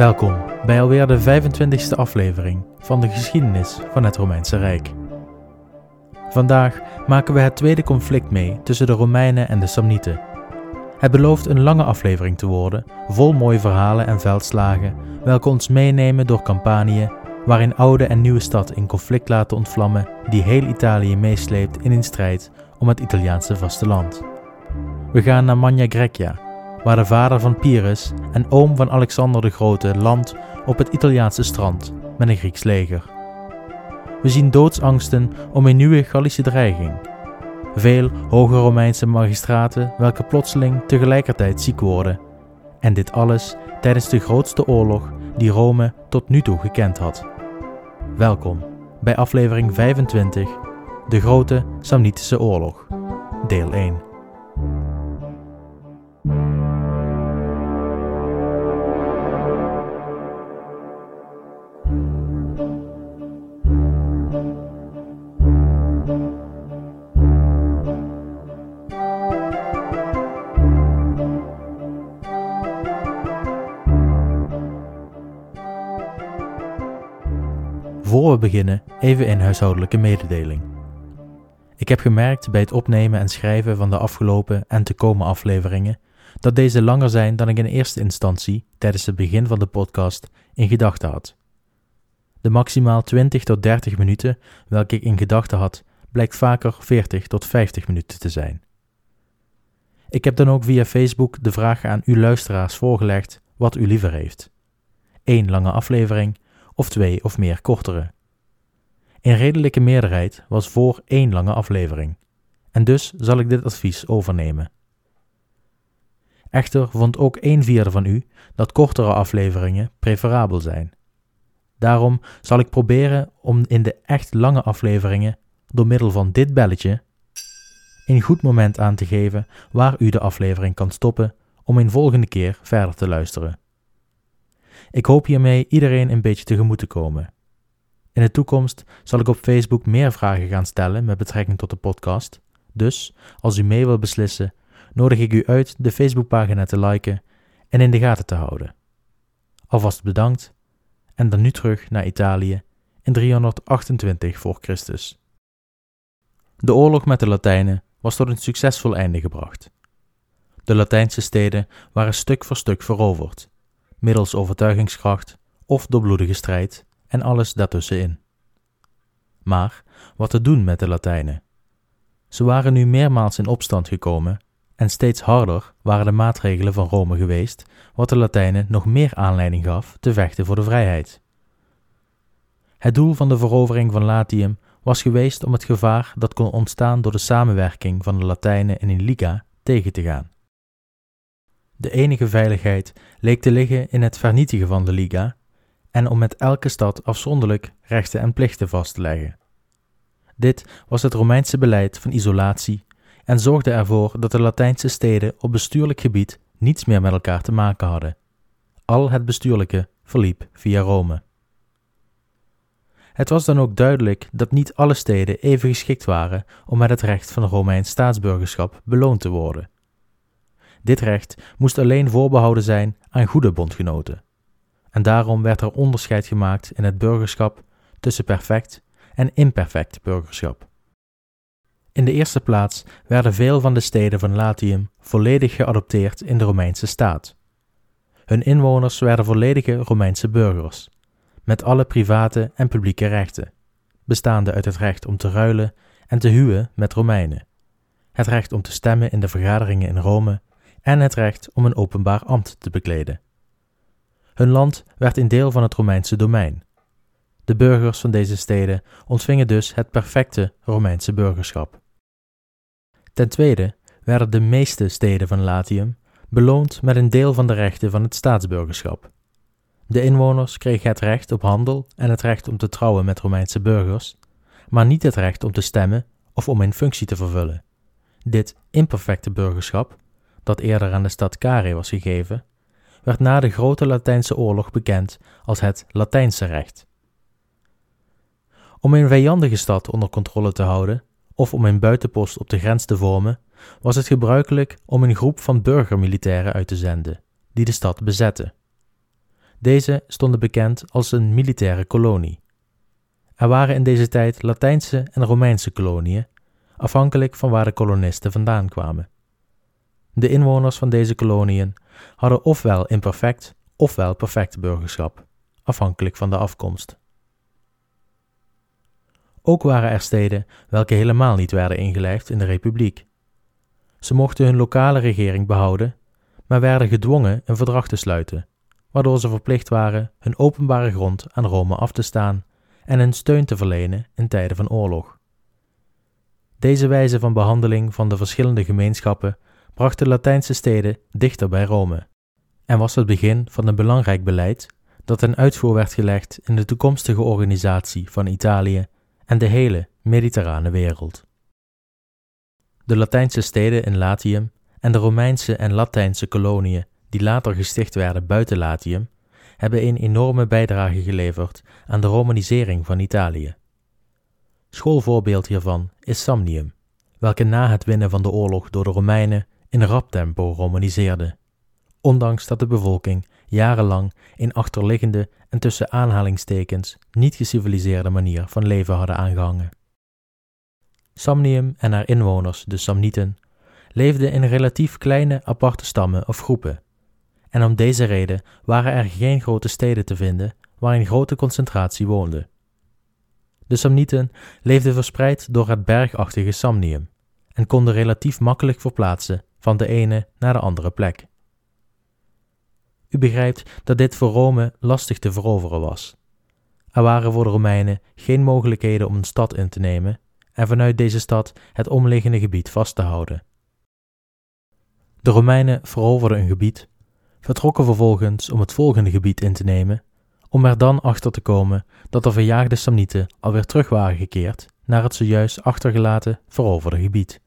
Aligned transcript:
Welkom 0.00 0.36
bij 0.66 0.80
alweer 0.80 1.06
de 1.06 1.20
25e 1.20 1.96
aflevering 1.96 2.64
van 2.78 3.00
de 3.00 3.08
geschiedenis 3.08 3.78
van 3.92 4.04
het 4.04 4.16
Romeinse 4.16 4.56
Rijk. 4.56 4.92
Vandaag 6.30 6.80
maken 7.06 7.34
we 7.34 7.40
het 7.40 7.56
tweede 7.56 7.82
conflict 7.82 8.30
mee 8.30 8.62
tussen 8.62 8.86
de 8.86 8.92
Romeinen 8.92 9.48
en 9.48 9.60
de 9.60 9.66
Samnieten. 9.66 10.20
Het 10.98 11.10
belooft 11.10 11.46
een 11.46 11.60
lange 11.60 11.82
aflevering 11.82 12.38
te 12.38 12.46
worden, 12.46 12.84
vol 13.08 13.32
mooie 13.32 13.60
verhalen 13.60 14.06
en 14.06 14.20
veldslagen, 14.20 14.94
welke 15.24 15.48
ons 15.48 15.68
meenemen 15.68 16.26
door 16.26 16.42
campagneën 16.42 17.12
waarin 17.46 17.76
oude 17.76 18.06
en 18.06 18.20
nieuwe 18.20 18.40
stad 18.40 18.72
in 18.72 18.86
conflict 18.86 19.28
laten 19.28 19.56
ontvlammen 19.56 20.08
die 20.28 20.42
heel 20.42 20.62
Italië 20.62 21.16
meesleept 21.16 21.82
in 21.82 21.92
een 21.92 22.04
strijd 22.04 22.50
om 22.78 22.88
het 22.88 23.00
Italiaanse 23.00 23.56
vasteland. 23.56 24.22
We 25.12 25.22
gaan 25.22 25.44
naar 25.44 25.58
Magna 25.58 25.86
Grecia, 25.88 26.49
waar 26.84 26.96
de 26.96 27.04
vader 27.04 27.40
van 27.40 27.56
Pyrrhus 27.56 28.12
en 28.32 28.50
oom 28.50 28.76
van 28.76 28.90
Alexander 28.90 29.40
de 29.40 29.50
Grote 29.50 29.98
landt 29.98 30.34
op 30.66 30.78
het 30.78 30.88
Italiaanse 30.88 31.42
strand 31.42 31.92
met 32.18 32.28
een 32.28 32.36
Grieks 32.36 32.62
leger. 32.62 33.04
We 34.22 34.28
zien 34.28 34.50
doodsangsten 34.50 35.32
om 35.52 35.66
een 35.66 35.76
nieuwe 35.76 36.04
Gallische 36.04 36.42
dreiging. 36.42 36.92
Veel 37.74 38.10
hoge 38.28 38.56
Romeinse 38.56 39.06
magistraten 39.06 39.92
welke 39.98 40.22
plotseling 40.22 40.82
tegelijkertijd 40.86 41.60
ziek 41.60 41.80
worden. 41.80 42.20
En 42.80 42.94
dit 42.94 43.12
alles 43.12 43.56
tijdens 43.80 44.08
de 44.08 44.18
grootste 44.18 44.66
oorlog 44.66 45.12
die 45.36 45.50
Rome 45.50 45.92
tot 46.08 46.28
nu 46.28 46.42
toe 46.42 46.58
gekend 46.58 46.98
had. 46.98 47.26
Welkom 48.16 48.64
bij 49.00 49.16
aflevering 49.16 49.74
25, 49.74 50.48
de 51.08 51.20
Grote 51.20 51.64
Samnitische 51.80 52.40
Oorlog, 52.40 52.86
deel 53.46 53.72
1. 53.72 54.09
Beginnen, 78.50 78.82
even 79.00 79.30
een 79.30 79.40
huishoudelijke 79.40 79.96
mededeling. 79.96 80.62
Ik 81.76 81.88
heb 81.88 82.00
gemerkt 82.00 82.50
bij 82.50 82.60
het 82.60 82.72
opnemen 82.72 83.20
en 83.20 83.28
schrijven 83.28 83.76
van 83.76 83.90
de 83.90 83.98
afgelopen 83.98 84.64
en 84.68 84.82
te 84.82 84.94
komen 84.94 85.26
afleveringen 85.26 85.98
dat 86.40 86.56
deze 86.56 86.82
langer 86.82 87.10
zijn 87.10 87.36
dan 87.36 87.48
ik 87.48 87.58
in 87.58 87.64
eerste 87.64 88.00
instantie 88.00 88.64
tijdens 88.78 89.06
het 89.06 89.16
begin 89.16 89.46
van 89.46 89.58
de 89.58 89.66
podcast 89.66 90.30
in 90.54 90.68
gedachten 90.68 91.10
had. 91.10 91.36
De 92.40 92.50
maximaal 92.50 93.02
20 93.02 93.44
tot 93.44 93.62
30 93.62 93.98
minuten 93.98 94.38
welke 94.68 94.96
ik 94.96 95.02
in 95.02 95.18
gedachten 95.18 95.58
had, 95.58 95.84
blijkt 96.12 96.36
vaker 96.36 96.76
40 96.78 97.26
tot 97.26 97.46
50 97.46 97.86
minuten 97.86 98.18
te 98.18 98.28
zijn. 98.28 98.62
Ik 100.08 100.24
heb 100.24 100.36
dan 100.36 100.48
ook 100.48 100.64
via 100.64 100.84
Facebook 100.84 101.42
de 101.42 101.52
vraag 101.52 101.84
aan 101.84 102.02
uw 102.04 102.16
luisteraars 102.16 102.76
voorgelegd 102.76 103.40
wat 103.56 103.76
u 103.76 103.86
liever 103.86 104.12
heeft. 104.12 104.50
Eén 105.24 105.50
lange 105.50 105.70
aflevering 105.70 106.38
of 106.74 106.88
twee 106.88 107.24
of 107.24 107.38
meer 107.38 107.60
kortere. 107.60 108.12
Een 109.20 109.36
redelijke 109.36 109.80
meerderheid 109.80 110.44
was 110.48 110.68
voor 110.68 111.00
één 111.04 111.32
lange 111.32 111.52
aflevering, 111.52 112.16
en 112.70 112.84
dus 112.84 113.12
zal 113.16 113.38
ik 113.38 113.48
dit 113.48 113.64
advies 113.64 114.06
overnemen. 114.06 114.70
Echter 116.50 116.88
vond 116.88 117.18
ook 117.18 117.38
een 117.40 117.64
vierde 117.64 117.90
van 117.90 118.04
u 118.04 118.26
dat 118.54 118.72
kortere 118.72 119.12
afleveringen 119.12 119.90
preferabel 119.98 120.60
zijn. 120.60 120.92
Daarom 121.78 122.20
zal 122.40 122.58
ik 122.58 122.70
proberen 122.70 123.30
om 123.40 123.64
in 123.66 123.82
de 123.82 123.94
echt 124.04 124.34
lange 124.34 124.62
afleveringen 124.62 125.38
door 125.66 125.86
middel 125.86 126.10
van 126.10 126.32
dit 126.32 126.54
belletje 126.54 127.02
een 128.06 128.20
goed 128.20 128.42
moment 128.42 128.78
aan 128.78 128.94
te 128.94 129.06
geven 129.06 129.46
waar 129.70 129.94
u 129.98 130.08
de 130.08 130.20
aflevering 130.20 130.74
kan 130.74 130.90
stoppen 130.90 131.34
om 131.64 131.78
een 131.78 131.90
volgende 131.90 132.26
keer 132.26 132.58
verder 132.62 132.94
te 132.94 133.08
luisteren. 133.08 133.58
Ik 134.90 135.06
hoop 135.06 135.26
hiermee 135.26 135.66
iedereen 135.68 136.10
een 136.10 136.20
beetje 136.20 136.44
tegemoet 136.44 136.78
te 136.78 136.86
komen. 136.86 137.32
In 138.12 138.22
de 138.22 138.30
toekomst 138.30 138.84
zal 139.04 139.20
ik 139.20 139.28
op 139.28 139.36
Facebook 139.36 139.86
meer 139.86 140.12
vragen 140.12 140.48
gaan 140.48 140.66
stellen 140.66 141.04
met 141.04 141.18
betrekking 141.18 141.58
tot 141.58 141.70
de 141.70 141.76
podcast. 141.76 142.40
Dus, 142.72 143.14
als 143.40 143.58
u 143.58 143.62
mee 143.62 143.86
wilt 143.86 144.00
beslissen, 144.00 144.54
nodig 144.92 145.18
ik 145.18 145.32
u 145.32 145.46
uit 145.46 145.74
de 145.78 145.92
Facebookpagina 145.92 146.64
te 146.64 146.78
liken 146.78 147.22
en 147.68 147.80
in 147.80 147.90
de 147.90 147.98
gaten 147.98 148.26
te 148.26 148.34
houden. 148.34 148.74
Alvast 149.66 150.02
bedankt 150.02 150.54
en 151.14 151.28
dan 151.28 151.40
nu 151.40 151.50
terug 151.50 151.90
naar 151.90 152.06
Italië 152.06 152.62
in 153.02 153.12
328 153.12 154.38
voor 154.38 154.58
Christus. 154.60 155.18
De 156.56 156.74
oorlog 156.74 157.04
met 157.04 157.20
de 157.20 157.28
Latijnen 157.28 157.82
was 158.00 158.16
tot 158.16 158.28
een 158.28 158.36
succesvol 158.36 158.96
einde 158.96 159.20
gebracht. 159.20 159.70
De 160.64 160.74
Latijnse 160.74 161.20
steden 161.20 161.68
waren 161.92 162.14
stuk 162.14 162.44
voor 162.44 162.56
stuk 162.56 162.82
veroverd 162.82 163.50
middels 164.00 164.34
overtuigingskracht 164.34 165.38
of 165.66 165.86
door 165.86 166.00
bloedige 166.00 166.32
strijd 166.32 166.86
en 167.10 167.22
alles 167.22 167.52
daartussenin. 167.52 168.18
Maar 169.42 169.82
wat 170.16 170.30
te 170.30 170.40
doen 170.40 170.64
met 170.64 170.78
de 170.78 170.88
Latijnen? 170.88 171.42
Ze 172.28 172.44
waren 172.44 172.72
nu 172.72 172.86
meermaals 172.86 173.38
in 173.38 173.46
opstand 173.46 173.88
gekomen 173.88 174.40
en 174.76 174.90
steeds 174.90 175.20
harder 175.20 175.72
waren 175.82 176.04
de 176.04 176.12
maatregelen 176.12 176.72
van 176.72 176.88
Rome 176.88 177.16
geweest, 177.16 177.64
wat 177.94 178.08
de 178.08 178.16
Latijnen 178.16 178.66
nog 178.68 178.86
meer 178.86 179.14
aanleiding 179.14 179.64
gaf 179.64 179.96
te 180.00 180.12
vechten 180.12 180.46
voor 180.46 180.56
de 180.56 180.62
vrijheid. 180.62 181.20
Het 182.78 182.94
doel 182.94 183.14
van 183.14 183.28
de 183.28 183.38
verovering 183.38 183.92
van 183.92 184.04
Latium 184.04 184.58
was 184.82 185.02
geweest 185.02 185.44
om 185.44 185.52
het 185.52 185.64
gevaar 185.64 186.12
dat 186.16 186.34
kon 186.34 186.50
ontstaan 186.50 187.00
door 187.00 187.12
de 187.12 187.18
samenwerking 187.18 188.04
van 188.04 188.18
de 188.18 188.24
Latijnen 188.24 188.78
in 188.78 188.88
een 188.88 189.02
liga 189.02 189.44
tegen 189.62 189.92
te 189.92 190.02
gaan. 190.02 190.30
De 191.76 191.90
enige 191.90 192.28
veiligheid 192.28 192.92
leek 193.18 193.42
te 193.42 193.50
liggen 193.50 193.90
in 193.90 194.02
het 194.02 194.18
vernietigen 194.18 194.68
van 194.68 194.84
de 194.84 194.92
Liga 194.92 195.36
en 195.90 196.06
om 196.06 196.18
met 196.18 196.36
elke 196.36 196.68
stad 196.68 197.04
afzonderlijk 197.04 197.72
rechten 197.82 198.20
en 198.20 198.32
plichten 198.32 198.68
vast 198.68 198.94
te 198.94 199.00
leggen. 199.00 199.38
Dit 200.36 200.64
was 200.88 201.02
het 201.02 201.14
Romeinse 201.14 201.58
beleid 201.58 201.98
van 201.98 202.10
isolatie 202.10 202.84
en 203.24 203.40
zorgde 203.40 203.70
ervoor 203.70 204.20
dat 204.20 204.30
de 204.30 204.40
Latijnse 204.40 204.88
steden 204.88 205.34
op 205.38 205.52
bestuurlijk 205.52 206.00
gebied 206.00 206.40
niets 206.58 206.84
meer 206.84 207.00
met 207.00 207.12
elkaar 207.12 207.42
te 207.42 207.52
maken 207.52 207.88
hadden. 207.88 208.16
Al 208.84 209.10
het 209.10 209.24
bestuurlijke 209.24 209.88
verliep 210.02 210.48
via 210.52 210.80
Rome. 210.80 211.22
Het 213.12 213.28
was 213.28 213.44
dan 213.44 213.60
ook 213.60 213.76
duidelijk 213.76 214.28
dat 214.32 214.50
niet 214.50 214.74
alle 214.74 214.94
steden 214.94 215.38
even 215.38 215.68
geschikt 215.68 216.04
waren 216.04 216.44
om 216.66 216.78
met 216.78 216.90
het 216.90 217.00
recht 217.00 217.32
van 217.32 217.44
Romeins 217.44 217.90
staatsburgerschap 217.90 218.80
beloond 218.84 219.20
te 219.20 219.28
worden. 219.28 219.70
Dit 220.82 221.00
recht 221.00 221.42
moest 221.58 221.78
alleen 221.78 222.10
voorbehouden 222.10 222.62
zijn 222.62 222.96
aan 223.08 223.26
goede 223.26 223.52
bondgenoten. 223.52 224.24
En 224.90 225.02
daarom 225.02 225.42
werd 225.42 225.60
er 225.60 225.70
onderscheid 225.70 226.26
gemaakt 226.26 226.72
in 226.72 226.84
het 226.84 226.98
burgerschap 226.98 227.62
tussen 228.00 228.24
perfect 228.24 228.82
en 229.14 229.30
imperfect 229.34 230.02
burgerschap. 230.02 230.68
In 231.92 232.04
de 232.04 232.12
eerste 232.12 232.40
plaats 232.40 232.84
werden 233.06 233.34
veel 233.34 233.60
van 233.60 233.74
de 233.74 233.80
steden 233.80 234.18
van 234.18 234.34
Latium 234.34 234.90
volledig 234.98 235.54
geadopteerd 235.54 236.20
in 236.20 236.38
de 236.38 236.44
Romeinse 236.44 236.86
staat. 236.86 237.36
Hun 238.24 238.42
inwoners 238.42 238.98
werden 238.98 239.24
volledige 239.24 239.76
Romeinse 239.76 240.28
burgers, 240.28 240.88
met 241.44 241.62
alle 241.62 241.84
private 241.84 242.50
en 242.54 242.68
publieke 242.68 243.06
rechten, 243.06 243.52
bestaande 244.04 244.52
uit 244.52 244.64
het 244.64 244.76
recht 244.76 245.06
om 245.06 245.16
te 245.16 245.30
ruilen 245.30 245.74
en 246.06 246.18
te 246.18 246.28
huwen 246.28 246.70
met 246.74 246.92
Romeinen, 246.92 247.46
het 248.12 248.26
recht 248.26 248.52
om 248.52 248.62
te 248.62 248.72
stemmen 248.72 249.10
in 249.10 249.20
de 249.20 249.28
vergaderingen 249.28 249.88
in 249.88 249.96
Rome 249.96 250.40
en 250.82 251.00
het 251.00 251.14
recht 251.14 251.54
om 251.54 251.64
een 251.64 251.76
openbaar 251.76 252.22
ambt 252.24 252.56
te 252.60 252.70
bekleden. 252.70 253.20
Hun 254.40 254.50
land 254.50 254.84
werd 254.96 255.16
een 255.16 255.28
deel 255.28 255.50
van 255.50 255.62
het 255.62 255.74
Romeinse 255.74 256.16
domein. 256.16 256.62
De 257.44 257.56
burgers 257.56 258.00
van 258.00 258.10
deze 258.10 258.36
steden 258.36 258.82
ontvingen 259.06 259.46
dus 259.46 259.74
het 259.74 259.90
perfecte 259.90 260.52
Romeinse 260.60 261.12
burgerschap. 261.12 261.80
Ten 263.12 263.28
tweede 263.28 263.74
werden 264.04 264.30
de 264.30 264.40
meeste 264.40 264.88
steden 264.88 265.28
van 265.28 265.40
Latium 265.40 265.96
beloond 266.28 266.82
met 266.82 266.96
een 266.96 267.10
deel 267.10 267.34
van 267.34 267.46
de 267.46 267.52
rechten 267.52 267.90
van 267.90 268.02
het 268.02 268.14
staatsburgerschap. 268.14 269.10
De 269.86 270.02
inwoners 270.02 270.58
kregen 270.58 270.88
het 270.88 271.00
recht 271.00 271.32
op 271.32 271.42
handel 271.42 271.86
en 271.96 272.10
het 272.10 272.22
recht 272.22 272.48
om 272.48 272.56
te 272.56 272.68
trouwen 272.68 273.04
met 273.04 273.20
Romeinse 273.20 273.60
burgers, 273.60 274.18
maar 274.68 274.86
niet 274.86 275.02
het 275.02 275.14
recht 275.14 275.44
om 275.44 275.52
te 275.52 275.60
stemmen 275.60 276.06
of 276.32 276.48
om 276.48 276.60
een 276.60 276.74
functie 276.74 277.06
te 277.06 277.16
vervullen. 277.16 277.64
Dit 278.22 278.56
imperfecte 278.70 279.30
burgerschap 279.30 279.96
dat 280.42 280.60
eerder 280.60 280.92
aan 280.92 281.02
de 281.02 281.08
stad 281.08 281.38
Carre 281.38 281.74
was 281.74 281.88
gegeven, 281.88 282.44
werd 283.02 283.18
na 283.18 283.40
de 283.40 283.50
Grote 283.50 283.86
Latijnse 283.86 284.36
Oorlog 284.36 284.70
bekend 284.70 285.18
als 285.44 285.60
het 285.60 285.84
Latijnse 285.88 286.44
recht. 286.44 286.86
Om 288.80 288.94
een 288.94 289.08
vijandige 289.08 289.56
stad 289.56 289.90
onder 289.90 290.08
controle 290.08 290.52
te 290.52 290.62
houden, 290.62 291.02
of 291.34 291.54
om 291.54 291.64
een 291.64 291.78
buitenpost 291.78 292.38
op 292.38 292.50
de 292.50 292.58
grens 292.58 292.84
te 292.84 292.96
vormen, 292.96 293.38
was 293.80 293.96
het 293.96 294.06
gebruikelijk 294.06 294.78
om 294.84 295.02
een 295.02 295.16
groep 295.16 295.38
van 295.38 295.62
burgermilitairen 295.62 296.52
uit 296.52 296.66
te 296.66 296.76
zenden, 296.76 297.22
die 297.52 297.64
de 297.64 297.72
stad 297.72 298.04
bezetten. 298.04 298.54
Deze 299.58 300.04
stonden 300.06 300.40
bekend 300.40 300.92
als 300.92 301.12
een 301.12 301.34
militaire 301.34 301.84
kolonie. 301.84 302.40
Er 303.34 303.48
waren 303.48 303.74
in 303.74 303.82
deze 303.82 304.08
tijd 304.08 304.42
Latijnse 304.42 305.06
en 305.10 305.24
Romeinse 305.24 305.70
koloniën, 305.70 306.26
afhankelijk 306.76 307.34
van 307.34 307.50
waar 307.50 307.64
de 307.64 307.72
kolonisten 307.72 308.32
vandaan 308.32 308.68
kwamen. 308.68 309.08
De 310.12 310.28
inwoners 310.28 310.78
van 310.78 310.88
deze 310.88 311.14
koloniën 311.14 311.74
hadden 312.16 312.44
ofwel 312.44 312.86
imperfect 312.86 313.54
ofwel 313.76 314.14
perfect 314.14 314.60
burgerschap, 314.60 315.26
afhankelijk 315.62 316.16
van 316.16 316.30
de 316.30 316.36
afkomst. 316.36 316.98
Ook 319.42 319.62
waren 319.62 319.90
er 319.90 320.00
steden 320.00 320.46
welke 320.68 320.94
helemaal 320.94 321.36
niet 321.36 321.50
werden 321.50 321.76
ingelijfd 321.76 322.30
in 322.30 322.38
de 322.38 322.44
republiek. 322.44 323.06
Ze 323.98 324.14
mochten 324.14 324.44
hun 324.44 324.56
lokale 324.56 324.98
regering 324.98 325.46
behouden, 325.46 325.96
maar 326.46 326.60
werden 326.60 326.88
gedwongen 326.88 327.42
een 327.44 327.56
verdrag 327.56 327.86
te 327.86 327.96
sluiten, 327.96 328.48
waardoor 328.90 329.20
ze 329.20 329.28
verplicht 329.28 329.68
waren 329.68 330.12
hun 330.18 330.38
openbare 330.38 330.90
grond 330.90 331.26
aan 331.32 331.46
Rome 331.46 331.74
af 331.74 331.92
te 331.92 332.02
staan 332.02 332.44
en 332.84 332.98
hun 332.98 333.12
steun 333.12 333.44
te 333.44 333.56
verlenen 333.56 334.06
in 334.14 334.28
tijden 334.28 334.56
van 334.56 334.68
oorlog. 334.68 335.18
Deze 336.58 336.86
wijze 336.86 337.18
van 337.18 337.32
behandeling 337.32 337.94
van 337.94 338.08
de 338.08 338.16
verschillende 338.16 338.64
gemeenschappen 338.64 339.38
bracht 339.80 339.98
de 339.98 340.08
Latijnse 340.08 340.52
steden 340.52 340.98
dichter 341.12 341.48
bij 341.48 341.64
Rome 341.64 342.06
en 342.64 342.78
was 342.78 342.94
het 342.94 343.06
begin 343.06 343.46
van 343.50 343.66
een 343.66 343.74
belangrijk 343.74 344.24
beleid 344.24 344.66
dat 345.04 345.18
ten 345.18 345.36
uitvoer 345.36 345.74
werd 345.74 345.94
gelegd 345.94 346.40
in 346.44 346.56
de 346.56 346.64
toekomstige 346.64 347.22
organisatie 347.22 348.10
van 348.10 348.26
Italië 348.26 348.86
en 349.24 349.38
de 349.38 349.46
hele 349.46 349.88
mediterrane 350.02 350.70
wereld. 350.70 351.24
De 352.84 352.96
Latijnse 352.96 353.40
steden 353.40 353.84
in 353.84 353.96
Latium 353.96 354.52
en 354.80 354.92
de 354.92 354.98
Romeinse 354.98 355.56
en 355.56 355.72
Latijnse 355.72 356.26
koloniën 356.26 356.84
die 357.08 357.22
later 357.22 357.54
gesticht 357.54 357.94
werden 357.94 358.26
buiten 358.26 358.58
Latium 358.58 359.08
hebben 359.56 359.86
een 359.86 359.96
enorme 359.96 360.46
bijdrage 360.46 361.02
geleverd 361.02 361.62
aan 361.86 362.00
de 362.00 362.06
romanisering 362.06 362.86
van 362.86 362.98
Italië. 362.98 363.54
Schoolvoorbeeld 364.70 365.46
hiervan 365.46 365.90
is 366.00 366.22
Samnium, 366.22 366.74
welke 367.18 367.44
na 367.44 367.68
het 367.68 367.84
winnen 367.84 368.10
van 368.10 368.22
de 368.22 368.30
oorlog 368.30 368.70
door 368.70 368.84
de 368.84 368.90
Romeinen 368.90 369.46
in 369.70 369.82
rap 369.82 370.10
tempo 370.10 370.52
romaniseerde, 370.52 371.36
ondanks 372.00 372.46
dat 372.46 372.58
de 372.58 372.66
bevolking 372.66 373.26
jarenlang 373.46 374.12
in 374.36 374.52
achterliggende 374.52 375.28
en 375.48 375.58
tussen 375.58 375.92
aanhalingstekens 375.92 376.98
niet 377.12 377.34
geciviliseerde 377.34 378.10
manier 378.10 378.44
van 378.48 378.66
leven 378.66 378.94
hadden 378.94 379.16
aangehangen. 379.16 379.68
Samnium 381.14 381.74
en 381.78 381.92
haar 381.92 382.08
inwoners, 382.08 382.64
de 382.64 382.76
Samnieten, 382.76 383.36
leefden 383.88 384.32
in 384.32 384.44
relatief 384.44 384.98
kleine 384.98 385.40
aparte 385.44 385.84
stammen 385.84 386.28
of 386.28 386.38
groepen, 386.38 386.82
en 387.48 387.64
om 387.64 387.74
deze 387.74 388.04
reden 388.04 388.42
waren 388.64 388.92
er 388.92 389.04
geen 389.04 389.40
grote 389.40 389.68
steden 389.68 390.04
te 390.04 390.16
vinden 390.16 390.54
waar 390.78 390.94
een 390.94 391.06
grote 391.06 391.36
concentratie 391.36 392.06
woonde. 392.06 392.48
De 393.66 393.76
Samnieten 393.76 394.30
leefden 394.62 394.94
verspreid 394.94 395.54
door 395.54 395.68
het 395.68 395.84
bergachtige 395.84 396.50
Samnium 396.50 397.08
en 397.52 397.66
konden 397.66 397.94
relatief 397.94 398.40
makkelijk 398.40 398.80
verplaatsen 398.80 399.44
van 399.60 399.76
de 399.76 399.86
ene 399.86 400.28
naar 400.38 400.52
de 400.52 400.58
andere 400.58 400.90
plek. 400.90 401.26
U 403.08 403.18
begrijpt 403.18 403.70
dat 403.84 403.98
dit 403.98 404.14
voor 404.14 404.30
Rome 404.30 404.74
lastig 404.78 405.18
te 405.18 405.32
veroveren 405.32 405.80
was. 405.80 406.16
Er 406.90 407.02
waren 407.02 407.32
voor 407.32 407.44
de 407.44 407.50
Romeinen 407.50 408.00
geen 408.14 408.42
mogelijkheden 408.42 409.06
om 409.06 409.14
een 409.14 409.24
stad 409.24 409.56
in 409.56 409.68
te 409.68 409.80
nemen 409.80 410.20
en 410.52 410.66
vanuit 410.66 410.98
deze 410.98 411.20
stad 411.20 411.52
het 411.72 411.88
omliggende 411.88 412.38
gebied 412.38 412.70
vast 412.70 412.94
te 412.94 413.02
houden. 413.02 413.42
De 415.20 415.30
Romeinen 415.30 415.80
veroverden 415.82 416.38
een 416.38 416.48
gebied, 416.48 416.88
vertrokken 417.40 417.84
vervolgens 417.84 418.50
om 418.50 418.60
het 418.60 418.72
volgende 418.72 419.10
gebied 419.10 419.40
in 419.40 419.52
te 419.52 419.64
nemen, 419.64 420.02
om 420.48 420.64
er 420.64 420.78
dan 420.78 421.00
achter 421.00 421.30
te 421.30 421.40
komen 421.40 421.86
dat 422.10 422.22
de 422.22 422.32
verjaagde 422.32 422.76
Samnieten 422.76 423.34
alweer 423.40 423.64
terug 423.64 423.88
waren 423.88 424.16
gekeerd 424.16 424.66
naar 424.84 425.02
het 425.02 425.14
zojuist 425.14 425.62
achtergelaten 425.62 426.40
veroverde 426.48 427.00
gebied. 427.00 427.40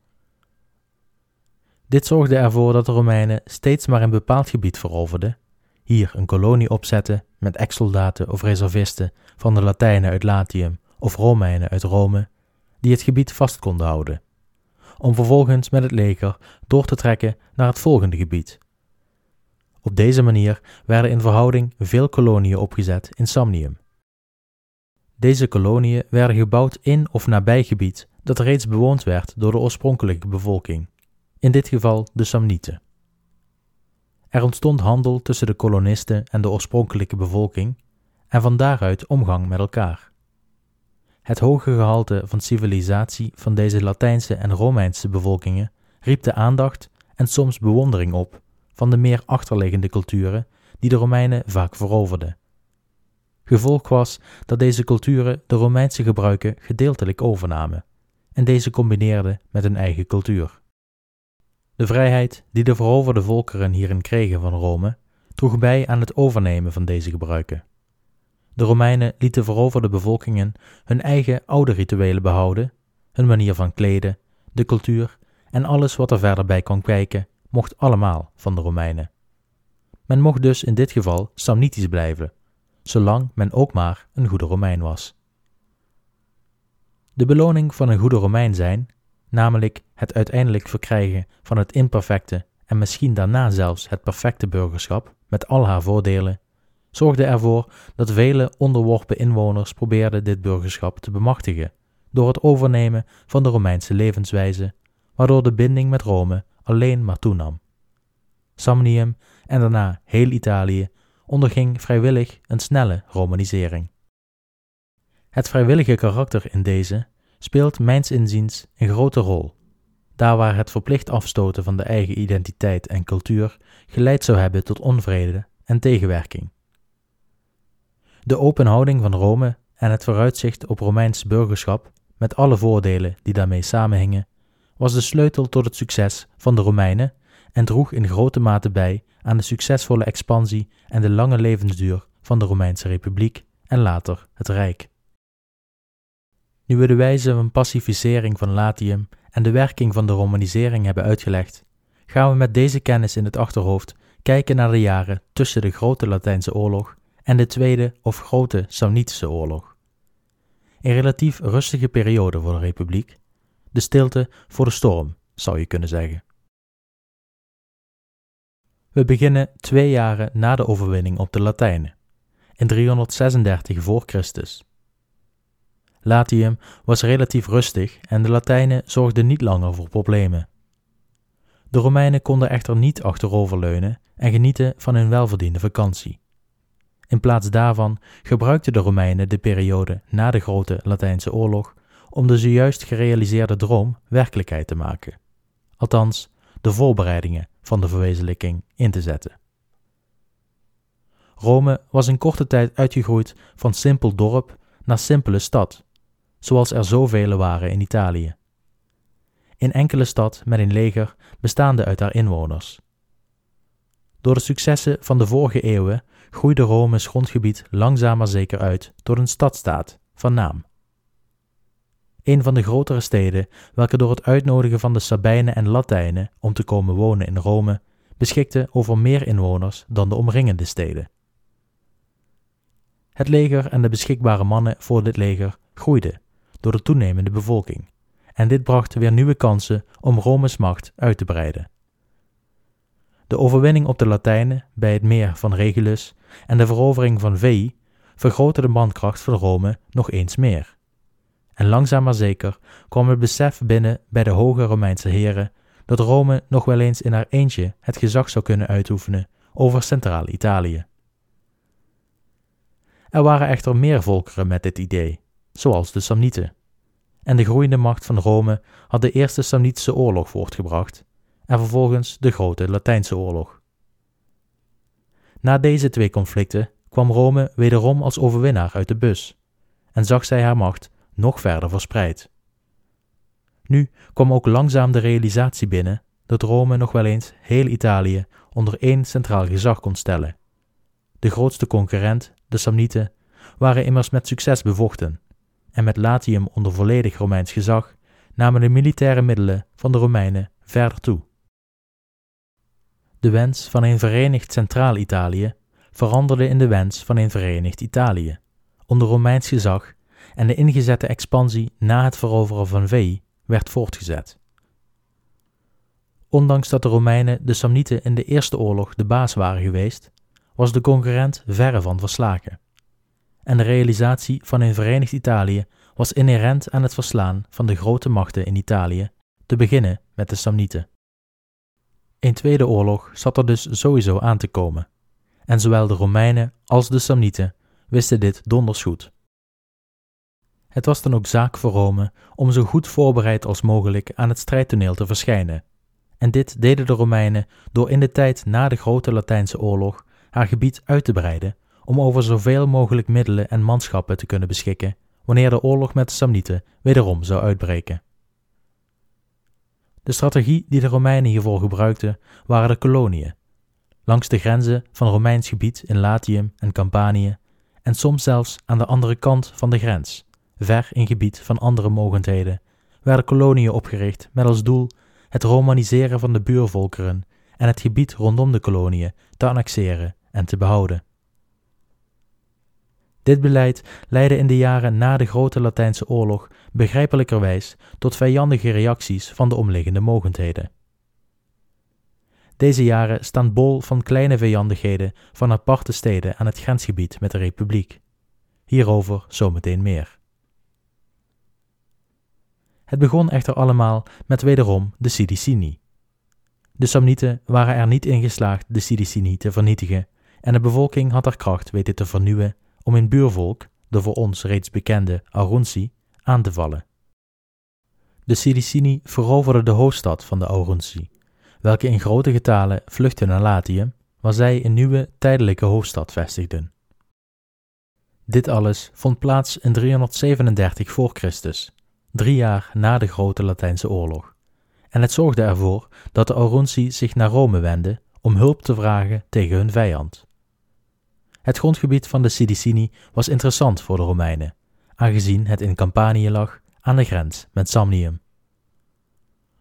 Dit 1.93 2.05
zorgde 2.05 2.35
ervoor 2.35 2.73
dat 2.73 2.85
de 2.85 2.91
Romeinen 2.91 3.41
steeds 3.45 3.87
maar 3.87 4.01
een 4.01 4.09
bepaald 4.09 4.49
gebied 4.49 4.77
veroverden, 4.77 5.37
hier 5.83 6.11
een 6.15 6.25
kolonie 6.25 6.69
opzetten 6.69 7.23
met 7.37 7.55
ex-soldaten 7.55 8.31
of 8.31 8.41
reservisten 8.41 9.11
van 9.37 9.53
de 9.53 9.61
Latijnen 9.61 10.09
uit 10.09 10.23
Latium 10.23 10.79
of 10.99 11.15
Romeinen 11.15 11.69
uit 11.69 11.83
Rome, 11.83 12.27
die 12.79 12.91
het 12.91 13.01
gebied 13.01 13.33
vast 13.33 13.59
konden 13.59 13.87
houden, 13.87 14.21
om 14.97 15.15
vervolgens 15.15 15.69
met 15.69 15.83
het 15.83 15.91
leger 15.91 16.37
door 16.67 16.85
te 16.85 16.95
trekken 16.95 17.35
naar 17.55 17.67
het 17.67 17.79
volgende 17.79 18.17
gebied. 18.17 18.57
Op 19.81 19.95
deze 19.95 20.21
manier 20.21 20.61
werden 20.85 21.11
in 21.11 21.21
verhouding 21.21 21.73
veel 21.79 22.09
koloniën 22.09 22.57
opgezet 22.57 23.09
in 23.13 23.27
Samnium. 23.27 23.77
Deze 25.15 25.47
koloniën 25.47 26.03
werden 26.09 26.35
gebouwd 26.35 26.77
in 26.81 27.07
of 27.11 27.27
nabij 27.27 27.63
gebied 27.63 28.07
dat 28.23 28.39
reeds 28.39 28.67
bewoond 28.67 29.03
werd 29.03 29.33
door 29.35 29.51
de 29.51 29.57
oorspronkelijke 29.57 30.27
bevolking 30.27 30.91
in 31.43 31.51
dit 31.51 31.67
geval 31.67 32.07
de 32.13 32.23
Samnieten. 32.23 32.81
Er 34.29 34.43
ontstond 34.43 34.79
handel 34.79 35.21
tussen 35.21 35.47
de 35.47 35.53
kolonisten 35.53 36.23
en 36.25 36.41
de 36.41 36.49
oorspronkelijke 36.49 37.15
bevolking 37.15 37.83
en 38.27 38.41
van 38.41 38.57
daaruit 38.57 39.07
omgang 39.07 39.47
met 39.47 39.59
elkaar. 39.59 40.11
Het 41.21 41.39
hoge 41.39 41.71
gehalte 41.71 42.21
van 42.25 42.39
civilisatie 42.39 43.31
van 43.35 43.53
deze 43.53 43.83
Latijnse 43.83 44.35
en 44.35 44.51
Romeinse 44.51 45.09
bevolkingen 45.09 45.71
riep 45.99 46.23
de 46.23 46.33
aandacht 46.33 46.89
en 47.15 47.27
soms 47.27 47.59
bewondering 47.59 48.13
op 48.13 48.41
van 48.73 48.89
de 48.89 48.97
meer 48.97 49.21
achterliggende 49.25 49.89
culturen 49.89 50.47
die 50.79 50.89
de 50.89 50.95
Romeinen 50.95 51.43
vaak 51.45 51.75
veroverden. 51.75 52.37
Gevolg 53.43 53.89
was 53.89 54.19
dat 54.45 54.59
deze 54.59 54.83
culturen 54.83 55.41
de 55.47 55.55
Romeinse 55.55 56.03
gebruiken 56.03 56.55
gedeeltelijk 56.59 57.21
overnamen 57.21 57.85
en 58.33 58.43
deze 58.43 58.69
combineerden 58.69 59.41
met 59.49 59.63
hun 59.63 59.75
eigen 59.75 60.05
cultuur. 60.05 60.61
De 61.75 61.87
vrijheid 61.87 62.43
die 62.51 62.63
de 62.63 62.75
veroverde 62.75 63.21
volkeren 63.21 63.71
hierin 63.71 64.01
kregen 64.01 64.41
van 64.41 64.53
Rome, 64.53 64.97
droeg 65.35 65.57
bij 65.57 65.87
aan 65.87 65.99
het 65.99 66.15
overnemen 66.15 66.73
van 66.73 66.85
deze 66.85 67.09
gebruiken. 67.09 67.63
De 68.53 68.63
Romeinen 68.63 69.13
lieten 69.17 69.43
veroverde 69.43 69.89
bevolkingen 69.89 70.53
hun 70.83 71.01
eigen 71.01 71.41
oude 71.45 71.71
rituelen 71.71 72.21
behouden, 72.21 72.73
hun 73.11 73.25
manier 73.25 73.53
van 73.53 73.73
kleden, 73.73 74.17
de 74.51 74.65
cultuur 74.65 75.17
en 75.49 75.65
alles 75.65 75.95
wat 75.95 76.11
er 76.11 76.19
verder 76.19 76.45
bij 76.45 76.61
kon 76.61 76.81
kijken, 76.81 77.27
mocht 77.49 77.77
allemaal 77.77 78.31
van 78.35 78.55
de 78.55 78.61
Romeinen. 78.61 79.11
Men 80.05 80.21
mocht 80.21 80.41
dus 80.41 80.63
in 80.63 80.73
dit 80.73 80.91
geval 80.91 81.31
Samnitisch 81.35 81.87
blijven, 81.87 82.33
zolang 82.83 83.29
men 83.33 83.51
ook 83.51 83.73
maar 83.73 84.07
een 84.13 84.27
goede 84.27 84.45
Romein 84.45 84.79
was. 84.79 85.15
De 87.13 87.25
beloning 87.25 87.75
van 87.75 87.89
een 87.89 87.99
goede 87.99 88.15
Romein 88.15 88.55
zijn 88.55 88.87
namelijk 89.33 89.83
het 89.93 90.13
uiteindelijk 90.13 90.67
verkrijgen 90.67 91.25
van 91.41 91.57
het 91.57 91.71
imperfecte 91.71 92.45
en 92.65 92.77
misschien 92.77 93.13
daarna 93.13 93.49
zelfs 93.49 93.89
het 93.89 94.03
perfecte 94.03 94.47
burgerschap, 94.47 95.13
met 95.27 95.47
al 95.47 95.65
haar 95.65 95.81
voordelen, 95.81 96.39
zorgde 96.89 97.23
ervoor 97.23 97.71
dat 97.95 98.11
vele 98.11 98.53
onderworpen 98.57 99.17
inwoners 99.17 99.73
probeerden 99.73 100.23
dit 100.23 100.41
burgerschap 100.41 100.99
te 100.99 101.11
bemachtigen 101.11 101.71
door 102.11 102.27
het 102.27 102.41
overnemen 102.41 103.05
van 103.25 103.43
de 103.43 103.49
Romeinse 103.49 103.93
levenswijze, 103.93 104.73
waardoor 105.15 105.43
de 105.43 105.53
binding 105.53 105.89
met 105.89 106.01
Rome 106.01 106.43
alleen 106.63 107.05
maar 107.05 107.19
toenam. 107.19 107.59
Samnium 108.55 109.17
en 109.45 109.59
daarna 109.59 110.01
heel 110.03 110.29
Italië 110.29 110.89
onderging 111.25 111.81
vrijwillig 111.81 112.39
een 112.47 112.59
snelle 112.59 113.03
romanisering. 113.07 113.91
Het 115.29 115.49
vrijwillige 115.49 115.95
karakter 115.95 116.45
in 116.51 116.63
deze 116.63 117.07
speelt 117.43 117.79
mijns 117.79 118.11
inziens 118.11 118.65
een 118.77 118.89
grote 118.89 119.19
rol, 119.19 119.55
daar 120.15 120.37
waar 120.37 120.55
het 120.55 120.71
verplicht 120.71 121.09
afstoten 121.09 121.63
van 121.63 121.77
de 121.77 121.83
eigen 121.83 122.19
identiteit 122.19 122.87
en 122.87 123.03
cultuur 123.03 123.57
geleid 123.87 124.23
zou 124.23 124.37
hebben 124.37 124.63
tot 124.63 124.79
onvrede 124.79 125.45
en 125.65 125.79
tegenwerking. 125.79 126.51
De 128.21 128.39
open 128.39 128.65
houding 128.65 129.01
van 129.01 129.15
Rome 129.15 129.57
en 129.75 129.91
het 129.91 130.03
vooruitzicht 130.03 130.65
op 130.65 130.79
Romeins 130.79 131.25
burgerschap, 131.25 131.91
met 132.17 132.35
alle 132.35 132.57
voordelen 132.57 133.15
die 133.21 133.33
daarmee 133.33 133.61
samenhingen, 133.61 134.27
was 134.77 134.93
de 134.93 135.01
sleutel 135.01 135.49
tot 135.49 135.65
het 135.65 135.75
succes 135.75 136.27
van 136.37 136.55
de 136.55 136.61
Romeinen 136.61 137.13
en 137.51 137.65
droeg 137.65 137.91
in 137.91 138.07
grote 138.07 138.39
mate 138.39 138.71
bij 138.71 139.03
aan 139.21 139.37
de 139.37 139.43
succesvolle 139.43 140.03
expansie 140.03 140.69
en 140.87 141.01
de 141.01 141.09
lange 141.09 141.37
levensduur 141.37 142.07
van 142.21 142.39
de 142.39 142.45
Romeinse 142.45 142.87
Republiek 142.87 143.45
en 143.65 143.79
later 143.79 144.27
het 144.33 144.47
Rijk. 144.47 144.91
Nu 146.65 146.77
we 146.77 146.87
de 146.87 146.95
wijze 146.95 147.33
van 147.33 147.51
pacificering 147.51 148.37
van 148.37 148.49
Latium 148.49 149.09
en 149.29 149.43
de 149.43 149.51
werking 149.51 149.93
van 149.93 150.05
de 150.05 150.13
romanisering 150.13 150.85
hebben 150.85 151.03
uitgelegd, 151.03 151.65
gaan 152.05 152.29
we 152.29 152.35
met 152.35 152.53
deze 152.53 152.79
kennis 152.79 153.15
in 153.15 153.25
het 153.25 153.37
achterhoofd 153.37 153.95
kijken 154.21 154.55
naar 154.55 154.71
de 154.71 154.81
jaren 154.81 155.21
tussen 155.33 155.61
de 155.61 155.71
Grote 155.71 156.07
Latijnse 156.07 156.53
Oorlog 156.53 156.95
en 157.23 157.37
de 157.37 157.45
Tweede 157.45 157.93
of 158.01 158.19
Grote 158.19 158.65
Samnitische 158.67 159.29
Oorlog. 159.29 159.75
Een 160.81 160.93
relatief 160.93 161.39
rustige 161.39 161.87
periode 161.87 162.39
voor 162.39 162.53
de 162.53 162.59
Republiek, 162.59 163.19
de 163.71 163.79
stilte 163.79 164.29
voor 164.47 164.65
de 164.65 164.71
storm, 164.71 165.15
zou 165.35 165.59
je 165.59 165.65
kunnen 165.65 165.89
zeggen. 165.89 166.23
We 168.91 169.05
beginnen 169.05 169.49
twee 169.55 169.89
jaren 169.89 170.29
na 170.33 170.55
de 170.55 170.67
overwinning 170.67 171.17
op 171.17 171.31
de 171.31 171.41
Latijnen, 171.41 171.95
in 172.53 172.67
336 172.67 173.83
voor 173.83 174.03
Christus. 174.05 174.63
Latium 176.03 176.57
was 176.83 177.01
relatief 177.01 177.47
rustig 177.47 177.99
en 178.01 178.23
de 178.23 178.29
Latijnen 178.29 178.81
zorgden 178.85 179.27
niet 179.27 179.41
langer 179.41 179.73
voor 179.73 179.89
problemen. 179.89 180.47
De 181.69 181.79
Romeinen 181.79 182.21
konden 182.21 182.49
echter 182.49 182.75
niet 182.75 183.03
achteroverleunen 183.03 183.99
en 184.15 184.31
genieten 184.31 184.73
van 184.77 184.95
hun 184.95 185.09
welverdiende 185.09 185.59
vakantie. 185.59 186.19
In 187.07 187.19
plaats 187.19 187.49
daarvan 187.49 187.97
gebruikten 188.23 188.73
de 188.73 188.79
Romeinen 188.79 189.29
de 189.29 189.37
periode 189.37 190.01
na 190.09 190.31
de 190.31 190.39
Grote 190.39 190.79
Latijnse 190.83 191.33
Oorlog 191.33 191.73
om 192.09 192.27
de 192.27 192.37
zojuist 192.37 192.83
gerealiseerde 192.83 193.55
droom 193.55 193.97
werkelijkheid 194.07 194.67
te 194.67 194.75
maken. 194.75 195.19
Althans, 195.77 196.29
de 196.61 196.71
voorbereidingen 196.71 197.47
van 197.61 197.81
de 197.81 197.87
verwezenlijking 197.87 198.63
in 198.75 198.91
te 198.91 199.01
zetten. 199.01 199.39
Rome 201.35 201.81
was 201.89 202.07
in 202.07 202.17
korte 202.17 202.47
tijd 202.47 202.71
uitgegroeid 202.75 203.35
van 203.55 203.73
simpel 203.73 204.15
dorp 204.15 204.57
naar 204.85 204.99
simpele 204.99 205.39
stad, 205.39 205.83
zoals 206.43 206.71
er 206.71 206.85
zoveel 206.85 207.37
waren 207.37 207.71
in 207.71 207.81
Italië. 207.81 208.35
In 209.57 209.71
enkele 209.71 210.05
stad 210.05 210.41
met 210.45 210.59
een 210.59 210.73
leger 210.73 211.15
bestaande 211.39 211.85
uit 211.85 211.99
haar 211.99 212.13
inwoners. 212.13 212.79
Door 214.21 214.33
de 214.33 214.39
successen 214.39 214.97
van 214.99 215.17
de 215.17 215.27
vorige 215.27 215.61
eeuwen 215.61 216.03
groeide 216.29 216.61
Rome's 216.61 217.07
grondgebied 217.07 217.63
langzaam 217.69 218.17
maar 218.17 218.27
zeker 218.27 218.59
uit 218.59 218.93
tot 219.03 219.17
een 219.17 219.27
stadstaat 219.27 219.99
van 220.15 220.33
naam. 220.33 220.65
Een 222.23 222.43
van 222.43 222.53
de 222.53 222.63
grotere 222.63 222.99
steden, 222.99 223.47
welke 223.73 223.97
door 223.97 224.09
het 224.09 224.23
uitnodigen 224.23 224.79
van 224.79 224.93
de 224.93 224.99
Sabijnen 224.99 225.55
en 225.55 225.67
Latijnen 225.67 226.31
om 226.39 226.53
te 226.53 226.63
komen 226.63 226.95
wonen 226.95 227.27
in 227.27 227.37
Rome, 227.37 227.81
beschikte 228.17 228.67
over 228.71 228.97
meer 228.97 229.27
inwoners 229.27 229.85
dan 229.87 230.09
de 230.09 230.15
omringende 230.15 230.65
steden. 230.65 231.11
Het 233.09 233.27
leger 233.27 233.67
en 233.67 233.81
de 233.81 233.89
beschikbare 233.89 234.43
mannen 234.43 234.75
voor 234.77 235.03
dit 235.03 235.17
leger 235.17 235.57
groeiden 235.73 236.21
door 236.63 236.71
de 236.71 236.81
toenemende 236.81 237.29
bevolking, 237.29 237.89
en 238.33 238.47
dit 238.47 238.63
bracht 238.63 238.93
weer 238.93 239.11
nieuwe 239.11 239.35
kansen 239.35 239.85
om 239.99 240.19
Rome's 240.19 240.57
macht 240.57 240.91
uit 240.95 241.17
te 241.17 241.25
breiden. 241.25 241.69
De 243.27 243.37
overwinning 243.37 243.85
op 243.85 243.97
de 243.99 244.07
Latijnen 244.07 244.65
bij 244.73 244.93
het 244.93 245.01
meer 245.01 245.35
van 245.35 245.53
Regulus 245.53 246.15
en 246.45 246.57
de 246.57 246.65
verovering 246.65 247.19
van 247.19 247.37
Veii 247.37 247.75
vergrootte 248.15 248.61
de 248.61 248.67
mankracht 248.67 249.21
van 249.21 249.33
Rome 249.33 249.79
nog 249.89 250.11
eens 250.11 250.35
meer. 250.35 250.77
En 251.53 251.67
langzaam 251.67 252.03
maar 252.03 252.13
zeker 252.13 252.57
kwam 252.89 253.09
het 253.09 253.19
besef 253.19 253.61
binnen 253.65 253.99
bij 254.09 254.23
de 254.23 254.29
hoge 254.29 254.63
Romeinse 254.63 255.09
heren 255.09 255.51
dat 255.85 255.99
Rome 255.99 256.43
nog 256.49 256.65
wel 256.65 256.79
eens 256.79 257.01
in 257.01 257.13
haar 257.13 257.27
eentje 257.29 257.75
het 257.79 257.97
gezag 257.97 258.29
zou 258.29 258.45
kunnen 258.45 258.67
uitoefenen 258.67 259.27
over 259.53 259.83
Centraal-Italië. 259.83 260.85
Er 263.09 263.23
waren 263.23 263.47
echter 263.47 263.75
meer 263.75 264.03
volkeren 264.03 264.47
met 264.47 264.63
dit 264.63 264.79
idee, 264.79 265.22
zoals 265.53 265.91
de 265.91 265.99
Samnieten. 265.99 266.53
En 267.23 267.37
de 267.37 267.43
groeiende 267.43 267.77
macht 267.77 268.05
van 268.05 268.19
Rome 268.19 268.61
had 268.87 269.01
de 269.01 269.11
Eerste 269.11 269.41
Samnitische 269.41 269.95
Oorlog 269.95 270.29
voortgebracht 270.29 271.03
en 271.45 271.59
vervolgens 271.59 272.17
de 272.19 272.31
Grote 272.31 272.69
Latijnse 272.69 273.17
Oorlog. 273.17 273.61
Na 275.39 275.57
deze 275.57 275.89
twee 275.89 276.09
conflicten 276.09 276.69
kwam 276.89 277.11
Rome 277.11 277.51
wederom 277.55 278.01
als 278.03 278.19
overwinnaar 278.19 278.71
uit 278.73 278.87
de 278.87 278.95
bus 278.95 279.37
en 279.91 280.05
zag 280.05 280.25
zij 280.25 280.43
haar 280.43 280.57
macht 280.57 280.89
nog 281.13 281.41
verder 281.41 281.69
verspreid. 281.69 282.29
Nu 283.63 283.89
kwam 284.13 284.33
ook 284.33 284.45
langzaam 284.45 284.91
de 284.91 284.99
realisatie 284.99 285.67
binnen 285.67 286.03
dat 286.25 286.41
Rome 286.41 286.77
nog 286.77 286.91
wel 286.91 287.05
eens 287.05 287.33
heel 287.41 287.65
Italië 287.65 288.25
onder 288.53 288.79
één 288.79 289.05
centraal 289.05 289.45
gezag 289.45 289.79
kon 289.79 289.95
stellen. 289.95 290.37
De 291.19 291.29
grootste 291.29 291.67
concurrent, 291.67 292.33
de 292.47 292.57
Samnieten, 292.57 293.11
waren 293.57 293.85
immers 293.85 294.09
met 294.09 294.27
succes 294.27 294.61
bevochten, 294.61 295.19
en 295.73 295.83
met 295.83 295.97
Latium 295.97 296.47
onder 296.53 296.73
volledig 296.73 297.17
Romeins 297.17 297.51
gezag 297.51 297.95
namen 298.33 298.61
de 298.61 298.69
militaire 298.69 299.21
middelen 299.21 299.65
van 299.75 299.91
de 299.91 299.97
Romeinen 299.97 300.51
verder 300.61 300.99
toe. 300.99 301.21
De 303.19 303.29
wens 303.29 303.67
van 303.67 303.83
een 303.83 303.99
verenigd 303.99 304.53
Centraal-Italië 304.53 305.53
veranderde 305.91 306.47
in 306.47 306.57
de 306.57 306.67
wens 306.67 307.03
van 307.03 307.17
een 307.17 307.29
verenigd 307.29 307.81
Italië, 307.81 308.39
onder 308.85 309.07
Romeins 309.07 309.47
gezag 309.47 309.93
en 310.35 310.47
de 310.47 310.55
ingezette 310.55 311.07
expansie 311.07 311.73
na 311.79 312.03
het 312.03 312.17
veroveren 312.17 312.67
van 312.67 312.87
Veii 312.87 313.23
werd 313.45 313.69
voortgezet. 313.69 314.37
Ondanks 316.29 316.69
dat 316.69 316.81
de 316.81 316.89
Romeinen 316.89 317.45
de 317.45 317.53
Samnieten 317.53 318.03
in 318.03 318.15
de 318.15 318.23
Eerste 318.23 318.57
Oorlog 318.57 318.95
de 318.95 319.05
baas 319.05 319.33
waren 319.33 319.61
geweest, 319.61 320.11
was 320.55 320.71
de 320.71 320.81
concurrent 320.81 321.43
verre 321.47 321.81
van 321.81 321.99
verslagen. 321.99 322.59
En 323.43 323.57
de 323.57 323.63
realisatie 323.63 324.41
van 324.45 324.61
een 324.61 324.73
verenigd 324.73 325.11
Italië 325.11 325.65
was 325.95 326.13
inherent 326.13 326.71
aan 326.71 326.83
het 326.83 326.93
verslaan 326.93 327.43
van 327.49 327.65
de 327.65 327.75
grote 327.75 328.09
machten 328.09 328.45
in 328.45 328.55
Italië, 328.55 329.09
te 329.45 329.55
beginnen 329.55 330.01
met 330.13 330.29
de 330.29 330.35
Samnieten. 330.35 330.89
Een 332.19 332.33
tweede 332.33 332.67
oorlog 332.67 333.11
zat 333.13 333.37
er 333.37 333.45
dus 333.45 333.79
sowieso 333.79 334.19
aan 334.19 334.37
te 334.37 334.47
komen, 334.47 334.87
en 335.45 335.59
zowel 335.59 335.87
de 335.87 335.93
Romeinen 335.93 336.53
als 336.65 336.89
de 336.89 336.99
Samnieten 336.99 337.55
wisten 337.87 338.19
dit 338.19 338.41
donders 338.43 338.83
goed. 338.83 339.11
Het 340.67 340.85
was 340.85 341.01
dan 341.01 341.13
ook 341.13 341.27
zaak 341.27 341.57
voor 341.57 341.71
Rome 341.71 342.11
om 342.35 342.51
zo 342.51 342.63
goed 342.63 342.87
voorbereid 342.87 343.45
als 343.45 343.61
mogelijk 343.61 344.11
aan 344.15 344.29
het 344.29 344.39
strijdtoneel 344.39 344.95
te 344.95 345.05
verschijnen. 345.05 345.63
En 346.17 346.31
dit 346.31 346.61
deden 346.61 346.85
de 346.85 346.93
Romeinen 346.93 347.47
door 347.71 347.89
in 347.89 347.99
de 347.99 348.11
tijd 348.11 348.45
na 348.45 348.69
de 348.69 348.75
Grote 348.75 349.11
Latijnse 349.11 349.59
Oorlog 349.59 350.05
haar 350.29 350.47
gebied 350.47 350.81
uit 350.85 351.03
te 351.03 351.11
breiden 351.11 351.55
om 351.85 352.01
over 352.01 352.23
zoveel 352.23 352.67
mogelijk 352.67 353.07
middelen 353.07 353.49
en 353.49 353.63
manschappen 353.63 354.17
te 354.17 354.25
kunnen 354.25 354.47
beschikken 354.47 354.95
wanneer 355.25 355.49
de 355.49 355.61
oorlog 355.61 355.93
met 355.93 356.07
de 356.07 356.13
Samnieten 356.13 356.63
wederom 356.81 357.23
zou 357.23 357.41
uitbreken. 357.41 358.01
De 360.03 360.11
strategie 360.11 360.65
die 360.69 360.79
de 360.79 360.87
Romeinen 360.87 361.31
hiervoor 361.31 361.59
gebruikten 361.59 362.19
waren 362.45 362.69
de 362.69 362.75
koloniën, 362.75 363.35
langs 364.03 364.27
de 364.27 364.37
grenzen 364.37 364.83
van 364.91 365.07
Romeins 365.07 365.49
gebied 365.49 365.83
in 365.85 365.97
Latium 365.97 366.53
en 366.57 366.71
Campanië 366.71 367.37
en 367.81 367.93
soms 367.93 368.23
zelfs 368.23 368.57
aan 368.65 368.77
de 368.77 368.85
andere 368.85 369.15
kant 369.15 369.51
van 369.55 369.69
de 369.69 369.79
grens, 369.79 370.25
ver 370.57 370.87
in 370.91 371.07
gebied 371.07 371.39
van 371.39 371.57
andere 371.57 371.89
mogendheden, 371.89 372.61
werden 373.01 373.25
koloniën 373.25 373.69
opgericht 373.69 374.29
met 374.31 374.45
als 374.45 374.63
doel 374.63 374.89
het 375.29 375.43
romaniseren 375.43 376.19
van 376.19 376.33
de 376.33 376.41
buurvolkeren 376.41 377.23
en 377.57 377.67
het 377.67 377.81
gebied 377.81 378.13
rondom 378.13 378.51
de 378.51 378.59
koloniën 378.59 379.11
te 379.37 379.47
annexeren 379.47 380.15
en 380.31 380.45
te 380.45 380.57
behouden. 380.57 381.03
Dit 383.23 383.41
beleid 383.41 383.83
leidde 384.09 384.37
in 384.37 384.47
de 384.47 384.57
jaren 384.57 384.97
na 384.97 385.17
de 385.17 385.25
Grote 385.25 385.59
Latijnse 385.59 386.07
Oorlog 386.07 386.47
begrijpelijkerwijs 386.71 387.75
tot 387.97 388.15
vijandige 388.15 388.71
reacties 388.71 389.31
van 389.31 389.49
de 389.49 389.55
omliggende 389.55 389.99
mogendheden. 389.99 390.71
Deze 392.57 392.83
jaren 392.83 393.25
staan 393.25 393.53
bol 393.53 393.81
van 393.81 394.01
kleine 394.01 394.37
vijandigheden 394.37 395.13
van 395.31 395.51
aparte 395.51 395.91
steden 395.91 396.37
aan 396.37 396.45
het 396.45 396.59
grensgebied 396.59 397.19
met 397.19 397.31
de 397.31 397.37
Republiek. 397.37 398.01
Hierover 398.65 399.25
zometeen 399.27 399.81
meer. 399.81 400.19
Het 402.85 402.99
begon 402.99 403.29
echter 403.29 403.53
allemaal 403.53 404.05
met 404.25 404.41
wederom 404.41 404.93
de 404.97 405.09
Sidicini. 405.09 405.79
De 406.71 406.85
Samnieten 406.85 407.41
waren 407.45 407.75
er 407.75 407.87
niet 407.87 408.05
in 408.05 408.21
geslaagd 408.21 408.65
de 408.67 408.79
Sidicini 408.79 409.37
te 409.37 409.51
vernietigen 409.51 410.07
en 410.41 410.53
de 410.53 410.59
bevolking 410.59 411.11
had 411.11 411.25
haar 411.25 411.37
kracht 411.37 411.69
weten 411.69 411.95
te 411.95 412.05
vernieuwen 412.05 412.55
om 412.83 412.95
een 412.95 413.09
buurvolk, 413.09 413.67
de 413.87 414.01
voor 414.01 414.13
ons 414.13 414.43
reeds 414.43 414.69
bekende 414.69 415.23
Aurunci, 415.29 415.91
aan 416.23 416.41
te 416.41 416.53
vallen. 416.53 416.85
De 418.25 418.35
Sidicini 418.35 418.99
veroverden 419.03 419.65
de 419.65 419.71
hoofdstad 419.71 420.25
van 420.25 420.39
de 420.39 420.45
Aurunci, 420.45 421.09
welke 421.61 421.87
in 421.87 421.99
grote 421.99 422.31
getalen 422.31 422.81
vluchtten 422.85 423.27
naar 423.27 423.41
Latium, 423.41 423.93
waar 424.19 424.33
zij 424.33 424.65
een 424.65 424.73
nieuwe 424.73 425.09
tijdelijke 425.17 425.65
hoofdstad 425.65 426.11
vestigden. 426.11 426.71
Dit 428.25 428.47
alles 428.47 428.89
vond 428.93 429.19
plaats 429.19 429.57
in 429.57 429.73
337 429.73 430.91
voor 430.91 431.09
Christus, 431.13 431.71
drie 432.11 432.35
jaar 432.35 432.71
na 432.73 432.97
de 432.97 433.07
Grote 433.07 433.43
Latijnse 433.43 433.89
Oorlog, 433.89 434.35
en 434.89 435.01
het 435.01 435.11
zorgde 435.11 435.41
ervoor 435.41 435.87
dat 436.11 436.27
de 436.27 436.33
Aurunci 436.33 436.91
zich 436.91 437.15
naar 437.15 437.29
Rome 437.29 437.59
wendden 437.59 438.01
om 438.21 438.35
hulp 438.35 438.61
te 438.61 438.75
vragen 438.75 439.23
tegen 439.29 439.57
hun 439.57 439.71
vijand. 439.71 440.27
Het 441.43 441.57
grondgebied 441.57 442.07
van 442.07 442.21
de 442.21 442.29
Sidicini 442.29 442.91
was 443.13 443.27
interessant 443.27 443.81
voor 443.81 443.97
de 443.97 444.03
Romeinen, 444.03 444.55
aangezien 444.95 445.47
het 445.47 445.61
in 445.61 445.75
Campanië 445.75 446.29
lag, 446.29 446.59
aan 446.81 446.95
de 446.95 447.03
grens 447.03 447.47
met 447.51 447.69
Samnium. 447.69 448.21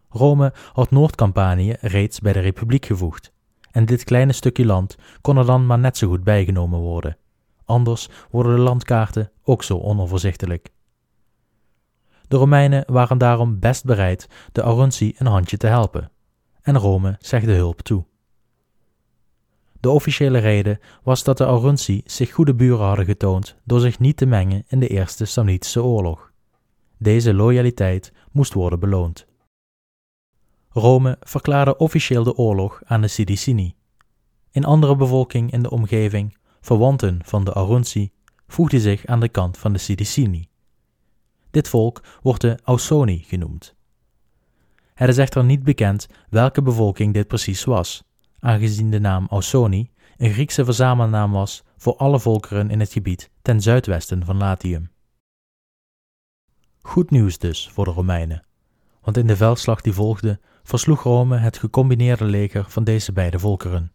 Rome 0.09 0.53
had 0.73 0.91
Noord-Campanië 0.91 1.75
reeds 1.79 2.19
bij 2.19 2.33
de 2.33 2.39
Republiek 2.39 2.85
gevoegd, 2.85 3.31
en 3.71 3.85
dit 3.85 4.03
kleine 4.03 4.33
stukje 4.33 4.65
land 4.65 4.95
kon 5.21 5.37
er 5.37 5.45
dan 5.45 5.65
maar 5.65 5.79
net 5.79 5.97
zo 5.97 6.07
goed 6.07 6.23
bijgenomen 6.23 6.79
worden. 6.79 7.17
Anders 7.65 8.09
worden 8.29 8.55
de 8.55 8.61
landkaarten 8.61 9.31
ook 9.43 9.63
zo 9.63 9.77
onoverzichtelijk. 9.77 10.71
De 12.27 12.37
Romeinen 12.37 12.83
waren 12.87 13.17
daarom 13.17 13.59
best 13.59 13.85
bereid 13.85 14.27
de 14.51 14.61
Aurunci 14.61 15.15
een 15.17 15.27
handje 15.27 15.57
te 15.57 15.67
helpen, 15.67 16.11
en 16.61 16.77
Rome 16.77 17.15
zegde 17.19 17.53
hulp 17.53 17.81
toe. 17.81 18.05
De 19.83 19.89
officiële 19.89 20.37
reden 20.37 20.79
was 21.01 21.23
dat 21.23 21.37
de 21.37 21.43
Aurunci 21.43 22.01
zich 22.05 22.31
goede 22.31 22.55
buren 22.55 22.85
hadden 22.85 23.05
getoond 23.05 23.55
door 23.63 23.79
zich 23.79 23.99
niet 23.99 24.17
te 24.17 24.25
mengen 24.25 24.63
in 24.67 24.79
de 24.79 24.87
Eerste 24.87 25.25
Samnitische 25.25 25.83
Oorlog. 25.83 26.31
Deze 26.97 27.33
loyaliteit 27.33 28.13
moest 28.31 28.53
worden 28.53 28.79
beloond. 28.79 29.25
Rome 30.69 31.17
verklaarde 31.19 31.77
officieel 31.77 32.23
de 32.23 32.35
oorlog 32.35 32.81
aan 32.85 33.01
de 33.01 33.07
Sidicini. 33.07 33.75
In 34.51 34.65
andere 34.65 34.95
bevolking 34.95 35.51
in 35.51 35.61
de 35.61 35.69
omgeving, 35.69 36.37
verwanten 36.61 37.19
van 37.23 37.43
de 37.43 37.51
Aurunci, 37.51 38.11
voegde 38.47 38.79
zich 38.79 39.05
aan 39.05 39.19
de 39.19 39.29
kant 39.29 39.57
van 39.57 39.73
de 39.73 39.79
Sidicini. 39.79 40.47
Dit 41.51 41.67
volk 41.69 42.03
wordt 42.21 42.41
de 42.41 42.59
Ausoni 42.63 43.23
genoemd. 43.27 43.75
Het 44.93 45.09
is 45.09 45.17
echter 45.17 45.43
niet 45.43 45.63
bekend 45.63 46.07
welke 46.29 46.61
bevolking 46.61 47.13
dit 47.13 47.27
precies 47.27 47.63
was, 47.63 48.03
aangezien 48.43 48.91
de 48.91 48.99
naam 48.99 49.27
Ausoni 49.29 49.91
een 50.17 50.31
Griekse 50.31 50.65
verzamelnaam 50.65 51.31
was 51.31 51.63
voor 51.77 51.95
alle 51.95 52.19
volkeren 52.19 52.69
in 52.69 52.79
het 52.79 52.91
gebied 52.91 53.29
ten 53.41 53.61
zuidwesten 53.61 54.25
van 54.25 54.37
Latium. 54.37 54.91
Goed 56.81 57.09
nieuws 57.09 57.37
dus 57.37 57.69
voor 57.73 57.85
de 57.85 57.91
Romeinen, 57.91 58.45
want 59.01 59.17
in 59.17 59.27
de 59.27 59.35
veldslag 59.35 59.81
die 59.81 59.93
volgde 59.93 60.39
versloeg 60.63 61.03
Rome 61.03 61.37
het 61.37 61.57
gecombineerde 61.57 62.25
leger 62.25 62.65
van 62.69 62.83
deze 62.83 63.13
beide 63.13 63.39
volkeren. 63.39 63.91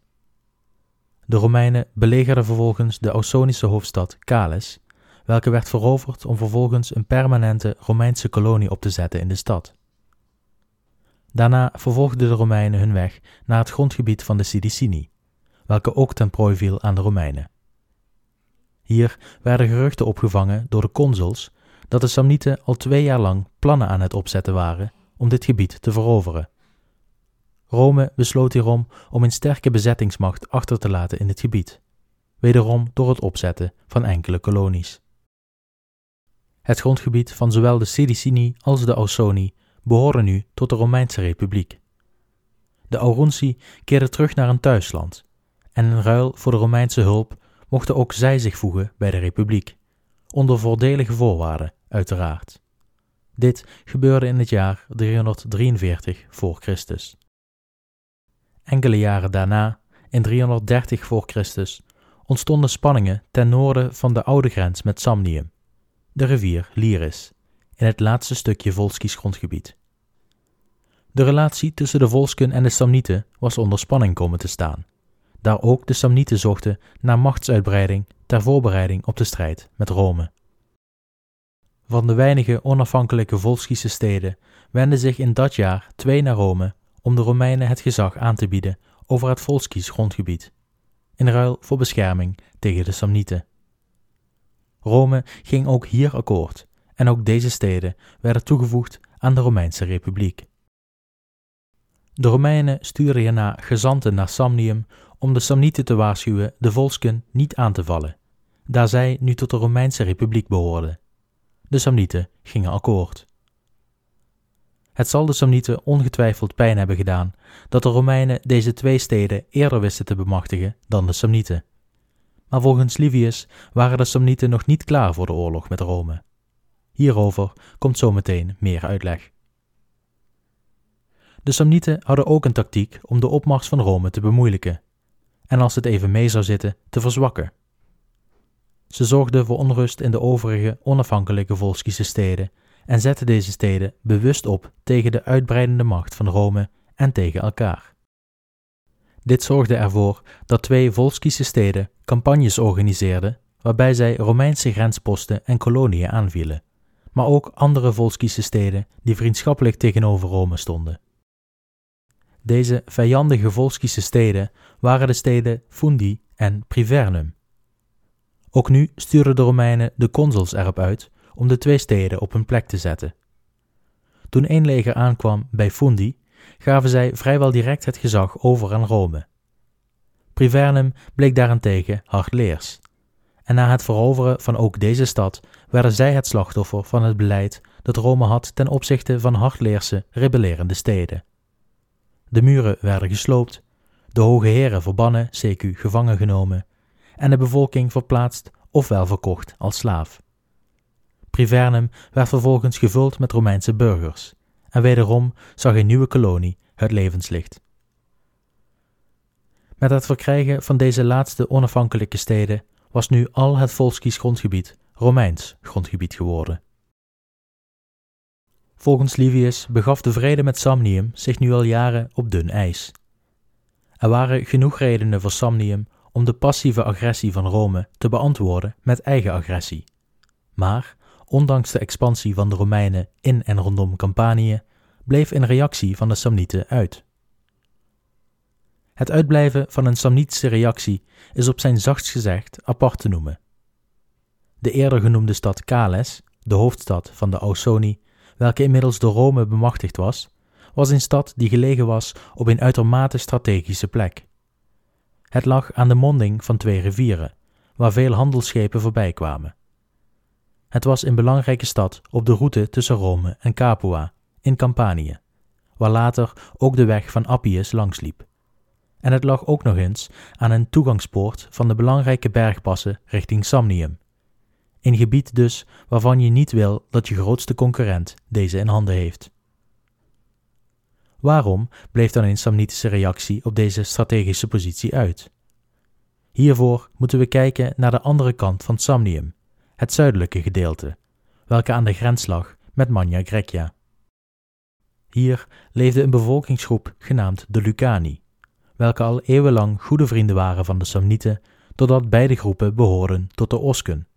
De 1.25 1.37
Romeinen 1.37 1.87
belegerden 1.93 2.45
vervolgens 2.45 2.99
de 2.99 3.09
Ausonische 3.09 3.65
hoofdstad 3.65 4.17
Cales, 4.19 4.79
welke 5.25 5.49
werd 5.49 5.69
veroverd 5.69 6.25
om 6.25 6.37
vervolgens 6.37 6.95
een 6.95 7.05
permanente 7.05 7.75
Romeinse 7.79 8.29
kolonie 8.29 8.69
op 8.69 8.81
te 8.81 8.89
zetten 8.89 9.19
in 9.19 9.27
de 9.27 9.35
stad. 9.35 9.77
Daarna 11.33 11.73
vervolgden 11.73 12.27
de 12.27 12.33
Romeinen 12.33 12.79
hun 12.79 12.93
weg 12.93 13.19
naar 13.45 13.59
het 13.59 13.69
grondgebied 13.69 14.23
van 14.23 14.37
de 14.37 14.43
Sidicini, 14.43 15.09
welke 15.65 15.95
ook 15.95 16.13
ten 16.13 16.29
prooi 16.29 16.55
viel 16.55 16.81
aan 16.81 16.95
de 16.95 17.01
Romeinen. 17.01 17.49
Hier 18.81 19.17
werden 19.41 19.67
geruchten 19.67 20.05
opgevangen 20.05 20.65
door 20.69 20.81
de 20.81 20.91
consuls 20.91 21.51
dat 21.87 22.01
de 22.01 22.07
Samnieten 22.07 22.63
al 22.63 22.73
twee 22.73 23.03
jaar 23.03 23.19
lang 23.19 23.47
plannen 23.59 23.87
aan 23.87 24.01
het 24.01 24.13
opzetten 24.13 24.53
waren 24.53 24.91
om 25.17 25.29
dit 25.29 25.45
gebied 25.45 25.81
te 25.81 25.91
veroveren. 25.91 26.49
Rome 27.67 28.11
besloot 28.15 28.53
hierom 28.53 28.87
om 29.09 29.23
een 29.23 29.31
sterke 29.31 29.71
bezettingsmacht 29.71 30.49
achter 30.49 30.79
te 30.79 30.89
laten 30.89 31.19
in 31.19 31.27
het 31.27 31.39
gebied, 31.39 31.81
wederom 32.39 32.87
door 32.93 33.09
het 33.09 33.21
opzetten 33.21 33.73
van 33.87 34.05
enkele 34.05 34.39
kolonies. 34.39 35.01
Het 36.61 36.79
grondgebied 36.79 37.33
van 37.33 37.51
zowel 37.51 37.77
de 37.77 37.85
Sidicini 37.85 38.55
als 38.59 38.85
de 38.85 38.93
Ausoni 38.93 39.53
behoorde 39.89 40.21
nu 40.21 40.45
tot 40.53 40.69
de 40.69 40.75
Romeinse 40.75 41.21
Republiek. 41.21 41.79
De 42.87 42.97
Aurunci 42.97 43.57
keerden 43.83 44.11
terug 44.11 44.35
naar 44.35 44.49
een 44.49 44.59
thuisland, 44.59 45.25
en 45.71 45.85
in 45.85 46.01
ruil 46.01 46.31
voor 46.35 46.51
de 46.51 46.57
Romeinse 46.57 47.01
hulp 47.01 47.37
mochten 47.69 47.95
ook 47.95 48.13
zij 48.13 48.39
zich 48.39 48.57
voegen 48.57 48.91
bij 48.97 49.11
de 49.11 49.17
Republiek, 49.17 49.75
onder 50.33 50.59
voordelige 50.59 51.13
voorwaarden, 51.13 51.73
uiteraard. 51.87 52.61
Dit 53.35 53.65
gebeurde 53.85 54.27
in 54.27 54.39
het 54.39 54.49
jaar 54.49 54.85
343 54.87 56.25
voor 56.29 56.57
Christus. 56.59 57.17
Enkele 58.63 58.97
jaren 58.97 59.31
daarna, 59.31 59.79
in 60.09 60.21
330 60.21 61.05
voor 61.05 61.23
Christus, 61.25 61.81
ontstonden 62.25 62.69
spanningen 62.69 63.23
ten 63.31 63.49
noorden 63.49 63.95
van 63.95 64.13
de 64.13 64.23
oude 64.23 64.49
grens 64.49 64.81
met 64.81 65.01
Samnium, 65.01 65.51
de 66.11 66.25
rivier 66.25 66.69
Liris, 66.73 67.31
in 67.75 67.85
het 67.85 67.99
laatste 67.99 68.35
stukje 68.35 68.71
Volskisch 68.71 69.15
grondgebied. 69.15 69.77
De 71.19 71.25
relatie 71.25 71.73
tussen 71.73 71.99
de 71.99 72.09
Volsken 72.09 72.51
en 72.51 72.63
de 72.63 72.69
Samnieten 72.69 73.25
was 73.39 73.57
onder 73.57 73.79
spanning 73.79 74.13
komen 74.13 74.39
te 74.39 74.47
staan, 74.47 74.85
daar 75.41 75.61
ook 75.61 75.87
de 75.87 75.93
Samnieten 75.93 76.39
zochten 76.39 76.79
naar 76.99 77.19
machtsuitbreiding 77.19 78.05
ter 78.25 78.41
voorbereiding 78.41 79.05
op 79.05 79.17
de 79.17 79.23
strijd 79.23 79.69
met 79.75 79.89
Rome. 79.89 80.31
Van 81.87 82.07
de 82.07 82.13
weinige 82.13 82.63
onafhankelijke 82.63 83.37
Volskische 83.37 83.89
steden 83.89 84.37
wenden 84.71 84.99
zich 84.99 85.17
in 85.17 85.33
dat 85.33 85.55
jaar 85.55 85.91
twee 85.95 86.21
naar 86.21 86.35
Rome 86.35 86.75
om 87.01 87.15
de 87.15 87.21
Romeinen 87.21 87.67
het 87.67 87.79
gezag 87.79 88.17
aan 88.17 88.35
te 88.35 88.47
bieden 88.47 88.79
over 89.05 89.29
het 89.29 89.41
Volskisch 89.41 89.89
grondgebied, 89.89 90.51
in 91.15 91.27
ruil 91.27 91.57
voor 91.59 91.77
bescherming 91.77 92.37
tegen 92.59 92.85
de 92.85 92.91
Samnieten. 92.91 93.45
Rome 94.79 95.23
ging 95.43 95.67
ook 95.67 95.85
hier 95.87 96.15
akkoord 96.15 96.67
en 96.95 97.09
ook 97.09 97.25
deze 97.25 97.49
steden 97.49 97.95
werden 98.21 98.43
toegevoegd 98.43 98.99
aan 99.17 99.33
de 99.33 99.41
Romeinse 99.41 99.85
Republiek. 99.85 100.47
De 102.19 102.27
Romeinen 102.27 102.77
stuurden 102.81 103.21
hierna 103.21 103.57
gezanten 103.61 104.13
naar 104.13 104.29
Samnium 104.29 104.85
om 105.17 105.33
de 105.33 105.39
Samnieten 105.39 105.85
te 105.85 105.95
waarschuwen 105.95 106.53
de 106.57 106.71
Volsken 106.71 107.23
niet 107.31 107.55
aan 107.55 107.73
te 107.73 107.83
vallen, 107.83 108.17
daar 108.65 108.87
zij 108.87 109.17
nu 109.19 109.33
tot 109.33 109.49
de 109.49 109.57
Romeinse 109.57 110.03
Republiek 110.03 110.47
behoorden. 110.47 110.99
De 111.67 111.77
Samnieten 111.77 112.29
gingen 112.43 112.71
akkoord. 112.71 113.25
Het 114.93 115.07
zal 115.07 115.25
de 115.25 115.33
Samnieten 115.33 115.85
ongetwijfeld 115.85 116.55
pijn 116.55 116.77
hebben 116.77 116.95
gedaan 116.95 117.33
dat 117.69 117.83
de 117.83 117.89
Romeinen 117.89 118.39
deze 118.43 118.73
twee 118.73 118.97
steden 118.97 119.45
eerder 119.49 119.79
wisten 119.79 120.05
te 120.05 120.15
bemachtigen 120.15 120.75
dan 120.87 121.05
de 121.05 121.13
Samnieten. 121.13 121.65
Maar 122.47 122.61
volgens 122.61 122.97
Livius 122.97 123.47
waren 123.73 123.97
de 123.97 124.05
Samnieten 124.05 124.49
nog 124.49 124.65
niet 124.65 124.83
klaar 124.83 125.13
voor 125.13 125.25
de 125.25 125.33
oorlog 125.33 125.69
met 125.69 125.79
Rome. 125.79 126.23
Hierover 126.91 127.53
komt 127.77 127.97
zometeen 127.97 128.55
meer 128.59 128.85
uitleg. 128.85 129.31
De 131.43 131.51
Samnieten 131.51 132.01
hadden 132.03 132.25
ook 132.25 132.45
een 132.45 132.53
tactiek 132.53 132.99
om 133.01 133.19
de 133.19 133.27
opmars 133.27 133.67
van 133.67 133.79
Rome 133.79 134.09
te 134.09 134.21
bemoeilijken 134.21 134.81
en 135.49 135.61
als 135.61 135.75
het 135.75 135.85
even 135.85 136.11
mee 136.11 136.29
zou 136.29 136.43
zitten, 136.43 136.75
te 136.89 137.01
verzwakken. 137.01 137.51
Ze 138.87 139.05
zorgden 139.05 139.45
voor 139.45 139.57
onrust 139.57 139.99
in 140.01 140.11
de 140.11 140.19
overige 140.19 140.77
onafhankelijke 140.83 141.55
Volskische 141.55 142.03
steden 142.03 142.51
en 142.85 143.01
zetten 143.01 143.25
deze 143.25 143.51
steden 143.51 143.93
bewust 144.01 144.45
op 144.45 144.71
tegen 144.83 145.11
de 145.11 145.23
uitbreidende 145.23 145.83
macht 145.83 146.15
van 146.15 146.27
Rome 146.27 146.69
en 146.95 147.11
tegen 147.11 147.41
elkaar. 147.41 147.95
Dit 149.23 149.43
zorgde 149.43 149.75
ervoor 149.75 150.21
dat 150.45 150.61
twee 150.61 150.91
Volskische 150.91 151.43
steden 151.43 151.89
campagnes 152.05 152.57
organiseerden 152.57 153.39
waarbij 153.61 153.93
zij 153.93 154.15
Romeinse 154.15 154.71
grensposten 154.71 155.45
en 155.45 155.57
koloniën 155.57 156.09
aanvielen, 156.09 156.63
maar 157.11 157.25
ook 157.25 157.51
andere 157.53 157.93
Volskische 157.93 158.41
steden 158.41 158.87
die 159.03 159.15
vriendschappelijk 159.15 159.75
tegenover 159.75 160.29
Rome 160.29 160.57
stonden. 160.57 160.99
Deze 162.41 162.81
vijandige 162.85 163.51
Volskische 163.51 164.01
steden 164.01 164.51
waren 164.79 165.07
de 165.07 165.13
steden 165.13 165.63
Fundi 165.69 166.21
en 166.35 166.63
Privernum. 166.67 167.35
Ook 168.49 168.69
nu 168.69 168.91
stuurden 168.95 169.35
de 169.35 169.41
Romeinen 169.41 169.91
de 169.95 170.09
consuls 170.09 170.53
erop 170.53 170.79
uit 170.79 171.11
om 171.35 171.47
de 171.47 171.57
twee 171.57 171.77
steden 171.77 172.21
op 172.21 172.33
hun 172.33 172.45
plek 172.45 172.67
te 172.67 172.77
zetten. 172.77 173.15
Toen 174.29 174.45
één 174.45 174.65
leger 174.65 174.93
aankwam 174.93 175.47
bij 175.51 175.71
Fundi, 175.71 176.17
gaven 176.57 176.89
zij 176.89 177.15
vrijwel 177.15 177.51
direct 177.51 177.85
het 177.85 177.97
gezag 177.97 178.39
over 178.39 178.73
aan 178.73 178.85
Rome. 178.85 179.27
Privernum 180.33 180.93
bleek 181.15 181.35
daarentegen 181.35 182.01
hardleers. 182.05 182.79
En 183.43 183.55
na 183.55 183.69
het 183.69 183.83
veroveren 183.83 184.41
van 184.41 184.57
ook 184.57 184.79
deze 184.79 185.05
stad 185.05 185.39
werden 185.69 185.91
zij 185.91 186.13
het 186.13 186.27
slachtoffer 186.27 186.83
van 186.83 187.03
het 187.03 187.17
beleid 187.17 187.61
dat 187.81 187.95
Rome 187.95 188.25
had 188.25 188.55
ten 188.55 188.67
opzichte 188.67 189.19
van 189.19 189.33
hardleerse, 189.33 190.05
rebellerende 190.09 190.73
steden. 190.73 191.23
De 192.29 192.41
muren 192.41 192.77
werden 192.81 193.09
gesloopt, 193.09 193.63
de 194.11 194.21
hoge 194.21 194.47
heren 194.47 194.81
verbannen, 194.81 195.29
CQ 195.29 195.69
gevangen 195.71 196.17
genomen, 196.17 196.65
en 197.15 197.29
de 197.29 197.37
bevolking 197.37 197.91
verplaatst 197.91 198.51
ofwel 198.71 199.05
verkocht 199.05 199.55
als 199.57 199.77
slaaf. 199.77 200.21
Privernum 201.29 201.89
werd 202.11 202.29
vervolgens 202.29 202.77
gevuld 202.77 203.19
met 203.19 203.31
Romeinse 203.31 203.73
burgers, 203.73 204.33
en 204.69 204.81
wederom 204.81 205.33
zag 205.55 205.75
een 205.75 205.85
nieuwe 205.85 206.07
kolonie 206.07 206.57
het 206.75 206.91
levenslicht. 206.91 207.61
Met 209.77 209.89
het 209.89 210.05
verkrijgen 210.05 210.63
van 210.63 210.77
deze 210.77 211.03
laatste 211.03 211.49
onafhankelijke 211.49 212.17
steden 212.17 212.63
was 212.91 213.09
nu 213.09 213.27
al 213.31 213.57
het 213.57 213.71
Volskisch 213.71 214.17
grondgebied 214.17 214.77
Romeins 214.93 215.55
grondgebied 215.61 216.15
geworden. 216.15 216.61
Volgens 218.81 219.15
Livius 219.15 219.67
begaf 219.67 220.01
de 220.01 220.11
vrede 220.11 220.43
met 220.43 220.57
Samnium 220.57 221.11
zich 221.13 221.39
nu 221.39 221.51
al 221.51 221.63
jaren 221.63 222.09
op 222.13 222.31
dun 222.31 222.49
ijs. 222.49 222.91
Er 223.95 224.09
waren 224.09 224.45
genoeg 224.45 224.79
redenen 224.79 225.21
voor 225.21 225.31
Samnium 225.31 225.87
om 226.11 226.25
de 226.25 226.33
passieve 226.33 226.83
agressie 226.83 227.31
van 227.31 227.47
Rome 227.47 227.87
te 227.97 228.09
beantwoorden 228.09 228.75
met 228.81 229.01
eigen 229.01 229.33
agressie. 229.33 229.83
Maar, 230.53 230.95
ondanks 231.25 231.71
de 231.71 231.79
expansie 231.79 232.33
van 232.33 232.49
de 232.49 232.55
Romeinen 232.55 233.09
in 233.21 233.43
en 233.43 233.59
rondom 233.59 233.95
Campanië, 233.95 234.61
bleef 235.05 235.31
een 235.31 235.45
reactie 235.45 235.97
van 235.97 236.07
de 236.07 236.15
Samnieten 236.15 236.67
uit. 236.67 237.03
Het 238.93 239.11
uitblijven 239.11 239.65
van 239.69 239.85
een 239.85 239.97
Samnitische 239.97 240.47
reactie 240.47 241.03
is 241.33 241.47
op 241.47 241.59
zijn 241.59 241.77
zachtst 241.77 242.11
gezegd 242.11 242.59
apart 242.63 242.99
te 242.99 243.09
noemen. 243.09 243.39
De 244.59 244.71
eerder 244.71 245.01
genoemde 245.01 245.33
stad 245.33 245.63
Cales, 245.63 246.21
de 246.39 246.55
hoofdstad 246.55 247.11
van 247.13 247.29
de 247.29 247.37
Ausoni, 247.37 247.99
welke 248.39 248.63
inmiddels 248.63 248.99
door 248.99 249.13
Rome 249.13 249.45
bemachtigd 249.45 249.97
was, 249.97 250.29
was 250.73 250.89
een 250.89 251.01
stad 251.01 251.33
die 251.35 251.49
gelegen 251.49 251.87
was 251.87 252.15
op 252.33 252.47
een 252.47 252.61
uitermate 252.61 253.17
strategische 253.17 253.87
plek. 253.87 254.27
Het 255.21 255.45
lag 255.45 255.73
aan 255.73 255.87
de 255.87 255.95
monding 255.95 256.43
van 256.43 256.57
twee 256.57 256.81
rivieren, 256.81 257.33
waar 257.75 257.91
veel 257.91 258.13
handelsschepen 258.13 258.81
voorbij 258.81 259.13
kwamen. 259.13 259.55
Het 260.69 260.83
was 260.83 261.05
een 261.05 261.15
belangrijke 261.15 261.65
stad 261.65 262.01
op 262.09 262.25
de 262.25 262.33
route 262.33 262.69
tussen 262.69 262.95
Rome 262.95 263.37
en 263.39 263.53
Capua 263.53 264.13
in 264.41 264.55
Campanië, 264.55 265.19
waar 265.77 265.89
later 265.89 266.33
ook 266.57 266.75
de 266.75 266.85
weg 266.85 267.11
van 267.11 267.25
Appius 267.25 267.71
langsliep. 267.71 268.27
En 268.99 269.11
het 269.11 269.23
lag 269.23 269.45
ook 269.45 269.63
nog 269.63 269.75
eens 269.75 270.09
aan 270.35 270.51
een 270.51 270.69
toegangspoort 270.69 271.47
van 271.49 271.67
de 271.67 271.75
belangrijke 271.75 272.29
bergpassen 272.29 272.99
richting 273.05 273.45
Samnium. 273.45 273.97
Een 274.81 274.97
gebied 274.97 275.35
dus 275.35 275.65
waarvan 275.87 276.19
je 276.19 276.29
niet 276.29 276.51
wil 276.51 276.85
dat 276.89 277.07
je 277.07 277.15
grootste 277.15 277.55
concurrent 277.55 278.13
deze 278.27 278.57
in 278.57 278.67
handen 278.67 278.95
heeft. 278.95 279.31
Waarom 281.19 281.69
bleef 281.91 282.11
dan 282.11 282.23
een 282.23 282.37
Samnitische 282.37 282.87
reactie 282.87 283.45
op 283.45 283.55
deze 283.55 283.83
strategische 283.83 284.47
positie 284.47 284.95
uit? 284.95 285.31
Hiervoor 286.31 286.89
moeten 286.97 287.19
we 287.19 287.25
kijken 287.25 287.73
naar 287.77 287.91
de 287.91 288.01
andere 288.01 288.33
kant 288.33 288.63
van 288.63 288.77
Samnium, 288.77 289.33
het 289.75 289.93
zuidelijke 289.93 290.41
gedeelte, 290.41 290.97
welke 291.45 291.73
aan 291.73 291.83
de 291.83 291.93
grens 291.93 292.25
lag 292.25 292.55
met 292.73 292.89
Magna 292.89 293.21
Grecia. 293.23 293.73
Hier 295.09 295.47
leefde 295.71 296.01
een 296.01 296.09
bevolkingsgroep 296.09 296.93
genaamd 296.97 297.45
de 297.47 297.61
Lucani, 297.61 298.21
welke 298.75 299.03
al 299.03 299.21
eeuwenlang 299.21 299.81
goede 299.81 300.07
vrienden 300.07 300.35
waren 300.35 300.65
van 300.65 300.77
de 300.77 300.85
Samnieten, 300.85 301.41
totdat 301.75 302.09
beide 302.09 302.35
groepen 302.35 302.75
behoorden 302.75 303.29
tot 303.31 303.49
de 303.49 303.57
Osken. 303.57 304.08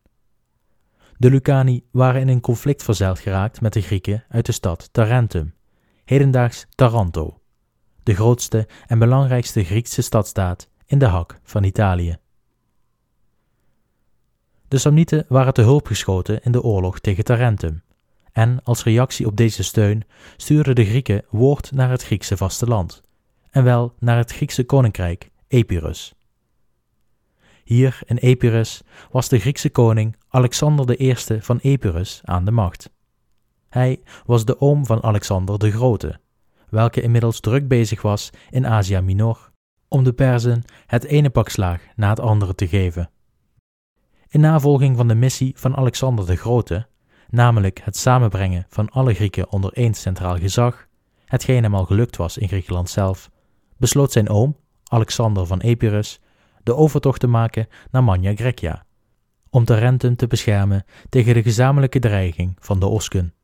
De 1.22 1.30
Lucani 1.30 1.84
waren 1.90 2.20
in 2.20 2.28
een 2.28 2.40
conflict 2.40 2.82
verzeild 2.82 3.18
geraakt 3.18 3.60
met 3.60 3.72
de 3.72 3.80
Grieken 3.80 4.24
uit 4.28 4.46
de 4.46 4.52
stad 4.52 4.88
Tarentum, 4.92 5.54
hedendaags 6.04 6.66
Taranto, 6.74 7.40
de 8.02 8.14
grootste 8.14 8.68
en 8.86 8.98
belangrijkste 8.98 9.64
Griekse 9.64 10.02
stadstaat 10.02 10.68
in 10.86 10.98
de 10.98 11.06
hak 11.06 11.40
van 11.42 11.64
Italië. 11.64 12.16
De 14.68 14.78
Samnieten 14.78 15.24
waren 15.28 15.54
te 15.54 15.62
hulp 15.62 15.86
geschoten 15.86 16.42
in 16.42 16.52
de 16.52 16.62
oorlog 16.62 16.98
tegen 16.98 17.24
Tarentum, 17.24 17.82
en 18.32 18.62
als 18.62 18.84
reactie 18.84 19.26
op 19.26 19.36
deze 19.36 19.62
steun 19.62 20.04
stuurden 20.36 20.74
de 20.74 20.84
Grieken 20.84 21.24
woord 21.30 21.72
naar 21.72 21.90
het 21.90 22.02
Griekse 22.02 22.36
vasteland, 22.36 23.02
en 23.50 23.64
wel 23.64 23.94
naar 23.98 24.16
het 24.16 24.32
Griekse 24.32 24.64
koninkrijk 24.64 25.30
Epirus. 25.48 26.14
Hier 27.72 28.00
in 28.04 28.16
Epirus 28.16 28.82
was 29.10 29.28
de 29.28 29.38
Griekse 29.38 29.70
koning 29.70 30.16
Alexander 30.28 31.00
I 31.00 31.14
van 31.40 31.58
Epirus 31.58 32.20
aan 32.24 32.44
de 32.44 32.50
macht. 32.50 32.90
Hij 33.68 34.02
was 34.26 34.44
de 34.44 34.60
oom 34.60 34.86
van 34.86 35.02
Alexander 35.02 35.58
de 35.58 35.70
Grote, 35.70 36.20
welke 36.68 37.00
inmiddels 37.00 37.40
druk 37.40 37.68
bezig 37.68 38.02
was 38.02 38.30
in 38.50 38.66
Asia 38.66 39.00
Minor 39.00 39.50
om 39.88 40.04
de 40.04 40.12
Perzen 40.12 40.62
het 40.86 41.04
ene 41.04 41.30
pak 41.30 41.48
slaag 41.48 41.82
na 41.96 42.08
het 42.08 42.20
andere 42.20 42.54
te 42.54 42.68
geven. 42.68 43.10
In 44.28 44.40
navolging 44.40 44.96
van 44.96 45.08
de 45.08 45.14
missie 45.14 45.52
van 45.56 45.76
Alexander 45.76 46.26
de 46.26 46.36
Grote, 46.36 46.86
namelijk 47.28 47.80
het 47.84 47.96
samenbrengen 47.96 48.66
van 48.68 48.88
alle 48.88 49.14
Grieken 49.14 49.52
onder 49.52 49.72
één 49.72 49.94
centraal 49.94 50.36
gezag, 50.36 50.86
hetgeen 51.24 51.62
hem 51.62 51.74
al 51.74 51.84
gelukt 51.84 52.16
was 52.16 52.38
in 52.38 52.48
Griekenland 52.48 52.90
zelf, 52.90 53.30
besloot 53.76 54.12
zijn 54.12 54.28
oom, 54.28 54.56
Alexander 54.84 55.46
van 55.46 55.60
Epirus, 55.60 56.20
de 56.62 56.76
overtocht 56.76 57.20
te 57.20 57.26
maken 57.26 57.68
naar 57.90 58.04
Magna 58.04 58.34
Grecia, 58.34 58.84
om 59.50 59.64
Tarentum 59.64 60.16
te 60.16 60.26
beschermen 60.26 60.84
tegen 61.08 61.34
de 61.34 61.42
gezamenlijke 61.42 61.98
dreiging 61.98 62.56
van 62.60 62.80
de 62.80 62.86
Osken. 62.86 63.34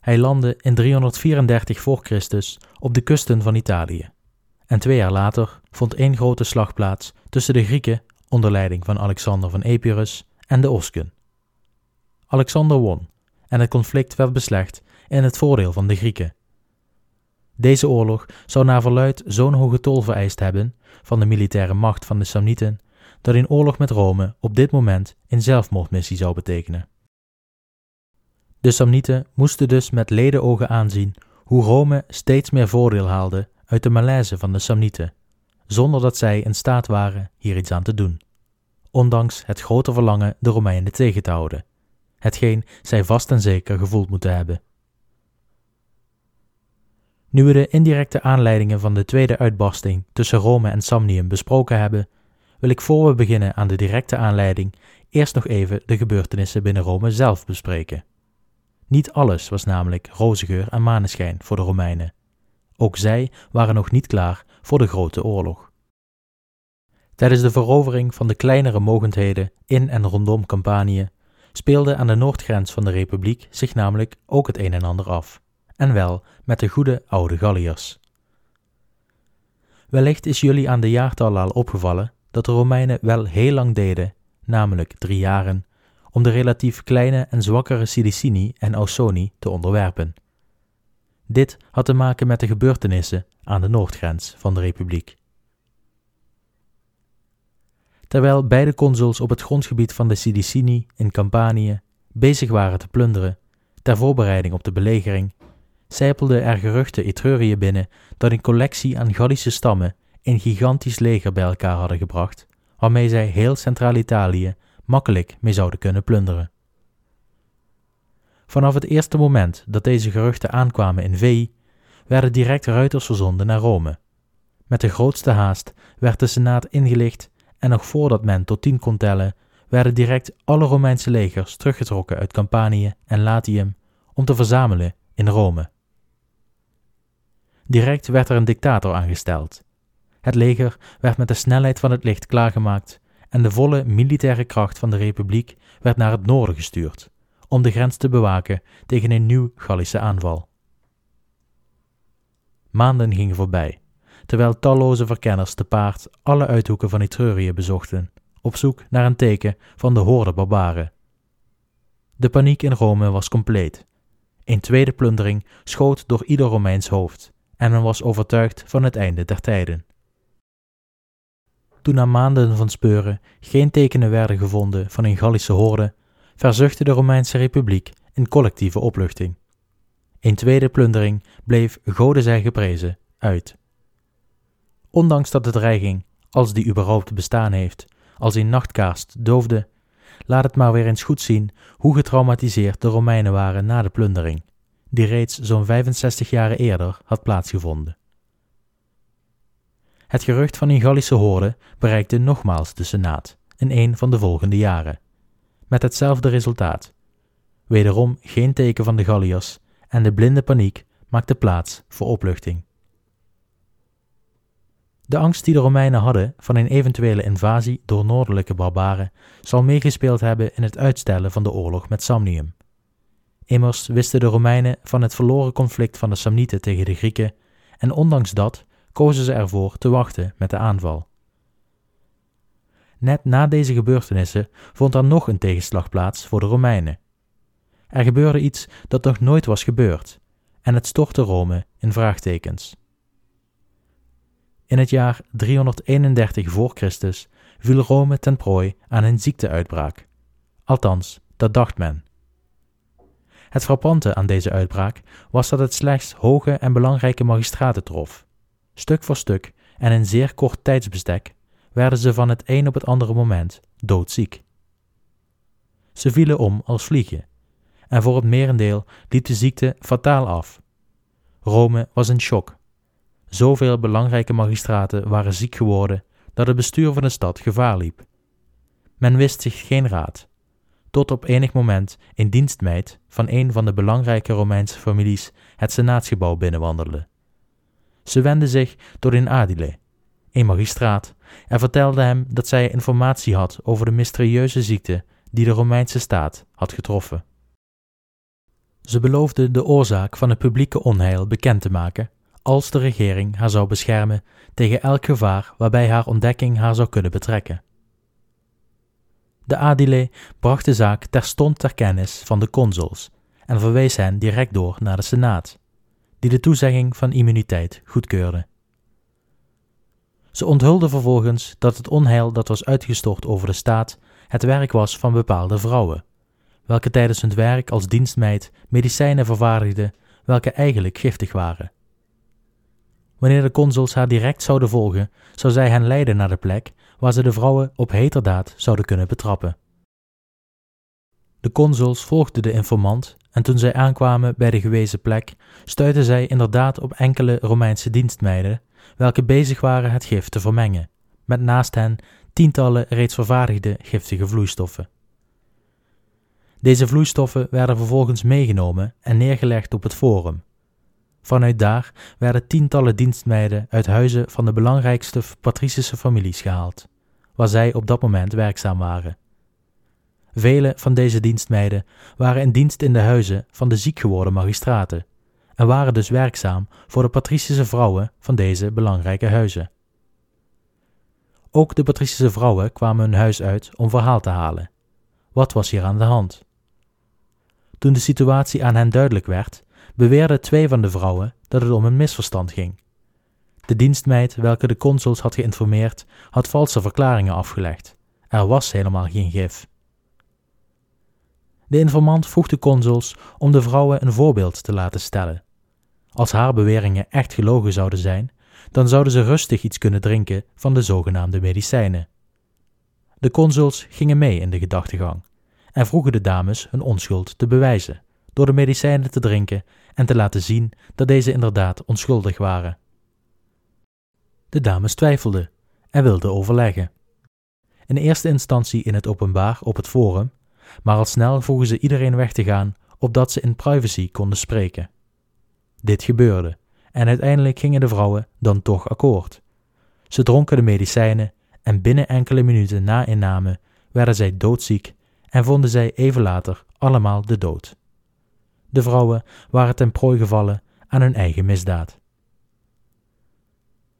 Hij 0.00 0.18
landde 0.18 0.58
in 0.60 0.74
334 0.74 1.80
voor 1.80 2.00
Christus 2.02 2.60
op 2.78 2.94
de 2.94 3.00
kusten 3.00 3.42
van 3.42 3.54
Italië. 3.54 4.10
En 4.66 4.78
twee 4.78 4.96
jaar 4.96 5.12
later 5.12 5.60
vond 5.70 5.94
één 5.94 6.16
grote 6.16 6.44
slag 6.44 6.74
plaats 6.74 7.12
tussen 7.28 7.54
de 7.54 7.64
Grieken 7.64 8.02
onder 8.28 8.50
leiding 8.50 8.84
van 8.84 8.98
Alexander 8.98 9.50
van 9.50 9.62
Epirus 9.62 10.28
en 10.46 10.60
de 10.60 10.70
Osken. 10.70 11.12
Alexander 12.26 12.76
won 12.76 13.08
en 13.48 13.60
het 13.60 13.70
conflict 13.70 14.14
werd 14.14 14.32
beslecht 14.32 14.82
in 15.08 15.22
het 15.22 15.38
voordeel 15.38 15.72
van 15.72 15.86
de 15.86 15.96
Grieken. 15.96 16.34
Deze 17.56 17.88
oorlog 17.88 18.26
zou 18.46 18.64
naar 18.64 18.82
verluid 18.82 19.22
zo'n 19.26 19.54
hoge 19.54 19.80
tol 19.80 20.02
vereist 20.02 20.40
hebben 20.40 20.74
van 21.02 21.20
de 21.20 21.26
militaire 21.26 21.74
macht 21.74 22.04
van 22.04 22.18
de 22.18 22.24
Samnieten 22.24 22.78
dat 23.20 23.34
een 23.34 23.48
oorlog 23.48 23.78
met 23.78 23.90
Rome 23.90 24.34
op 24.40 24.56
dit 24.56 24.70
moment 24.70 25.16
een 25.28 25.42
zelfmoordmissie 25.42 26.16
zou 26.16 26.34
betekenen. 26.34 26.88
De 28.60 28.70
Samnieten 28.70 29.26
moesten 29.34 29.68
dus 29.68 29.90
met 29.90 30.10
ledenogen 30.10 30.68
aanzien 30.68 31.14
hoe 31.44 31.62
Rome 31.64 32.04
steeds 32.08 32.50
meer 32.50 32.68
voordeel 32.68 33.08
haalde 33.08 33.48
uit 33.64 33.82
de 33.82 33.90
malaise 33.90 34.38
van 34.38 34.52
de 34.52 34.58
Samnieten, 34.58 35.12
zonder 35.66 36.00
dat 36.00 36.16
zij 36.16 36.40
in 36.40 36.54
staat 36.54 36.86
waren 36.86 37.30
hier 37.36 37.56
iets 37.56 37.70
aan 37.70 37.82
te 37.82 37.94
doen, 37.94 38.20
ondanks 38.90 39.46
het 39.46 39.60
grote 39.60 39.92
verlangen 39.92 40.36
de 40.38 40.50
Romeinen 40.50 40.92
tegen 40.92 41.22
te 41.22 41.30
houden, 41.30 41.64
hetgeen 42.18 42.64
zij 42.82 43.04
vast 43.04 43.30
en 43.30 43.40
zeker 43.40 43.78
gevoeld 43.78 44.10
moeten 44.10 44.36
hebben. 44.36 44.60
Nu 47.34 47.44
we 47.44 47.52
de 47.52 47.66
indirecte 47.66 48.22
aanleidingen 48.22 48.80
van 48.80 48.94
de 48.94 49.04
tweede 49.04 49.38
uitbarsting 49.38 50.04
tussen 50.12 50.38
Rome 50.38 50.70
en 50.70 50.82
Samnium 50.82 51.28
besproken 51.28 51.78
hebben, 51.78 52.08
wil 52.58 52.70
ik 52.70 52.80
voor 52.80 53.06
we 53.06 53.14
beginnen 53.14 53.56
aan 53.56 53.66
de 53.66 53.76
directe 53.76 54.16
aanleiding 54.16 54.74
eerst 55.10 55.34
nog 55.34 55.46
even 55.46 55.82
de 55.86 55.96
gebeurtenissen 55.96 56.62
binnen 56.62 56.82
Rome 56.82 57.10
zelf 57.10 57.46
bespreken. 57.46 58.04
Niet 58.86 59.12
alles 59.12 59.48
was 59.48 59.64
namelijk 59.64 60.08
rozengeur 60.12 60.68
en 60.68 60.82
maneschijn 60.82 61.36
voor 61.38 61.56
de 61.56 61.62
Romeinen. 61.62 62.14
Ook 62.76 62.96
zij 62.96 63.30
waren 63.50 63.74
nog 63.74 63.90
niet 63.90 64.06
klaar 64.06 64.44
voor 64.62 64.78
de 64.78 64.86
grote 64.86 65.24
oorlog. 65.24 65.72
Tijdens 67.14 67.40
de 67.40 67.50
verovering 67.50 68.14
van 68.14 68.26
de 68.26 68.34
kleinere 68.34 68.80
mogendheden 68.80 69.52
in 69.66 69.88
en 69.88 70.06
rondom 70.06 70.46
Campanië 70.46 71.08
speelde 71.52 71.96
aan 71.96 72.06
de 72.06 72.14
noordgrens 72.14 72.72
van 72.72 72.84
de 72.84 72.90
republiek 72.90 73.48
zich 73.50 73.74
namelijk 73.74 74.16
ook 74.26 74.46
het 74.46 74.58
een 74.58 74.72
en 74.72 74.82
ander 74.82 75.10
af, 75.10 75.42
en 75.76 75.92
wel 75.92 76.22
met 76.44 76.60
de 76.60 76.68
goede 76.68 77.02
oude 77.06 77.38
Galliërs. 77.38 77.98
Wellicht 79.88 80.26
is 80.26 80.40
jullie 80.40 80.70
aan 80.70 80.80
de 80.80 80.90
jaartallen 80.90 81.42
al 81.42 81.48
opgevallen 81.48 82.12
dat 82.30 82.44
de 82.44 82.52
Romeinen 82.52 82.98
wel 83.00 83.24
heel 83.24 83.52
lang 83.52 83.74
deden, 83.74 84.14
namelijk 84.44 84.94
drie 84.98 85.18
jaren, 85.18 85.64
om 86.10 86.22
de 86.22 86.30
relatief 86.30 86.82
kleine 86.82 87.26
en 87.30 87.42
zwakkere 87.42 87.86
Silicini 87.86 88.52
en 88.58 88.74
Ausoni 88.74 89.32
te 89.38 89.50
onderwerpen. 89.50 90.14
Dit 91.26 91.56
had 91.70 91.84
te 91.84 91.92
maken 91.92 92.26
met 92.26 92.40
de 92.40 92.46
gebeurtenissen 92.46 93.26
aan 93.42 93.60
de 93.60 93.68
noordgrens 93.68 94.34
van 94.38 94.54
de 94.54 94.60
republiek. 94.60 95.16
Terwijl 98.08 98.46
beide 98.46 98.74
consuls 98.74 99.20
op 99.20 99.30
het 99.30 99.40
grondgebied 99.40 99.92
van 99.92 100.08
de 100.08 100.14
Silicini 100.14 100.86
in 100.96 101.10
Campanië 101.10 101.80
bezig 102.12 102.50
waren 102.50 102.78
te 102.78 102.88
plunderen, 102.88 103.38
ter 103.82 103.96
voorbereiding 103.96 104.54
op 104.54 104.64
de 104.64 104.72
belegering, 104.72 105.34
zijpelden 105.88 106.42
er 106.42 106.56
geruchten 106.56 107.04
Etrurië 107.04 107.56
binnen 107.56 107.88
dat 108.16 108.32
een 108.32 108.40
collectie 108.40 108.98
aan 108.98 109.14
Gallische 109.14 109.50
stammen 109.50 109.96
een 110.22 110.40
gigantisch 110.40 110.98
leger 110.98 111.32
bij 111.32 111.44
elkaar 111.44 111.76
hadden 111.76 111.98
gebracht, 111.98 112.46
waarmee 112.78 113.08
zij 113.08 113.26
heel 113.26 113.56
Centraal-Italië 113.56 114.54
makkelijk 114.84 115.36
mee 115.40 115.52
zouden 115.52 115.78
kunnen 115.78 116.04
plunderen. 116.04 116.50
Vanaf 118.46 118.74
het 118.74 118.84
eerste 118.84 119.16
moment 119.16 119.64
dat 119.66 119.84
deze 119.84 120.10
geruchten 120.10 120.52
aankwamen 120.52 121.04
in 121.04 121.16
Veii, 121.16 121.54
werden 122.06 122.32
direct 122.32 122.66
ruiters 122.66 123.04
verzonden 123.04 123.46
naar 123.46 123.58
Rome. 123.58 123.98
Met 124.66 124.80
de 124.80 124.88
grootste 124.88 125.30
haast 125.30 125.74
werd 125.98 126.18
de 126.18 126.26
Senaat 126.26 126.66
ingelicht 126.66 127.30
en 127.58 127.70
nog 127.70 127.86
voordat 127.86 128.24
men 128.24 128.44
tot 128.44 128.62
tien 128.62 128.78
kon 128.78 128.96
tellen, 128.96 129.34
werden 129.68 129.94
direct 129.94 130.32
alle 130.44 130.64
Romeinse 130.64 131.10
legers 131.10 131.56
teruggetrokken 131.56 132.16
uit 132.16 132.32
Campanië 132.32 132.92
en 133.04 133.22
Latium 133.22 133.76
om 134.14 134.24
te 134.24 134.34
verzamelen 134.34 134.94
in 135.14 135.28
Rome. 135.28 135.72
Direct 137.66 138.06
werd 138.06 138.28
er 138.28 138.36
een 138.36 138.44
dictator 138.44 138.94
aangesteld. 138.94 139.64
Het 140.20 140.34
leger 140.34 140.76
werd 141.00 141.16
met 141.16 141.28
de 141.28 141.34
snelheid 141.34 141.80
van 141.80 141.90
het 141.90 142.04
licht 142.04 142.26
klaargemaakt 142.26 143.00
en 143.28 143.42
de 143.42 143.50
volle 143.50 143.84
militaire 143.84 144.44
kracht 144.44 144.78
van 144.78 144.90
de 144.90 144.96
republiek 144.96 145.56
werd 145.80 145.96
naar 145.96 146.10
het 146.10 146.26
noorden 146.26 146.54
gestuurd, 146.54 147.10
om 147.48 147.62
de 147.62 147.70
grens 147.70 147.96
te 147.96 148.08
bewaken 148.08 148.62
tegen 148.86 149.10
een 149.10 149.26
nieuw 149.26 149.52
Gallische 149.56 149.98
aanval. 149.98 150.48
Maanden 152.70 153.14
gingen 153.14 153.34
voorbij, 153.34 153.80
terwijl 154.26 154.58
talloze 154.58 155.06
verkenners 155.06 155.54
te 155.54 155.64
paard 155.64 156.08
alle 156.22 156.46
uithoeken 156.46 156.90
van 156.90 157.00
Etrurië 157.00 157.52
bezochten, 157.52 158.12
op 158.40 158.56
zoek 158.56 158.84
naar 158.90 159.06
een 159.06 159.16
teken 159.16 159.56
van 159.76 159.94
de 159.94 160.00
horde 160.00 160.32
barbaren. 160.32 160.92
De 162.16 162.28
paniek 162.30 162.62
in 162.62 162.72
Rome 162.72 163.10
was 163.10 163.28
compleet. 163.28 163.86
Een 164.44 164.60
tweede 164.60 164.92
plundering 164.92 165.46
schoot 165.64 166.08
door 166.08 166.24
ieder 166.24 166.46
Romeins 166.46 166.88
hoofd, 166.88 167.33
en 167.56 167.70
men 167.70 167.82
was 167.82 168.02
overtuigd 168.02 168.62
van 168.66 168.82
het 168.82 168.96
einde 168.96 169.24
der 169.24 169.40
tijden. 169.40 169.84
Toen 171.82 171.94
na 171.94 172.06
maanden 172.06 172.56
van 172.56 172.68
speuren 172.68 173.20
geen 173.40 173.70
tekenen 173.70 174.10
werden 174.10 174.38
gevonden 174.38 174.90
van 174.90 175.04
een 175.04 175.16
Gallische 175.16 175.52
horde, 175.52 175.94
verzuchtte 176.36 176.84
de 176.84 176.90
Romeinse 176.90 177.38
Republiek 177.38 177.92
in 178.12 178.28
collectieve 178.28 178.80
opluchting. 178.80 179.38
Een 180.20 180.34
tweede 180.34 180.68
plundering 180.68 181.24
bleef, 181.44 181.78
goden 181.84 182.22
zij 182.22 182.42
geprezen, 182.42 182.98
uit. 183.18 183.56
ondanks 184.90 185.30
dat 185.30 185.44
de 185.44 185.50
dreiging, 185.50 186.04
als 186.30 186.52
die 186.52 186.66
überhaupt 186.66 187.14
bestaan 187.14 187.52
heeft, 187.52 187.86
als 188.18 188.34
een 188.34 188.48
nachtkaars 188.48 189.06
doofde, 189.18 189.68
laat 190.26 190.44
het 190.44 190.56
maar 190.56 190.72
weer 190.72 190.86
eens 190.86 191.02
goed 191.02 191.20
zien 191.20 191.50
hoe 191.76 191.94
getraumatiseerd 191.94 192.80
de 192.80 192.88
Romeinen 192.88 193.32
waren 193.32 193.66
na 193.66 193.82
de 193.82 193.88
plundering, 193.88 194.42
die 194.94 195.06
reeds 195.06 195.38
zo'n 195.38 195.64
65 195.64 196.30
jaar 196.30 196.50
eerder 196.50 196.98
had 197.04 197.22
plaatsgevonden. 197.22 197.96
Het 200.06 200.22
gerucht 200.22 200.56
van 200.56 200.68
een 200.68 200.80
Gallische 200.80 201.14
hoorde 201.14 201.56
bereikte 201.78 202.18
nogmaals 202.18 202.74
de 202.74 202.84
Senaat 202.84 203.38
in 203.56 203.70
een 203.70 203.96
van 203.96 204.10
de 204.10 204.18
volgende 204.18 204.56
jaren, 204.56 205.00
met 205.68 205.82
hetzelfde 205.82 206.28
resultaat. 206.28 206.92
Wederom 207.66 208.18
geen 208.20 208.52
teken 208.52 208.84
van 208.84 208.96
de 208.96 209.04
Galliërs 209.04 209.58
en 209.88 210.02
de 210.02 210.12
blinde 210.12 210.42
paniek 210.42 210.84
maakte 211.08 211.34
plaats 211.34 211.82
voor 211.88 212.06
opluchting. 212.06 212.64
De 215.06 215.18
angst 215.18 215.44
die 215.44 215.54
de 215.54 215.60
Romeinen 215.60 216.00
hadden 216.00 216.34
van 216.36 216.56
een 216.56 216.66
eventuele 216.66 217.22
invasie 217.22 217.82
door 217.84 218.04
noordelijke 218.04 218.54
barbaren 218.54 219.12
zal 219.40 219.62
meegespeeld 219.62 220.20
hebben 220.20 220.56
in 220.56 220.62
het 220.62 220.78
uitstellen 220.78 221.30
van 221.30 221.42
de 221.42 221.50
oorlog 221.50 221.88
met 221.88 222.02
Samnium. 222.02 222.54
Immers 223.44 223.86
wisten 223.86 224.20
de 224.20 224.26
Romeinen 224.26 224.76
van 224.82 225.02
het 225.02 225.14
verloren 225.14 225.52
conflict 225.52 225.98
van 225.98 226.10
de 226.10 226.16
Samnieten 226.16 226.60
tegen 226.60 226.84
de 226.84 226.94
Grieken 226.94 227.34
en 227.78 227.90
ondanks 227.90 228.30
dat 228.30 228.64
kozen 228.92 229.24
ze 229.24 229.32
ervoor 229.32 229.78
te 229.78 229.88
wachten 229.88 230.34
met 230.36 230.50
de 230.50 230.58
aanval. 230.58 231.08
Net 232.98 233.24
na 233.24 233.46
deze 233.46 233.74
gebeurtenissen 233.74 234.48
vond 234.72 234.94
er 234.94 235.04
nog 235.04 235.28
een 235.28 235.38
tegenslag 235.38 235.88
plaats 235.88 236.26
voor 236.26 236.40
de 236.40 236.46
Romeinen. 236.46 236.98
Er 237.88 238.04
gebeurde 238.04 238.40
iets 238.40 238.66
dat 238.88 239.04
nog 239.04 239.20
nooit 239.20 239.46
was 239.46 239.64
gebeurd, 239.64 240.20
en 240.62 240.74
het 240.74 240.86
stortte 240.86 241.22
Rome 241.22 241.66
in 241.78 241.92
vraagtekens. 241.92 242.76
In 244.66 244.78
het 244.78 244.90
jaar 244.90 245.20
331 245.30 246.50
voor 246.50 246.70
Christus 246.74 247.28
viel 247.58 247.80
Rome 247.80 248.18
ten 248.18 248.36
prooi 248.36 248.74
aan 248.88 249.04
een 249.04 249.20
ziekteuitbraak. 249.20 250.08
Althans, 250.64 251.20
dat 251.36 251.54
dacht 251.54 251.78
men. 251.78 252.04
Het 253.54 253.64
frappante 253.64 254.14
aan 254.14 254.26
deze 254.26 254.50
uitbraak 254.50 255.00
was 255.30 255.48
dat 255.48 255.58
het 255.58 255.74
slechts 255.74 256.12
hoge 256.12 256.52
en 256.52 256.72
belangrijke 256.72 257.24
magistraten 257.24 257.84
trof. 257.84 258.26
Stuk 258.74 259.02
voor 259.02 259.16
stuk 259.16 259.52
en 259.78 259.92
in 259.92 260.06
zeer 260.06 260.34
kort 260.34 260.64
tijdsbestek 260.64 261.34
werden 261.72 261.98
ze 261.98 262.14
van 262.14 262.28
het 262.28 262.42
een 262.46 262.66
op 262.66 262.74
het 262.74 262.86
andere 262.86 263.14
moment 263.14 263.60
doodziek. 263.76 264.42
Ze 265.92 266.10
vielen 266.10 266.38
om 266.38 266.62
als 266.64 266.84
vliegen, 266.84 267.26
en 267.88 268.02
voor 268.02 268.16
het 268.16 268.24
merendeel 268.24 268.84
liep 269.08 269.24
de 269.24 269.34
ziekte 269.34 269.76
fataal 269.78 270.26
af. 270.26 270.60
Rome 271.40 271.88
was 271.92 272.08
in 272.08 272.20
shock. 272.20 272.56
Zoveel 273.28 273.78
belangrijke 273.78 274.32
magistraten 274.32 275.08
waren 275.08 275.34
ziek 275.34 275.54
geworden 275.54 276.04
dat 276.32 276.46
het 276.46 276.56
bestuur 276.56 276.92
van 276.92 277.02
de 277.02 277.08
stad 277.08 277.40
gevaar 277.40 277.76
liep. 277.76 278.02
Men 278.96 279.16
wist 279.16 279.40
zich 279.40 279.66
geen 279.66 279.88
raad, 279.88 280.28
tot 280.94 281.10
op 281.10 281.24
enig 281.24 281.52
moment 281.52 281.98
een 282.14 282.30
dienstmeid 282.30 282.98
van 283.08 283.26
een 283.28 283.52
van 283.52 283.64
de 283.64 283.72
belangrijke 283.72 284.32
Romeinse 284.32 284.78
families 284.78 285.32
het 285.56 285.72
senaatsgebouw 285.72 286.36
binnenwandelde. 286.36 287.06
Ze 288.04 288.20
wendde 288.20 288.48
zich 288.48 288.76
tot 288.98 289.12
een 289.12 289.30
adile, 289.30 289.78
een 290.32 290.46
magistraat, 290.46 291.14
en 291.46 291.58
vertelde 291.58 292.02
hem 292.02 292.24
dat 292.28 292.48
zij 292.48 292.70
informatie 292.70 293.36
had 293.36 293.58
over 293.62 293.84
de 293.84 293.90
mysterieuze 293.90 294.62
ziekte 294.62 295.04
die 295.30 295.44
de 295.44 295.50
Romeinse 295.50 295.98
staat 295.98 296.46
had 296.52 296.72
getroffen. 296.72 297.24
Ze 298.80 299.00
beloofde 299.00 299.50
de 299.50 299.64
oorzaak 299.64 300.16
van 300.16 300.28
het 300.28 300.38
publieke 300.38 300.82
onheil 300.82 301.26
bekend 301.26 301.60
te 301.60 301.70
maken, 301.70 302.10
als 302.42 302.70
de 302.70 302.78
regering 302.78 303.36
haar 303.36 303.50
zou 303.50 303.66
beschermen 303.66 304.24
tegen 304.54 304.82
elk 304.82 305.04
gevaar 305.04 305.54
waarbij 305.56 305.88
haar 305.88 306.06
ontdekking 306.06 306.58
haar 306.58 306.74
zou 306.74 306.88
kunnen 306.88 307.10
betrekken. 307.10 307.62
De 309.44 309.56
adile 309.56 310.10
bracht 310.40 310.64
de 310.64 310.74
zaak 310.74 311.06
terstond 311.06 311.58
ter 311.58 311.74
kennis 311.74 312.22
van 312.24 312.40
de 312.40 312.50
consuls 312.50 313.10
en 313.46 313.60
verwees 313.60 313.96
hen 313.96 314.18
direct 314.18 314.54
door 314.54 314.76
naar 314.78 314.96
de 314.96 315.02
Senaat, 315.02 315.58
die 316.18 316.30
de 316.30 316.40
toezegging 316.40 316.96
van 316.96 317.12
immuniteit 317.12 317.82
goedkeurde. 317.84 318.46
Ze 320.30 320.46
onthulde 320.46 320.88
vervolgens 320.88 321.54
dat 321.58 321.76
het 321.76 321.88
onheil 321.88 322.32
dat 322.32 322.48
was 322.48 322.64
uitgestort 322.64 323.26
over 323.26 323.46
de 323.46 323.52
staat 323.52 323.98
het 324.28 324.42
werk 324.42 324.72
was 324.72 324.98
van 324.98 325.12
bepaalde 325.12 325.58
vrouwen, 325.58 326.04
welke 326.66 326.90
tijdens 326.90 327.20
hun 327.20 327.34
werk 327.34 327.70
als 327.70 327.86
dienstmeid 327.86 328.52
medicijnen 328.68 329.26
vervaardigden 329.26 329.94
welke 330.24 330.50
eigenlijk 330.50 330.98
giftig 330.98 331.32
waren. 331.32 331.72
Wanneer 333.18 333.42
de 333.42 333.50
consuls 333.50 333.94
haar 333.94 334.08
direct 334.08 334.42
zouden 334.42 334.68
volgen, 334.68 335.10
zou 335.34 335.52
zij 335.52 335.68
hen 335.68 335.86
leiden 335.86 336.16
naar 336.16 336.28
de 336.28 336.36
plek 336.36 336.72
waar 336.98 337.12
ze 337.12 337.22
de 337.22 337.32
vrouwen 337.32 337.72
op 337.76 337.90
heterdaad 337.90 338.54
zouden 338.56 338.84
kunnen 338.84 339.08
betrappen. 339.08 339.56
De 341.40 341.52
consuls 341.52 342.04
volgden 342.04 342.42
de 342.42 342.52
informant 342.52 343.16
en 343.30 343.42
toen 343.42 343.58
zij 343.58 343.74
aankwamen 343.74 344.34
bij 344.36 344.50
de 344.50 344.60
gewezen 344.60 345.00
plek, 345.00 345.34
stuitten 345.64 346.04
zij 346.04 346.26
inderdaad 346.26 346.80
op 346.80 346.92
enkele 346.92 347.38
Romeinse 347.40 347.90
dienstmeiden, 347.90 348.62
welke 348.96 349.24
bezig 349.24 349.60
waren 349.60 349.90
het 349.90 350.04
gif 350.04 350.28
te 350.28 350.40
vermengen, 350.40 350.90
met 351.24 351.40
naast 351.40 351.74
hen 351.74 351.96
tientallen 352.32 352.86
reeds 352.88 353.14
vervaardigde 353.14 353.78
giftige 353.82 354.26
vloeistoffen. 354.26 354.88
Deze 356.60 356.86
vloeistoffen 356.86 357.46
werden 357.50 357.76
vervolgens 357.76 358.22
meegenomen 358.22 358.94
en 359.00 359.16
neergelegd 359.16 359.74
op 359.74 359.82
het 359.82 359.94
forum. 359.94 360.42
Vanuit 361.26 361.58
daar 361.58 361.92
werden 362.18 362.46
tientallen 362.46 362.96
dienstmeiden 362.96 363.66
uit 363.70 363.86
huizen 363.86 364.30
van 364.30 364.44
de 364.44 364.52
belangrijkste 364.52 365.20
patricische 365.40 365.96
families 365.96 366.40
gehaald, 366.40 366.88
waar 367.34 367.48
zij 367.48 367.72
op 367.74 367.86
dat 367.86 368.02
moment 368.02 368.32
werkzaam 368.32 368.78
waren. 368.78 369.16
Vele 370.34 370.72
van 370.76 370.94
deze 370.94 371.20
dienstmeiden 371.20 371.84
waren 372.16 372.42
in 372.42 372.52
dienst 372.52 372.82
in 372.82 372.92
de 372.92 373.00
huizen 373.00 373.46
van 373.50 373.68
de 373.68 373.76
ziek 373.76 373.98
geworden 373.98 374.32
magistraten 374.32 375.06
en 375.54 375.66
waren 375.66 375.94
dus 375.94 376.08
werkzaam 376.08 376.68
voor 376.86 377.02
de 377.02 377.08
patricische 377.08 377.64
vrouwen 377.64 378.12
van 378.18 378.34
deze 378.34 378.72
belangrijke 378.72 379.26
huizen. 379.28 379.70
Ook 381.50 381.74
de 381.74 381.82
patricische 381.82 382.30
vrouwen 382.30 382.72
kwamen 382.72 383.04
hun 383.04 383.20
huis 383.20 383.42
uit 383.42 383.70
om 383.76 383.90
verhaal 383.90 384.20
te 384.20 384.30
halen. 384.30 384.70
Wat 385.32 385.52
was 385.52 385.70
hier 385.70 385.82
aan 385.82 385.98
de 385.98 386.04
hand? 386.04 386.44
Toen 387.78 387.92
de 387.92 388.00
situatie 388.00 388.64
aan 388.64 388.74
hen 388.74 388.90
duidelijk 388.90 389.26
werd, 389.26 389.63
beweerden 389.94 390.40
twee 390.40 390.68
van 390.68 390.80
de 390.80 390.90
vrouwen 390.90 391.34
dat 391.48 391.62
het 391.62 391.70
om 391.70 391.84
een 391.84 391.96
misverstand 391.96 392.52
ging. 392.52 392.82
De 393.66 393.76
dienstmeid, 393.76 394.34
welke 394.34 394.66
de 394.66 394.76
consuls 394.76 395.20
had 395.20 395.34
geïnformeerd, 395.34 396.06
had 396.30 396.48
valse 396.48 396.80
verklaringen 396.80 397.34
afgelegd. 397.34 397.96
Er 398.28 398.46
was 398.46 398.72
helemaal 398.72 399.06
geen 399.06 399.30
gif. 399.30 399.66
De 401.68 401.78
informant 401.78 402.26
vroeg 402.26 402.46
de 402.46 402.58
consuls 402.58 403.16
om 403.38 403.52
de 403.52 403.62
vrouwen 403.62 404.06
een 404.06 404.12
voorbeeld 404.12 404.62
te 404.62 404.72
laten 404.72 405.00
stellen. 405.00 405.42
Als 406.10 406.32
haar 406.32 406.54
beweringen 406.54 407.10
echt 407.10 407.32
gelogen 407.32 407.72
zouden 407.72 407.98
zijn, 407.98 408.30
dan 408.70 408.88
zouden 408.88 409.12
ze 409.12 409.22
rustig 409.22 409.62
iets 409.62 409.78
kunnen 409.78 410.00
drinken 410.00 410.44
van 410.54 410.74
de 410.74 410.82
zogenaamde 410.82 411.40
medicijnen. 411.40 412.08
De 413.18 413.30
consuls 413.30 413.86
gingen 413.90 414.18
mee 414.18 414.40
in 414.40 414.50
de 414.50 414.58
gedachtegang 414.58 415.22
en 415.72 415.86
vroegen 415.86 416.12
de 416.12 416.20
dames 416.20 416.70
hun 416.70 416.80
onschuld 416.80 417.38
te 417.38 417.46
bewijzen 417.46 418.02
door 418.34 418.46
de 418.46 418.52
medicijnen 418.52 419.10
te 419.10 419.20
drinken 419.20 419.64
en 419.94 420.06
te 420.06 420.14
laten 420.14 420.42
zien 420.42 420.72
dat 420.94 421.08
deze 421.08 421.32
inderdaad 421.32 421.84
onschuldig 421.84 422.38
waren. 422.38 422.78
De 424.48 424.60
dames 424.60 424.94
twijfelden 424.94 425.50
en 425.90 426.02
wilden 426.02 426.32
overleggen. 426.32 426.90
In 427.86 427.96
eerste 427.96 428.28
instantie 428.28 428.82
in 428.82 428.94
het 428.94 429.06
openbaar 429.06 429.58
op 429.60 429.76
het 429.76 429.88
forum, 429.88 430.30
maar 430.82 430.96
al 430.96 431.04
snel 431.04 431.40
vroegen 431.40 431.66
ze 431.66 431.78
iedereen 431.78 432.16
weg 432.16 432.32
te 432.32 432.44
gaan 432.44 432.74
opdat 432.98 433.32
ze 433.32 433.40
in 433.40 433.56
privacy 433.56 434.10
konden 434.10 434.38
spreken. 434.38 434.90
Dit 435.80 436.02
gebeurde 436.02 436.56
en 436.92 437.08
uiteindelijk 437.08 437.58
gingen 437.58 437.80
de 437.80 437.88
vrouwen 437.88 438.26
dan 438.38 438.62
toch 438.62 438.88
akkoord. 438.88 439.42
Ze 440.08 440.22
dronken 440.22 440.56
de 440.56 440.62
medicijnen 440.62 441.32
en 441.62 441.80
binnen 441.80 442.08
enkele 442.08 442.42
minuten 442.42 442.84
na 442.84 443.06
inname 443.06 443.58
werden 443.92 444.14
zij 444.14 444.36
doodziek 444.36 444.94
en 445.28 445.44
vonden 445.44 445.70
zij 445.70 445.92
even 445.94 446.22
later 446.22 446.64
allemaal 446.78 447.22
de 447.22 447.38
dood. 447.38 447.76
De 448.74 448.82
vrouwen 448.82 449.22
waren 449.50 449.76
ten 449.76 449.92
prooi 449.92 450.18
gevallen 450.18 450.62
aan 450.86 451.00
hun 451.00 451.14
eigen 451.14 451.44
misdaad. 451.44 451.98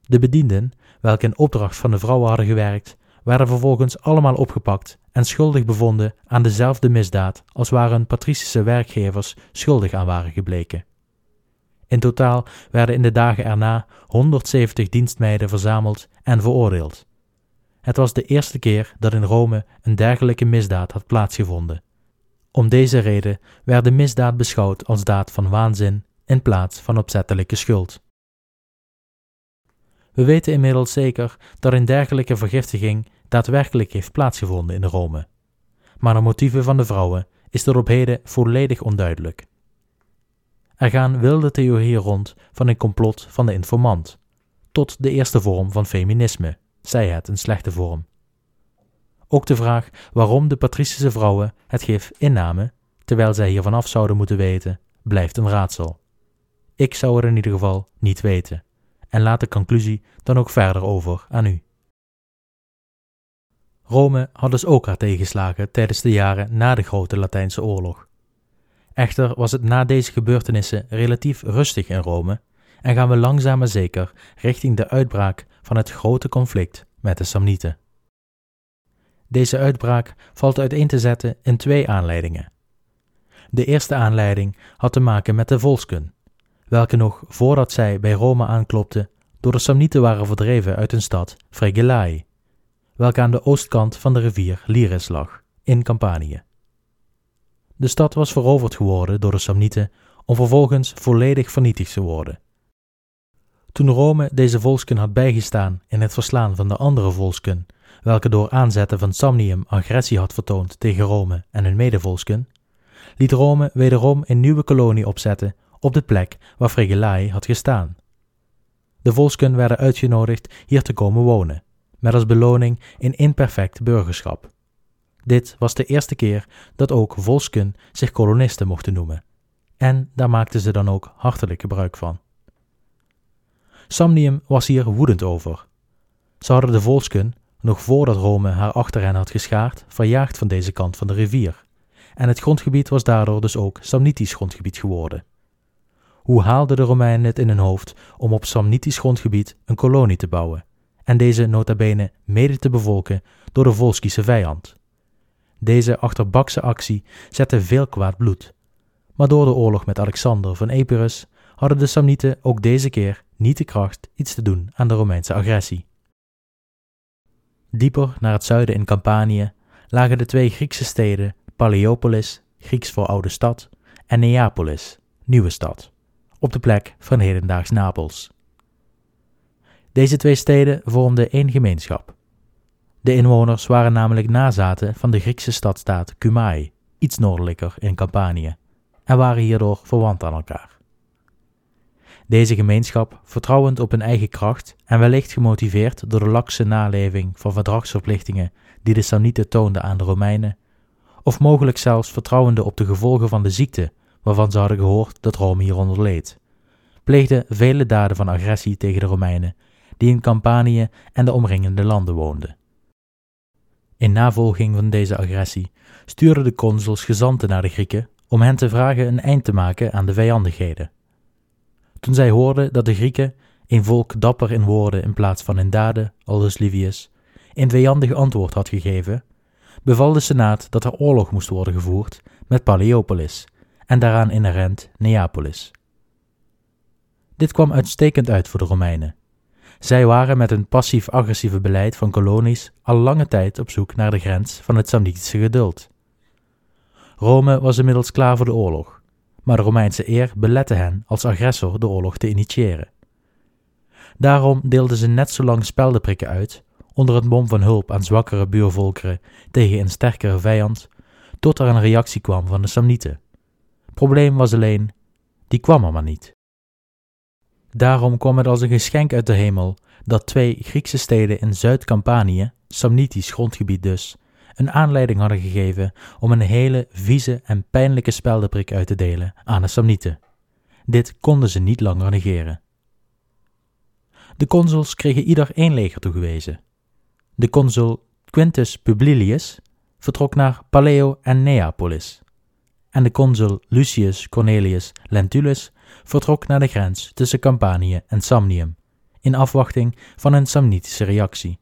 De 0.01 0.19
bedienden, 0.19 0.73
welke 1.01 1.27
in 1.27 1.39
opdracht 1.39 1.77
van 1.77 1.91
de 1.91 1.99
vrouwen 1.99 2.29
hadden 2.29 2.47
gewerkt, 2.47 2.97
werden 3.25 3.47
vervolgens 3.47 4.01
allemaal 4.01 4.35
opgepakt 4.35 4.99
en 5.13 5.25
schuldig 5.25 5.65
bevonden 5.65 6.15
aan 6.27 6.43
dezelfde 6.43 6.89
misdaad 6.89 7.45
als 7.53 7.71
waar 7.71 7.91
hun 7.91 8.07
patricische 8.07 8.63
werkgevers 8.63 9.37
schuldig 9.53 9.93
aan 9.93 10.07
waren 10.07 10.33
gebleken. 10.33 10.85
In 11.87 12.01
totaal 12.01 12.45
werden 12.71 12.95
in 12.95 13.03
de 13.03 13.13
dagen 13.13 13.45
erna 13.45 13.87
170 14.07 14.89
dienstmeiden 14.89 15.49
verzameld 15.49 16.09
en 16.23 16.41
veroordeeld. 16.43 17.07
Het 17.81 17.97
was 17.97 18.13
de 18.13 18.23
eerste 18.23 18.59
keer 18.59 18.95
dat 18.99 19.15
in 19.15 19.23
Rome 19.23 19.65
een 19.83 19.95
dergelijke 19.95 20.45
misdaad 20.45 20.93
had 20.93 21.07
plaatsgevonden. 21.07 21.83
Om 22.57 22.69
deze 22.69 22.99
reden 22.99 23.39
werd 23.65 23.85
de 23.85 23.91
misdaad 23.91 24.37
beschouwd 24.37 24.87
als 24.87 25.05
daad 25.05 25.31
van 25.31 25.49
waanzin 25.49 26.05
in 26.25 26.43
plaats 26.43 26.81
van 26.81 26.99
opzettelijke 26.99 27.57
schuld. 27.57 28.03
We 30.13 30.25
weten 30.25 30.53
inmiddels 30.53 30.93
zeker 30.93 31.37
dat 31.59 31.73
een 31.73 31.85
dergelijke 31.85 32.37
vergiftiging 32.37 33.09
daadwerkelijk 33.29 33.93
heeft 33.93 34.13
plaatsgevonden 34.13 34.77
in 34.77 34.85
Rome. 34.85 35.27
Maar 35.99 36.15
de 36.15 36.21
motieven 36.21 36.65
van 36.65 36.77
de 36.77 36.85
vrouwen 36.85 37.27
is 37.51 37.63
tot 37.63 37.77
op 37.77 37.87
heden 37.87 38.21
volledig 38.25 38.83
onduidelijk. 38.83 39.47
Er 40.77 40.91
gaan 40.91 41.21
wilde 41.21 41.51
theorieën 41.51 42.01
rond 42.01 42.35
van 42.53 42.69
een 42.69 42.77
complot 42.77 43.27
van 43.31 43.47
de 43.47 43.53
informant, 43.53 44.19
tot 44.73 45.03
de 45.03 45.11
eerste 45.11 45.41
vorm 45.41 45.73
van 45.73 45.87
feminisme, 45.87 46.59
zij 46.81 47.09
het 47.09 47.29
een 47.29 47.39
slechte 47.39 47.71
vorm. 47.71 48.07
Ook 49.29 49.47
de 49.47 49.57
vraag 49.57 49.89
waarom 50.13 50.49
de 50.49 50.57
patricische 50.57 51.11
vrouwen 51.11 51.55
het 51.67 51.83
gif 51.83 52.11
innamen, 52.19 52.73
terwijl 53.05 53.35
zij 53.35 53.49
hiervan 53.49 53.75
af 53.75 53.89
zouden 53.89 54.17
moeten 54.17 54.37
weten, 54.37 54.81
blijft 55.03 55.37
een 55.37 55.49
raadsel. 55.49 56.01
Ik 56.75 56.95
zou 56.95 57.17
het 57.17 57.25
in 57.25 57.37
ieder 57.37 57.53
geval 57.53 57.89
niet 57.99 58.21
weten, 58.21 58.65
en 59.09 59.23
laat 59.23 59.41
de 59.41 59.49
conclusie 59.49 60.03
dan 60.23 60.39
ook 60.39 60.51
verder 60.51 60.83
over 60.83 61.27
aan 61.29 61.47
u. 61.47 61.63
Rome 63.83 64.29
had 64.33 64.51
dus 64.51 64.67
ook 64.67 64.87
haar 64.87 64.97
tegenslagen 64.97 65.71
tijdens 65.71 66.01
de 66.01 66.11
jaren 66.13 66.57
na 66.57 66.75
de 66.75 66.83
Grote 66.83 67.19
Latijnse 67.19 67.63
Oorlog. 67.63 68.09
Echter 68.93 69.35
was 69.35 69.53
het 69.53 69.63
na 69.63 69.85
deze 69.85 70.13
gebeurtenissen 70.13 70.87
relatief 70.89 71.43
rustig 71.43 71.89
in 71.89 71.99
Rome 71.99 72.41
en 72.81 72.95
gaan 72.95 73.09
we 73.09 73.17
langzaam 73.17 73.59
maar 73.59 73.69
zeker 73.69 74.13
richting 74.37 74.77
de 74.77 74.89
uitbraak 74.89 75.47
van 75.63 75.77
het 75.77 75.91
grote 75.91 76.29
conflict 76.29 76.87
met 77.01 77.19
de 77.19 77.25
Samnieten. 77.25 77.79
Deze 79.35 79.59
uitbraak 79.59 80.15
valt 80.35 80.59
uiteen 80.59 80.87
te 80.87 80.99
zetten 80.99 81.37
in 81.43 81.57
twee 81.57 81.89
aanleidingen. 81.89 82.53
De 83.51 83.65
eerste 83.65 83.95
aanleiding 83.95 84.57
had 84.77 84.93
te 84.93 85.01
maken 85.01 85.35
met 85.35 85.49
de 85.49 85.59
volsken, 85.59 86.15
welke 86.69 86.97
nog 86.97 87.23
voordat 87.29 87.73
zij 87.73 88.01
bij 88.01 88.13
Rome 88.13 88.47
aanklopten 88.47 89.11
door 89.41 89.53
de 89.53 89.59
Samnieten 89.59 90.01
waren 90.01 90.27
verdreven 90.27 90.77
uit 90.77 90.91
hun 90.91 91.03
stad 91.03 91.37
Fregelai, 91.51 92.25
welke 92.97 93.21
aan 93.21 93.31
de 93.31 93.45
oostkant 93.45 93.97
van 93.97 94.15
de 94.15 94.21
rivier 94.21 94.63
Liris 94.67 95.09
lag, 95.09 95.43
in 95.63 95.83
Campanië. 95.83 96.43
De 97.77 97.89
stad 97.89 98.15
was 98.15 98.33
veroverd 98.33 98.75
geworden 98.75 99.21
door 99.21 99.31
de 99.31 99.39
Samnieten 99.39 99.91
om 100.25 100.37
vervolgens 100.37 100.93
volledig 100.97 101.51
vernietigd 101.51 101.93
te 101.93 102.01
worden. 102.01 102.41
Toen 103.73 103.91
Rome 103.91 104.31
deze 104.33 104.61
volsken 104.61 104.97
had 104.97 105.13
bijgestaan 105.13 105.83
in 105.89 106.01
het 106.01 106.13
verslaan 106.13 106.57
van 106.57 106.69
de 106.69 106.77
andere 106.77 107.11
volsken, 107.11 107.67
welke 108.05 108.29
door 108.29 108.51
aanzetten 108.51 108.99
van 108.99 109.13
Samnium 109.13 109.65
agressie 109.67 110.19
had 110.19 110.33
vertoond 110.33 110.81
tegen 110.81 111.05
Rome 111.05 111.45
en 111.51 111.65
hun 111.65 111.77
medevolsken, 111.77 112.49
liet 113.17 113.33
Rome 113.33 113.71
wederom 113.75 114.23
een 114.27 114.41
nieuwe 114.41 114.63
kolonie 114.63 115.07
opzetten 115.07 115.55
op 115.81 115.93
de 115.93 116.03
plek 116.03 116.39
waar 116.59 116.69
Fregelai 116.69 117.31
had 117.31 117.47
gestaan. 117.47 117.97
De 119.03 119.13
volsken 119.13 119.57
werden 119.57 119.77
uitgenodigd 119.77 120.55
hier 120.67 120.83
te 120.83 120.93
komen 120.93 121.23
wonen, 121.23 121.63
met 121.99 122.15
als 122.15 122.27
beloning 122.27 122.81
een 122.99 123.15
imperfect 123.15 123.83
burgerschap. 123.83 124.51
Dit 125.23 125.57
was 125.59 125.75
de 125.75 125.85
eerste 125.85 126.15
keer 126.15 126.49
dat 126.77 126.93
ook 126.93 127.15
volsken 127.19 127.75
zich 127.93 128.11
kolonisten 128.11 128.67
mochten 128.67 128.93
noemen, 128.93 129.25
en 129.77 130.11
daar 130.15 130.31
maakten 130.31 130.61
ze 130.61 130.73
dan 130.73 130.89
ook 130.89 131.13
hartelijk 131.17 131.61
gebruik 131.61 131.97
van. 131.97 132.19
Samnium 133.89 134.43
was 134.47 134.67
hier 134.67 134.85
woedend 134.85 135.23
over. 135.23 135.67
Ze 136.39 136.53
hadden 136.53 136.73
de 136.73 136.81
volsken, 136.81 137.35
nog 137.65 137.83
voordat 137.83 138.17
Rome 138.17 138.51
haar 138.51 138.73
achter 138.73 139.03
hen 139.03 139.15
had 139.15 139.31
geschaard, 139.31 139.85
verjaagd 139.89 140.39
van 140.39 140.49
deze 140.49 140.73
kant 140.73 140.97
van 140.97 141.07
de 141.07 141.13
rivier, 141.13 141.65
en 142.15 142.29
het 142.29 142.39
grondgebied 142.39 142.89
was 142.89 143.05
daardoor 143.05 143.41
dus 143.41 143.57
ook 143.57 143.79
Samnitisch 143.83 144.35
grondgebied 144.35 144.79
geworden. 144.79 145.25
Hoe 146.23 146.43
haalden 146.43 146.77
de 146.77 146.83
Romeinen 146.83 147.27
het 147.27 147.39
in 147.39 147.49
hun 147.49 147.59
hoofd 147.59 147.95
om 148.17 148.33
op 148.33 148.45
Samnitisch 148.45 148.99
grondgebied 148.99 149.57
een 149.65 149.75
kolonie 149.75 150.17
te 150.17 150.29
bouwen, 150.29 150.65
en 151.05 151.17
deze 151.17 151.47
nota 151.47 151.75
bene 151.75 152.13
mede 152.25 152.59
te 152.59 152.71
bevolken 152.71 153.23
door 153.53 153.65
de 153.65 153.73
Volskische 153.73 154.25
vijand? 154.25 154.77
Deze 155.59 155.99
achterbakse 155.99 156.61
actie 156.61 157.05
zette 157.31 157.61
veel 157.61 157.87
kwaad 157.87 158.17
bloed. 158.17 158.55
Maar 159.15 159.29
door 159.29 159.45
de 159.45 159.53
oorlog 159.53 159.87
met 159.87 159.99
Alexander 159.99 160.55
van 160.55 160.69
Epirus 160.69 161.27
hadden 161.55 161.79
de 161.79 161.87
Samnieten 161.87 162.39
ook 162.43 162.63
deze 162.63 162.91
keer 162.91 163.25
niet 163.37 163.57
de 163.57 163.65
kracht 163.65 164.09
iets 164.15 164.35
te 164.35 164.43
doen 164.43 164.71
aan 164.75 164.89
de 164.89 164.95
Romeinse 164.95 165.35
agressie. 165.35 165.87
Dieper 167.77 168.15
naar 168.21 168.33
het 168.33 168.45
zuiden 168.45 168.75
in 168.75 168.85
Campanië 168.85 169.53
lagen 169.89 170.19
de 170.19 170.27
twee 170.27 170.51
Griekse 170.51 170.85
steden 170.85 171.35
Paleopolis, 171.57 172.43
Grieks 172.59 172.91
voor 172.91 173.07
oude 173.07 173.29
stad, 173.29 173.69
en 174.07 174.21
Neapolis, 174.21 174.99
nieuwe 175.25 175.51
stad, 175.51 175.93
op 176.39 176.53
de 176.53 176.59
plek 176.59 176.95
van 176.99 177.19
hedendaags 177.19 177.71
Napels. 177.71 178.31
Deze 179.93 180.17
twee 180.17 180.35
steden 180.35 180.81
vormden 180.85 181.31
één 181.31 181.51
gemeenschap. 181.51 182.15
De 183.01 183.15
inwoners 183.15 183.67
waren 183.67 183.93
namelijk 183.93 184.29
nazaten 184.29 184.95
van 184.95 185.11
de 185.11 185.19
Griekse 185.19 185.53
stadstaat 185.53 186.19
Cumae, 186.19 186.71
iets 186.99 187.19
noordelijker 187.19 187.75
in 187.79 187.95
Campanië, 187.95 188.57
en 189.05 189.17
waren 189.17 189.43
hierdoor 189.43 189.81
verwant 189.83 190.25
aan 190.25 190.35
elkaar. 190.35 190.74
Deze 192.27 192.55
gemeenschap, 192.55 193.21
vertrouwend 193.25 193.81
op 193.81 193.91
hun 193.91 194.03
eigen 194.03 194.29
kracht 194.29 194.77
en 194.85 194.99
wellicht 194.99 195.33
gemotiveerd 195.33 196.11
door 196.11 196.21
de 196.21 196.29
lakse 196.29 196.65
naleving 196.65 197.39
van 197.39 197.53
verdragsverplichtingen 197.53 198.53
die 198.83 198.95
de 198.95 199.03
Samnieten 199.03 199.49
toonden 199.49 199.83
aan 199.83 199.97
de 199.97 200.05
Romeinen, 200.05 200.57
of 201.23 201.41
mogelijk 201.41 201.79
zelfs 201.79 202.11
vertrouwende 202.11 202.65
op 202.65 202.77
de 202.77 202.85
gevolgen 202.85 203.29
van 203.29 203.43
de 203.43 203.51
ziekte 203.51 203.93
waarvan 204.23 204.51
ze 204.51 204.59
hadden 204.59 204.79
gehoord 204.79 205.19
dat 205.21 205.37
Rome 205.37 205.63
hieronder 205.63 206.03
leed, 206.03 206.39
pleegden 207.05 207.45
vele 207.49 207.87
daden 207.87 208.17
van 208.17 208.29
agressie 208.29 208.77
tegen 208.77 209.01
de 209.01 209.07
Romeinen 209.07 209.57
die 209.97 210.11
in 210.11 210.21
Campanië 210.21 210.89
en 211.13 211.25
de 211.25 211.33
omringende 211.33 211.85
landen 211.85 212.15
woonden. 212.15 212.57
In 213.97 214.13
navolging 214.13 214.75
van 214.75 214.91
deze 214.91 215.17
agressie 215.17 215.71
stuurden 216.05 216.45
de 216.45 216.55
consuls 216.55 217.05
gezanten 217.05 217.49
naar 217.49 217.63
de 217.63 217.69
Grieken 217.69 218.09
om 218.29 218.43
hen 218.43 218.57
te 218.57 218.69
vragen 218.69 219.07
een 219.07 219.21
eind 219.21 219.45
te 219.45 219.53
maken 219.53 219.93
aan 219.93 220.07
de 220.07 220.13
vijandigheden. 220.13 220.91
Toen 222.05 222.15
zij 222.15 222.31
hoorden 222.31 222.73
dat 222.73 222.85
de 222.85 222.95
Grieken, 222.95 223.35
een 223.67 223.85
volk 223.85 224.21
dapper 224.21 224.53
in 224.53 224.63
woorden 224.63 225.03
in 225.03 225.15
plaats 225.15 225.43
van 225.43 225.59
in 225.59 225.71
daden, 225.71 226.13
aldus 226.25 226.59
Livius, 226.59 227.11
een 227.53 227.71
vijandig 227.71 228.13
antwoord 228.13 228.55
had 228.55 228.69
gegeven, 228.69 229.25
beval 229.83 230.13
de 230.13 230.21
Senaat 230.21 230.67
dat 230.71 230.85
er 230.85 230.93
oorlog 230.93 231.31
moest 231.31 231.49
worden 231.49 231.75
gevoerd 231.75 232.23
met 232.47 232.65
Paleopolis 232.65 233.47
en 233.87 233.99
daaraan 233.99 234.31
inherent 234.31 234.91
Neapolis. 234.97 235.71
Dit 237.37 237.53
kwam 237.53 237.73
uitstekend 237.73 238.31
uit 238.31 238.49
voor 238.49 238.61
de 238.61 238.67
Romeinen. 238.67 239.17
Zij 239.79 240.07
waren 240.07 240.37
met 240.37 240.51
een 240.51 240.67
passief-agressieve 240.67 241.61
beleid 241.61 241.97
van 241.97 242.11
kolonies 242.11 242.73
al 242.83 242.97
lange 242.97 243.27
tijd 243.27 243.59
op 243.59 243.71
zoek 243.71 243.97
naar 243.97 244.11
de 244.11 244.19
grens 244.19 244.55
van 244.55 244.77
het 244.77 244.89
Samnitische 244.89 245.39
geduld. 245.39 245.89
Rome 247.17 247.61
was 247.61 247.79
inmiddels 247.79 248.11
klaar 248.11 248.37
voor 248.37 248.47
de 248.47 248.55
oorlog, 248.55 249.03
maar 249.45 249.57
de 249.57 249.63
Romeinse 249.63 250.09
eer 250.09 250.33
belette 250.37 250.75
hen 250.75 251.03
als 251.07 251.25
agressor 251.25 251.79
de 251.79 251.89
oorlog 251.89 252.17
te 252.17 252.29
initiëren. 252.29 252.89
Daarom 254.19 254.61
deelden 254.65 254.97
ze 254.97 255.07
net 255.07 255.31
zo 255.31 255.43
lang 255.43 255.65
speldenprikken 255.65 256.29
uit, 256.29 256.65
onder 256.93 257.15
het 257.15 257.25
mom 257.25 257.49
van 257.49 257.63
hulp 257.63 257.93
aan 257.93 258.03
zwakkere 258.03 258.47
buurvolkeren 258.47 259.21
tegen 259.51 259.79
een 259.79 259.91
sterkere 259.91 260.39
vijand, 260.39 260.89
tot 261.41 261.59
er 261.59 261.67
een 261.67 261.81
reactie 261.81 262.21
kwam 262.21 262.47
van 262.47 262.63
de 262.63 262.69
Samnieten. 262.69 263.21
Probleem 263.95 264.37
was 264.37 264.55
alleen, 264.55 264.91
die 265.49 265.59
kwam 265.59 265.85
er 265.85 265.93
maar 265.93 266.03
niet. 266.03 266.37
Daarom 267.71 268.19
kwam 268.19 268.39
het 268.39 268.47
als 268.47 268.61
een 268.61 268.69
geschenk 268.69 269.13
uit 269.13 269.27
de 269.27 269.33
hemel 269.33 269.77
dat 270.05 270.27
twee 270.27 270.57
Griekse 270.61 270.99
steden 270.99 271.41
in 271.41 271.55
Zuid-Campanië, 271.55 272.53
Samnitisch 272.69 273.31
grondgebied 273.31 273.83
dus, 273.83 274.17
een 274.55 274.71
aanleiding 274.71 275.19
hadden 275.19 275.41
gegeven 275.41 275.93
om 276.19 276.33
een 276.33 276.41
hele 276.41 276.87
vieze 276.91 277.41
en 277.45 277.65
pijnlijke 277.71 278.11
speldenprik 278.11 278.73
uit 278.73 278.87
te 278.87 278.95
delen 278.95 279.35
aan 279.45 279.63
de 279.63 279.69
Samnieten. 279.69 280.19
Dit 280.85 281.19
konden 281.19 281.49
ze 281.49 281.59
niet 281.59 281.81
langer 281.81 282.11
negeren. 282.11 282.61
De 284.37 284.47
consuls 284.47 284.95
kregen 284.95 285.23
ieder 285.23 285.51
één 285.55 285.75
leger 285.75 286.01
toegewezen. 286.01 286.61
De 287.35 287.51
consul 287.51 288.07
Quintus 288.25 288.77
Publilius 288.77 289.59
vertrok 289.99 290.35
naar 290.35 290.61
Paleo 290.71 291.19
en 291.23 291.43
Neapolis, 291.43 292.23
en 292.91 293.03
de 293.03 293.11
consul 293.11 293.61
Lucius 293.69 294.29
Cornelius 294.29 294.93
Lentulus 295.03 295.73
vertrok 296.05 296.47
naar 296.47 296.61
de 296.61 296.67
grens 296.67 297.11
tussen 297.15 297.39
Campanië 297.39 298.01
en 298.07 298.21
Samnium, 298.21 298.77
in 299.21 299.35
afwachting 299.35 299.99
van 300.17 300.33
een 300.33 300.47
Samnitische 300.47 301.05
reactie. 301.05 301.59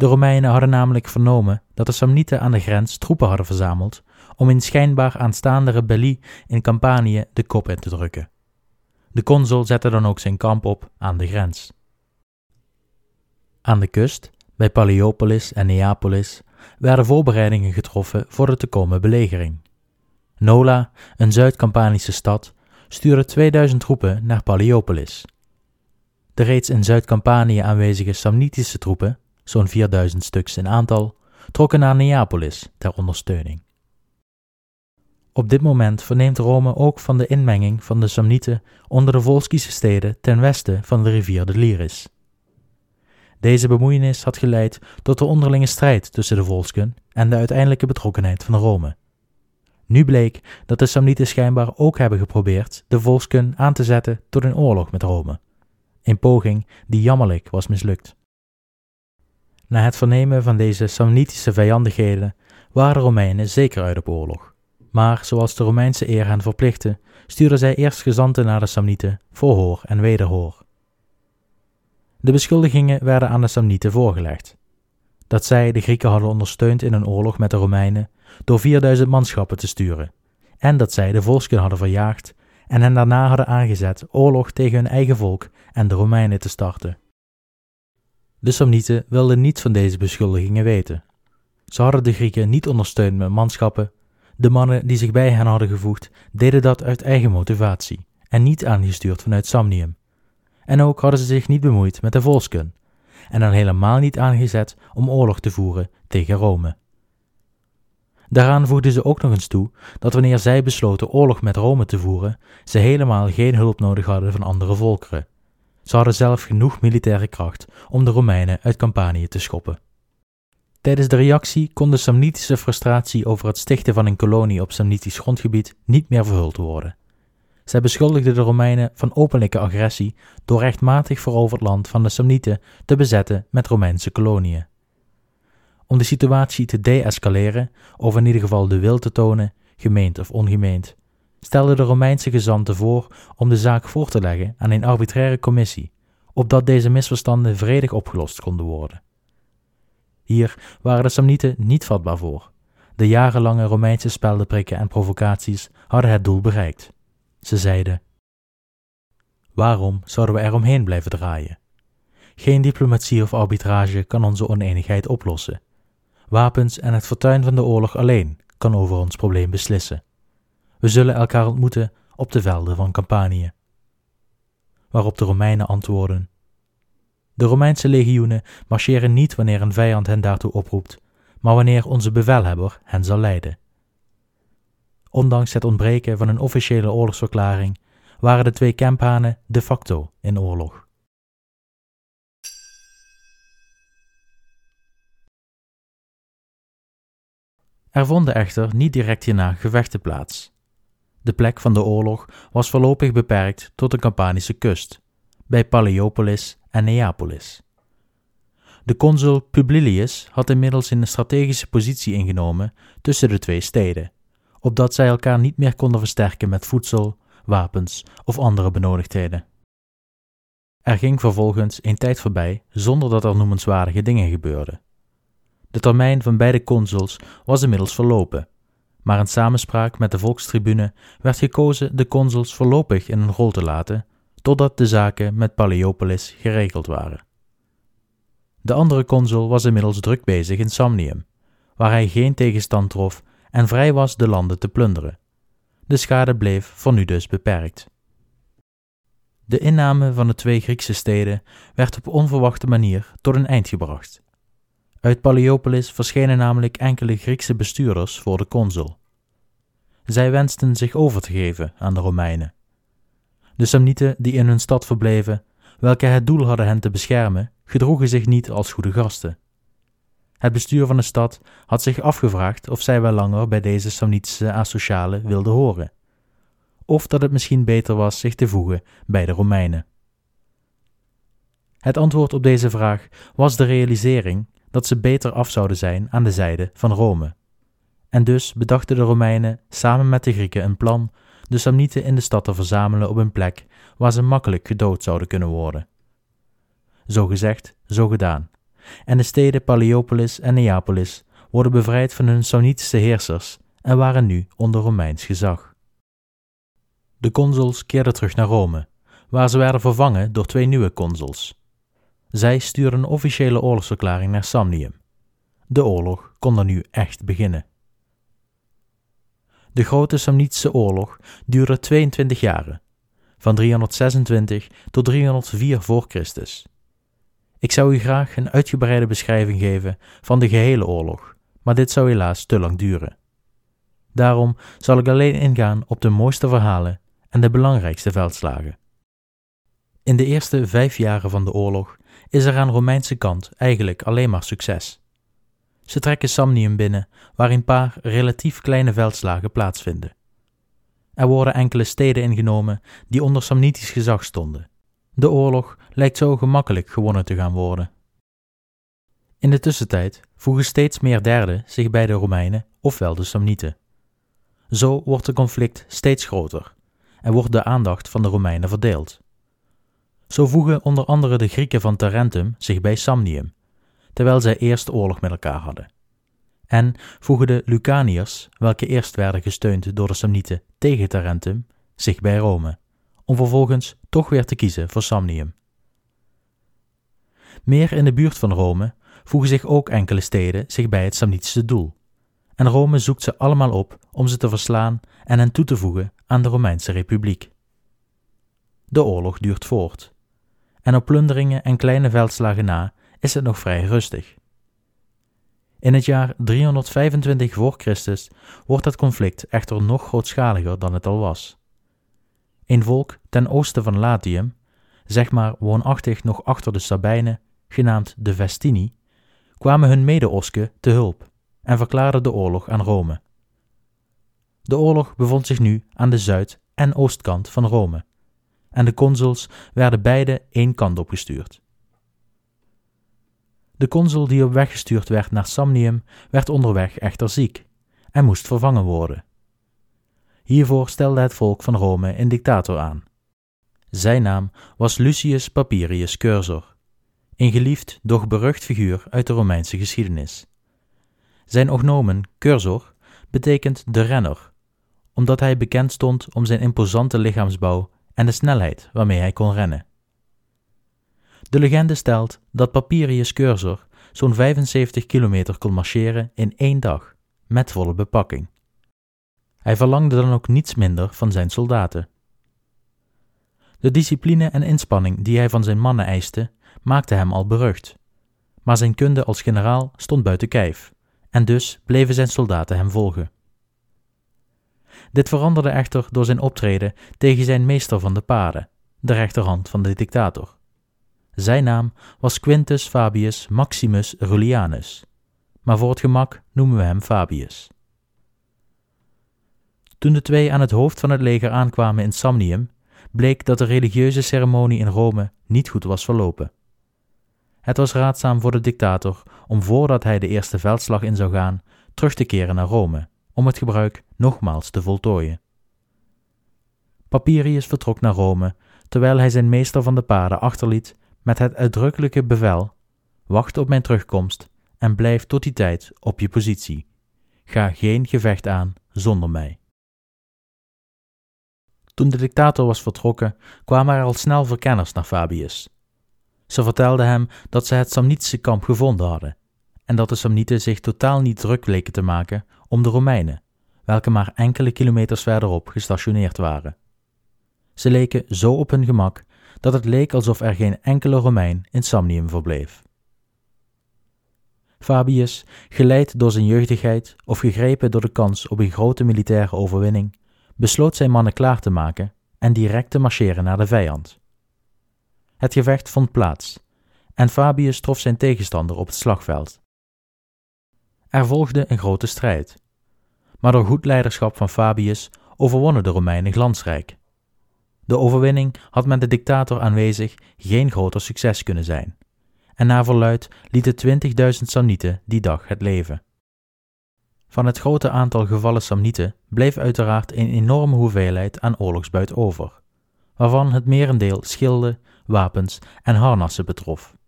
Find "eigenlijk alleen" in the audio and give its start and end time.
343.56-344.30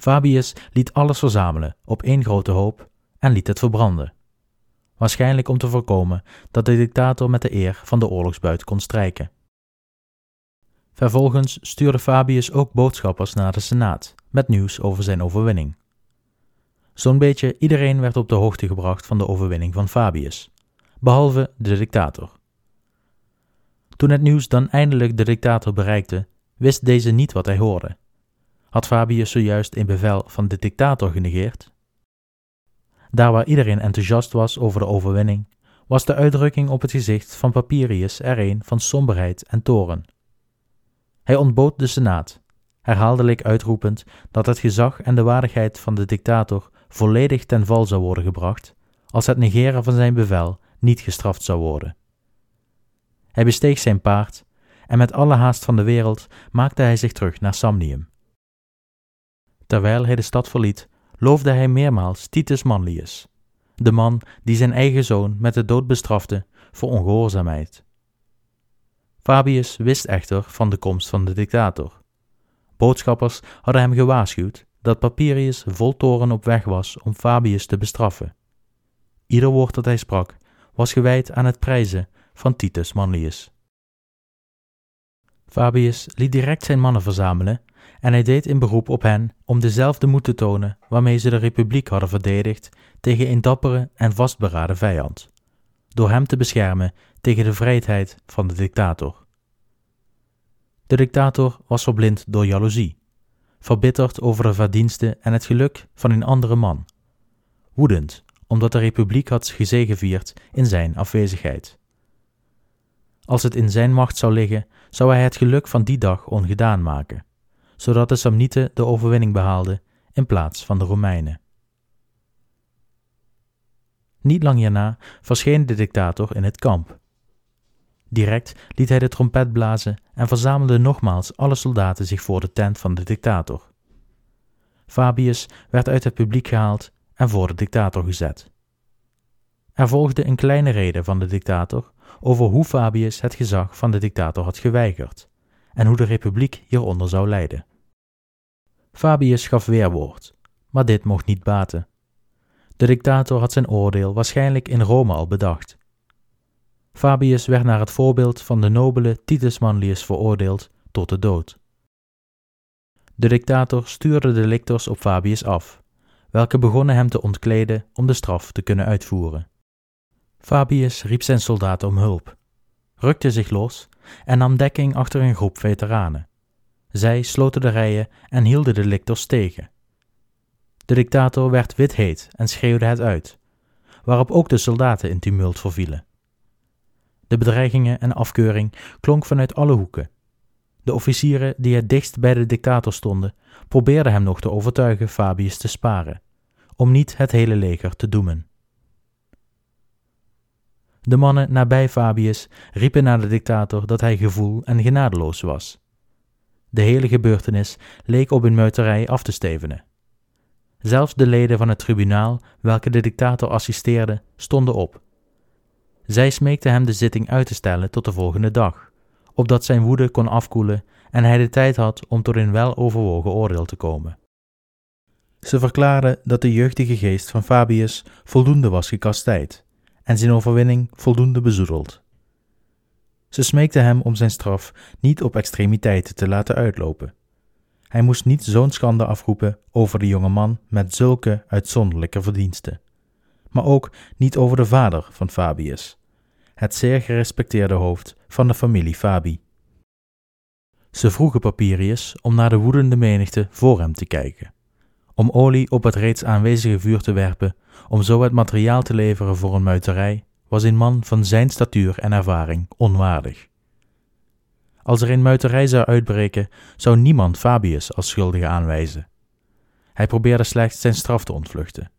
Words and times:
Fabius 0.00 0.52
liet 0.72 0.92
alles 0.92 1.18
verzamelen 1.18 1.76
op 1.84 2.02
één 2.02 2.24
grote 2.24 2.50
hoop 2.50 2.88
en 3.18 3.32
liet 3.32 3.46
het 3.46 3.58
verbranden, 3.58 4.12
waarschijnlijk 4.96 5.48
om 5.48 5.58
te 5.58 5.68
voorkomen 5.68 6.22
dat 6.50 6.64
de 6.64 6.76
dictator 6.76 7.30
met 7.30 7.42
de 7.42 7.54
eer 7.54 7.80
van 7.84 7.98
de 7.98 8.08
oorlogsbuit 8.08 8.64
kon 8.64 8.80
strijken. 8.80 9.30
Vervolgens 10.92 11.58
stuurde 11.60 11.98
Fabius 11.98 12.52
ook 12.52 12.72
boodschappers 12.72 13.34
naar 13.34 13.52
de 13.52 13.60
Senaat 13.60 14.14
met 14.30 14.48
nieuws 14.48 14.80
over 14.80 15.02
zijn 15.02 15.22
overwinning. 15.22 15.76
Zo'n 16.94 17.18
beetje 17.18 17.56
iedereen 17.58 18.00
werd 18.00 18.16
op 18.16 18.28
de 18.28 18.34
hoogte 18.34 18.66
gebracht 18.66 19.06
van 19.06 19.18
de 19.18 19.28
overwinning 19.28 19.74
van 19.74 19.88
Fabius, 19.88 20.50
behalve 21.00 21.50
de 21.56 21.76
dictator. 21.76 22.38
Toen 23.96 24.10
het 24.10 24.22
nieuws 24.22 24.48
dan 24.48 24.68
eindelijk 24.70 25.16
de 25.16 25.24
dictator 25.24 25.72
bereikte, 25.72 26.26
wist 26.56 26.84
deze 26.84 27.10
niet 27.10 27.32
wat 27.32 27.46
hij 27.46 27.58
hoorde. 27.58 27.96
Had 28.70 28.86
Fabius 28.86 29.30
zojuist 29.30 29.76
een 29.76 29.86
bevel 29.86 30.24
van 30.26 30.48
de 30.48 30.56
dictator 30.56 31.10
genegeerd? 31.10 31.72
Daar 33.10 33.32
waar 33.32 33.46
iedereen 33.46 33.80
enthousiast 33.80 34.32
was 34.32 34.58
over 34.58 34.80
de 34.80 34.86
overwinning, 34.86 35.48
was 35.86 36.04
de 36.04 36.14
uitdrukking 36.14 36.68
op 36.68 36.82
het 36.82 36.90
gezicht 36.90 37.36
van 37.36 37.52
Papirius 37.52 38.20
er 38.20 38.38
een 38.38 38.60
van 38.64 38.80
somberheid 38.80 39.46
en 39.46 39.62
toren. 39.62 40.04
Hij 41.22 41.36
ontbood 41.36 41.78
de 41.78 41.86
Senaat, 41.86 42.40
herhaaldelijk 42.82 43.42
uitroepend 43.42 44.04
dat 44.30 44.46
het 44.46 44.58
gezag 44.58 45.00
en 45.00 45.14
de 45.14 45.22
waardigheid 45.22 45.80
van 45.80 45.94
de 45.94 46.04
dictator 46.04 46.70
volledig 46.88 47.44
ten 47.44 47.66
val 47.66 47.86
zou 47.86 48.00
worden 48.00 48.24
gebracht 48.24 48.74
als 49.06 49.26
het 49.26 49.38
negeren 49.38 49.84
van 49.84 49.92
zijn 49.92 50.14
bevel 50.14 50.58
niet 50.78 51.00
gestraft 51.00 51.42
zou 51.42 51.60
worden. 51.60 51.96
Hij 53.32 53.44
besteeg 53.44 53.78
zijn 53.78 54.00
paard 54.00 54.44
en 54.86 54.98
met 54.98 55.12
alle 55.12 55.34
haast 55.34 55.64
van 55.64 55.76
de 55.76 55.82
wereld 55.82 56.26
maakte 56.50 56.82
hij 56.82 56.96
zich 56.96 57.12
terug 57.12 57.40
naar 57.40 57.54
Samnium. 57.54 58.09
Terwijl 59.70 60.06
hij 60.06 60.16
de 60.16 60.22
stad 60.22 60.48
verliet, 60.48 60.88
loofde 61.16 61.50
hij 61.50 61.68
meermaals 61.68 62.26
Titus 62.26 62.62
Manlius, 62.62 63.26
de 63.74 63.92
man 63.92 64.20
die 64.42 64.56
zijn 64.56 64.72
eigen 64.72 65.04
zoon 65.04 65.36
met 65.38 65.54
de 65.54 65.64
dood 65.64 65.86
bestrafte 65.86 66.46
voor 66.70 66.90
ongehoorzaamheid. 66.90 67.84
Fabius 69.20 69.76
wist 69.76 70.04
echter 70.04 70.42
van 70.42 70.70
de 70.70 70.76
komst 70.76 71.08
van 71.08 71.24
de 71.24 71.32
dictator. 71.32 72.02
Boodschappers 72.76 73.40
hadden 73.60 73.82
hem 73.82 73.92
gewaarschuwd 73.92 74.66
dat 74.82 74.98
Papirius 74.98 75.64
vol 75.66 75.96
toren 75.96 76.30
op 76.30 76.44
weg 76.44 76.64
was 76.64 76.98
om 76.98 77.14
Fabius 77.14 77.66
te 77.66 77.78
bestraffen. 77.78 78.36
Ieder 79.26 79.48
woord 79.48 79.74
dat 79.74 79.84
hij 79.84 79.96
sprak 79.96 80.36
was 80.74 80.92
gewijd 80.92 81.32
aan 81.32 81.44
het 81.44 81.58
prijzen 81.58 82.08
van 82.34 82.56
Titus 82.56 82.92
Manlius. 82.92 83.50
Fabius 85.50 86.08
liet 86.14 86.32
direct 86.32 86.64
zijn 86.64 86.80
mannen 86.80 87.02
verzamelen 87.02 87.60
en 88.00 88.12
hij 88.12 88.22
deed 88.22 88.46
in 88.46 88.58
beroep 88.58 88.88
op 88.88 89.02
hen 89.02 89.30
om 89.44 89.60
dezelfde 89.60 90.06
moed 90.06 90.24
te 90.24 90.34
tonen 90.34 90.78
waarmee 90.88 91.16
ze 91.16 91.30
de 91.30 91.36
republiek 91.36 91.88
hadden 91.88 92.08
verdedigd 92.08 92.68
tegen 93.00 93.30
een 93.30 93.40
dappere 93.40 93.90
en 93.94 94.12
vastberaden 94.12 94.76
vijand, 94.76 95.28
door 95.88 96.10
hem 96.10 96.26
te 96.26 96.36
beschermen 96.36 96.92
tegen 97.20 97.44
de 97.44 97.52
vrijheid 97.52 98.16
van 98.26 98.46
de 98.46 98.54
dictator. 98.54 99.26
De 100.86 100.96
dictator 100.96 101.58
was 101.66 101.82
verblind 101.82 102.24
door 102.28 102.46
jaloezie, 102.46 102.98
verbitterd 103.60 104.20
over 104.20 104.44
de 104.44 104.54
verdiensten 104.54 105.22
en 105.22 105.32
het 105.32 105.44
geluk 105.44 105.86
van 105.94 106.10
een 106.10 106.24
andere 106.24 106.56
man, 106.56 106.86
woedend 107.74 108.24
omdat 108.46 108.72
de 108.72 108.78
republiek 108.78 109.28
had 109.28 109.48
gezegevierd 109.48 110.32
in 110.52 110.66
zijn 110.66 110.96
afwezigheid. 110.96 111.79
Als 113.30 113.42
het 113.42 113.54
in 113.54 113.70
zijn 113.70 113.92
macht 113.92 114.16
zou 114.16 114.32
liggen, 114.32 114.66
zou 114.88 115.12
hij 115.12 115.22
het 115.22 115.36
geluk 115.36 115.68
van 115.68 115.82
die 115.82 115.98
dag 115.98 116.26
ongedaan 116.26 116.82
maken, 116.82 117.24
zodat 117.76 118.08
de 118.08 118.16
Samnieten 118.16 118.70
de 118.74 118.84
overwinning 118.84 119.32
behaalden 119.32 119.82
in 120.12 120.26
plaats 120.26 120.64
van 120.64 120.78
de 120.78 120.84
Romeinen. 120.84 121.40
Niet 124.20 124.42
lang 124.42 124.58
hierna 124.58 124.98
verscheen 125.20 125.66
de 125.66 125.74
dictator 125.74 126.36
in 126.36 126.44
het 126.44 126.58
kamp. 126.58 126.98
Direct 128.08 128.52
liet 128.68 128.88
hij 128.88 128.98
de 128.98 129.08
trompet 129.08 129.52
blazen 129.52 130.02
en 130.14 130.28
verzamelde 130.28 130.78
nogmaals 130.78 131.36
alle 131.36 131.54
soldaten 131.54 132.06
zich 132.06 132.22
voor 132.22 132.40
de 132.40 132.52
tent 132.52 132.78
van 132.78 132.94
de 132.94 133.02
dictator. 133.02 133.72
Fabius 134.86 135.48
werd 135.68 135.88
uit 135.88 136.04
het 136.04 136.14
publiek 136.14 136.48
gehaald 136.48 136.92
en 137.14 137.28
voor 137.28 137.46
de 137.46 137.54
dictator 137.54 138.04
gezet. 138.04 138.50
Er 139.72 139.88
volgde 139.88 140.26
een 140.26 140.36
kleine 140.36 140.70
reden 140.70 141.04
van 141.04 141.18
de 141.18 141.26
dictator 141.26 141.92
over 142.20 142.46
hoe 142.46 142.64
Fabius 142.64 143.20
het 143.20 143.34
gezag 143.34 143.76
van 143.76 143.90
de 143.90 143.98
dictator 143.98 144.44
had 144.44 144.58
geweigerd 144.58 145.28
en 145.72 145.86
hoe 145.86 145.96
de 145.96 146.04
republiek 146.04 146.64
hieronder 146.66 147.08
zou 147.08 147.28
lijden. 147.28 147.66
Fabius 148.92 149.48
gaf 149.48 149.66
weerwoord, 149.66 150.34
maar 150.70 150.84
dit 150.84 151.04
mocht 151.04 151.26
niet 151.26 151.42
baten. 151.42 151.88
De 152.76 152.86
dictator 152.86 153.40
had 153.40 153.52
zijn 153.52 153.68
oordeel 153.68 154.14
waarschijnlijk 154.14 154.68
in 154.68 154.80
Rome 154.80 155.12
al 155.12 155.26
bedacht. 155.26 155.78
Fabius 156.92 157.46
werd 157.46 157.64
naar 157.64 157.80
het 157.80 157.90
voorbeeld 157.90 158.42
van 158.42 158.60
de 158.60 158.68
nobele 158.68 159.24
Titus 159.24 159.58
Manlius 159.58 160.04
veroordeeld 160.04 160.70
tot 160.90 161.08
de 161.08 161.18
dood. 161.18 161.58
De 163.14 163.28
dictator 163.28 163.86
stuurde 163.86 164.32
de 164.32 164.46
lictors 164.46 164.88
op 164.88 164.98
Fabius 164.98 165.44
af, 165.44 165.82
welke 166.30 166.58
begonnen 166.58 166.94
hem 166.94 167.08
te 167.08 167.22
ontkleden 167.22 167.86
om 167.94 168.06
de 168.06 168.12
straf 168.12 168.52
te 168.52 168.62
kunnen 168.62 168.86
uitvoeren. 168.86 169.48
Fabius 170.40 171.02
riep 171.02 171.22
zijn 171.22 171.40
soldaten 171.40 171.88
om 171.88 171.98
hulp, 171.98 172.36
rukte 172.94 173.30
zich 173.30 173.50
los 173.50 173.88
en 174.24 174.38
nam 174.38 174.56
dekking 174.56 174.94
achter 174.94 175.20
een 175.20 175.34
groep 175.34 175.58
veteranen. 175.58 176.28
Zij 176.88 177.22
sloten 177.22 177.60
de 177.60 177.68
rijen 177.68 178.08
en 178.28 178.44
hielden 178.44 178.74
de 178.74 178.84
lictors 178.84 179.26
tegen. 179.26 179.70
De 180.84 180.94
dictator 180.94 181.50
werd 181.50 181.74
wit 181.74 182.28
en 182.30 182.48
schreeuwde 182.48 182.84
het 182.84 183.00
uit, 183.00 183.38
waarop 184.04 184.30
ook 184.30 184.48
de 184.48 184.56
soldaten 184.56 185.10
in 185.10 185.18
tumult 185.18 185.60
vervielen. 185.60 186.04
De 187.26 187.38
bedreigingen 187.38 188.00
en 188.00 188.12
afkeuring 188.12 188.72
klonk 189.00 189.24
vanuit 189.24 189.54
alle 189.54 189.72
hoeken. 189.72 190.10
De 190.82 190.94
officieren 190.94 191.54
die 191.56 191.74
het 191.74 191.88
dichtst 191.88 192.20
bij 192.20 192.34
de 192.34 192.46
dictator 192.46 192.92
stonden, 192.92 193.34
probeerden 193.68 194.12
hem 194.12 194.22
nog 194.22 194.40
te 194.40 194.50
overtuigen 194.50 195.08
Fabius 195.08 195.56
te 195.56 195.68
sparen, 195.68 196.22
om 196.76 196.90
niet 196.90 197.16
het 197.16 197.30
hele 197.30 197.56
leger 197.56 197.96
te 197.96 198.08
doemen. 198.08 198.49
De 201.00 201.16
mannen 201.16 201.52
nabij 201.52 201.88
Fabius 201.88 202.48
riepen 202.72 203.04
naar 203.04 203.20
de 203.20 203.26
dictator 203.26 203.86
dat 203.86 204.00
hij 204.00 204.16
gevoel 204.16 204.62
en 204.64 204.82
genadeloos 204.82 205.40
was. 205.40 205.78
De 206.68 206.82
hele 206.82 207.08
gebeurtenis 207.08 207.76
leek 208.04 208.30
op 208.30 208.42
een 208.42 208.54
muiterij 208.54 209.08
af 209.08 209.22
te 209.22 209.32
stevenen. 209.32 209.84
Zelfs 210.78 211.14
de 211.14 211.26
leden 211.26 211.58
van 211.58 211.68
het 211.68 211.78
tribunaal, 211.78 212.40
welke 212.60 212.90
de 212.90 213.00
dictator 213.00 213.48
assisteerden, 213.48 214.22
stonden 214.36 214.74
op. 214.74 215.00
Zij 216.06 216.30
smeekten 216.30 216.72
hem 216.72 216.84
de 216.84 216.92
zitting 216.92 217.30
uit 217.30 217.46
te 217.46 217.54
stellen 217.54 217.90
tot 217.90 218.04
de 218.04 218.12
volgende 218.12 218.50
dag, 218.50 218.90
opdat 219.34 219.64
zijn 219.64 219.82
woede 219.82 220.08
kon 220.08 220.28
afkoelen 220.28 220.84
en 221.10 221.24
hij 221.24 221.38
de 221.38 221.48
tijd 221.48 221.76
had 221.76 222.06
om 222.06 222.22
tot 222.22 222.36
een 222.36 222.52
weloverwogen 222.52 223.30
oordeel 223.30 223.64
te 223.64 223.76
komen. 223.76 224.18
Ze 225.40 225.58
verklaarden 225.58 226.18
dat 226.24 226.40
de 226.40 226.52
jeugdige 226.52 226.96
geest 226.96 227.30
van 227.30 227.42
Fabius 227.42 228.04
voldoende 228.24 228.68
was 228.68 228.88
gekastijd 228.88 229.64
en 230.10 230.18
zijn 230.18 230.32
overwinning 230.32 230.90
voldoende 230.92 231.40
bezoedeld. 231.40 232.02
Ze 233.28 233.42
smeekte 233.42 233.78
hem 233.78 234.00
om 234.00 234.14
zijn 234.14 234.30
straf 234.30 234.72
niet 235.00 235.22
op 235.22 235.36
extremiteiten 235.36 236.14
te 236.14 236.28
laten 236.28 236.54
uitlopen. 236.54 237.14
Hij 237.82 238.02
moest 238.02 238.24
niet 238.24 238.44
zo'n 238.44 238.70
schande 238.70 239.06
afroepen 239.06 239.58
over 239.70 239.98
de 239.98 240.06
jonge 240.06 240.28
man 240.28 240.58
met 240.68 240.94
zulke 240.94 241.44
uitzonderlijke 241.48 242.22
verdiensten, 242.22 242.80
maar 243.50 243.64
ook 243.64 243.90
niet 244.16 244.36
over 244.36 244.56
de 244.56 244.64
vader 244.64 245.08
van 245.10 245.30
Fabius, 245.30 245.98
het 246.54 246.74
zeer 246.74 247.00
gerespecteerde 247.00 247.74
hoofd 247.74 248.16
van 248.28 248.48
de 248.48 248.54
familie 248.54 248.94
Fabi. 248.94 249.40
Ze 250.90 251.10
vroegen 251.10 251.40
Papirius 251.40 252.16
om 252.20 252.34
naar 252.34 252.50
de 252.50 252.56
woedende 252.56 252.96
menigte 252.96 253.46
voor 253.50 253.80
hem 253.80 253.92
te 253.92 254.06
kijken, 254.06 254.54
om 255.14 255.30
olie 255.30 255.70
op 255.70 255.84
het 255.84 255.94
reeds 255.94 256.24
aanwezige 256.24 256.80
vuur 256.80 257.00
te 257.00 257.12
werpen 257.12 257.54
om 257.88 258.02
zo 258.02 258.22
het 258.22 258.32
materiaal 258.32 258.82
te 258.82 258.94
leveren 258.94 259.36
voor 259.36 259.54
een 259.54 259.62
muiterij, 259.62 260.24
was 260.48 260.62
een 260.62 260.76
man 260.76 261.04
van 261.04 261.24
zijn 261.24 261.50
statuur 261.50 261.98
en 261.98 262.12
ervaring 262.12 262.70
onwaardig. 262.76 263.48
Als 264.82 265.00
er 265.00 265.10
een 265.10 265.22
muiterij 265.22 265.66
zou 265.66 265.84
uitbreken, 265.84 266.48
zou 266.76 266.96
niemand 266.96 267.38
Fabius 267.38 267.94
als 267.94 268.08
schuldige 268.08 268.46
aanwijzen. 268.46 269.08
Hij 269.92 270.06
probeerde 270.06 270.44
slechts 270.44 270.80
zijn 270.80 270.94
straf 270.94 271.24
te 271.24 271.32
ontvluchten. 271.32 271.90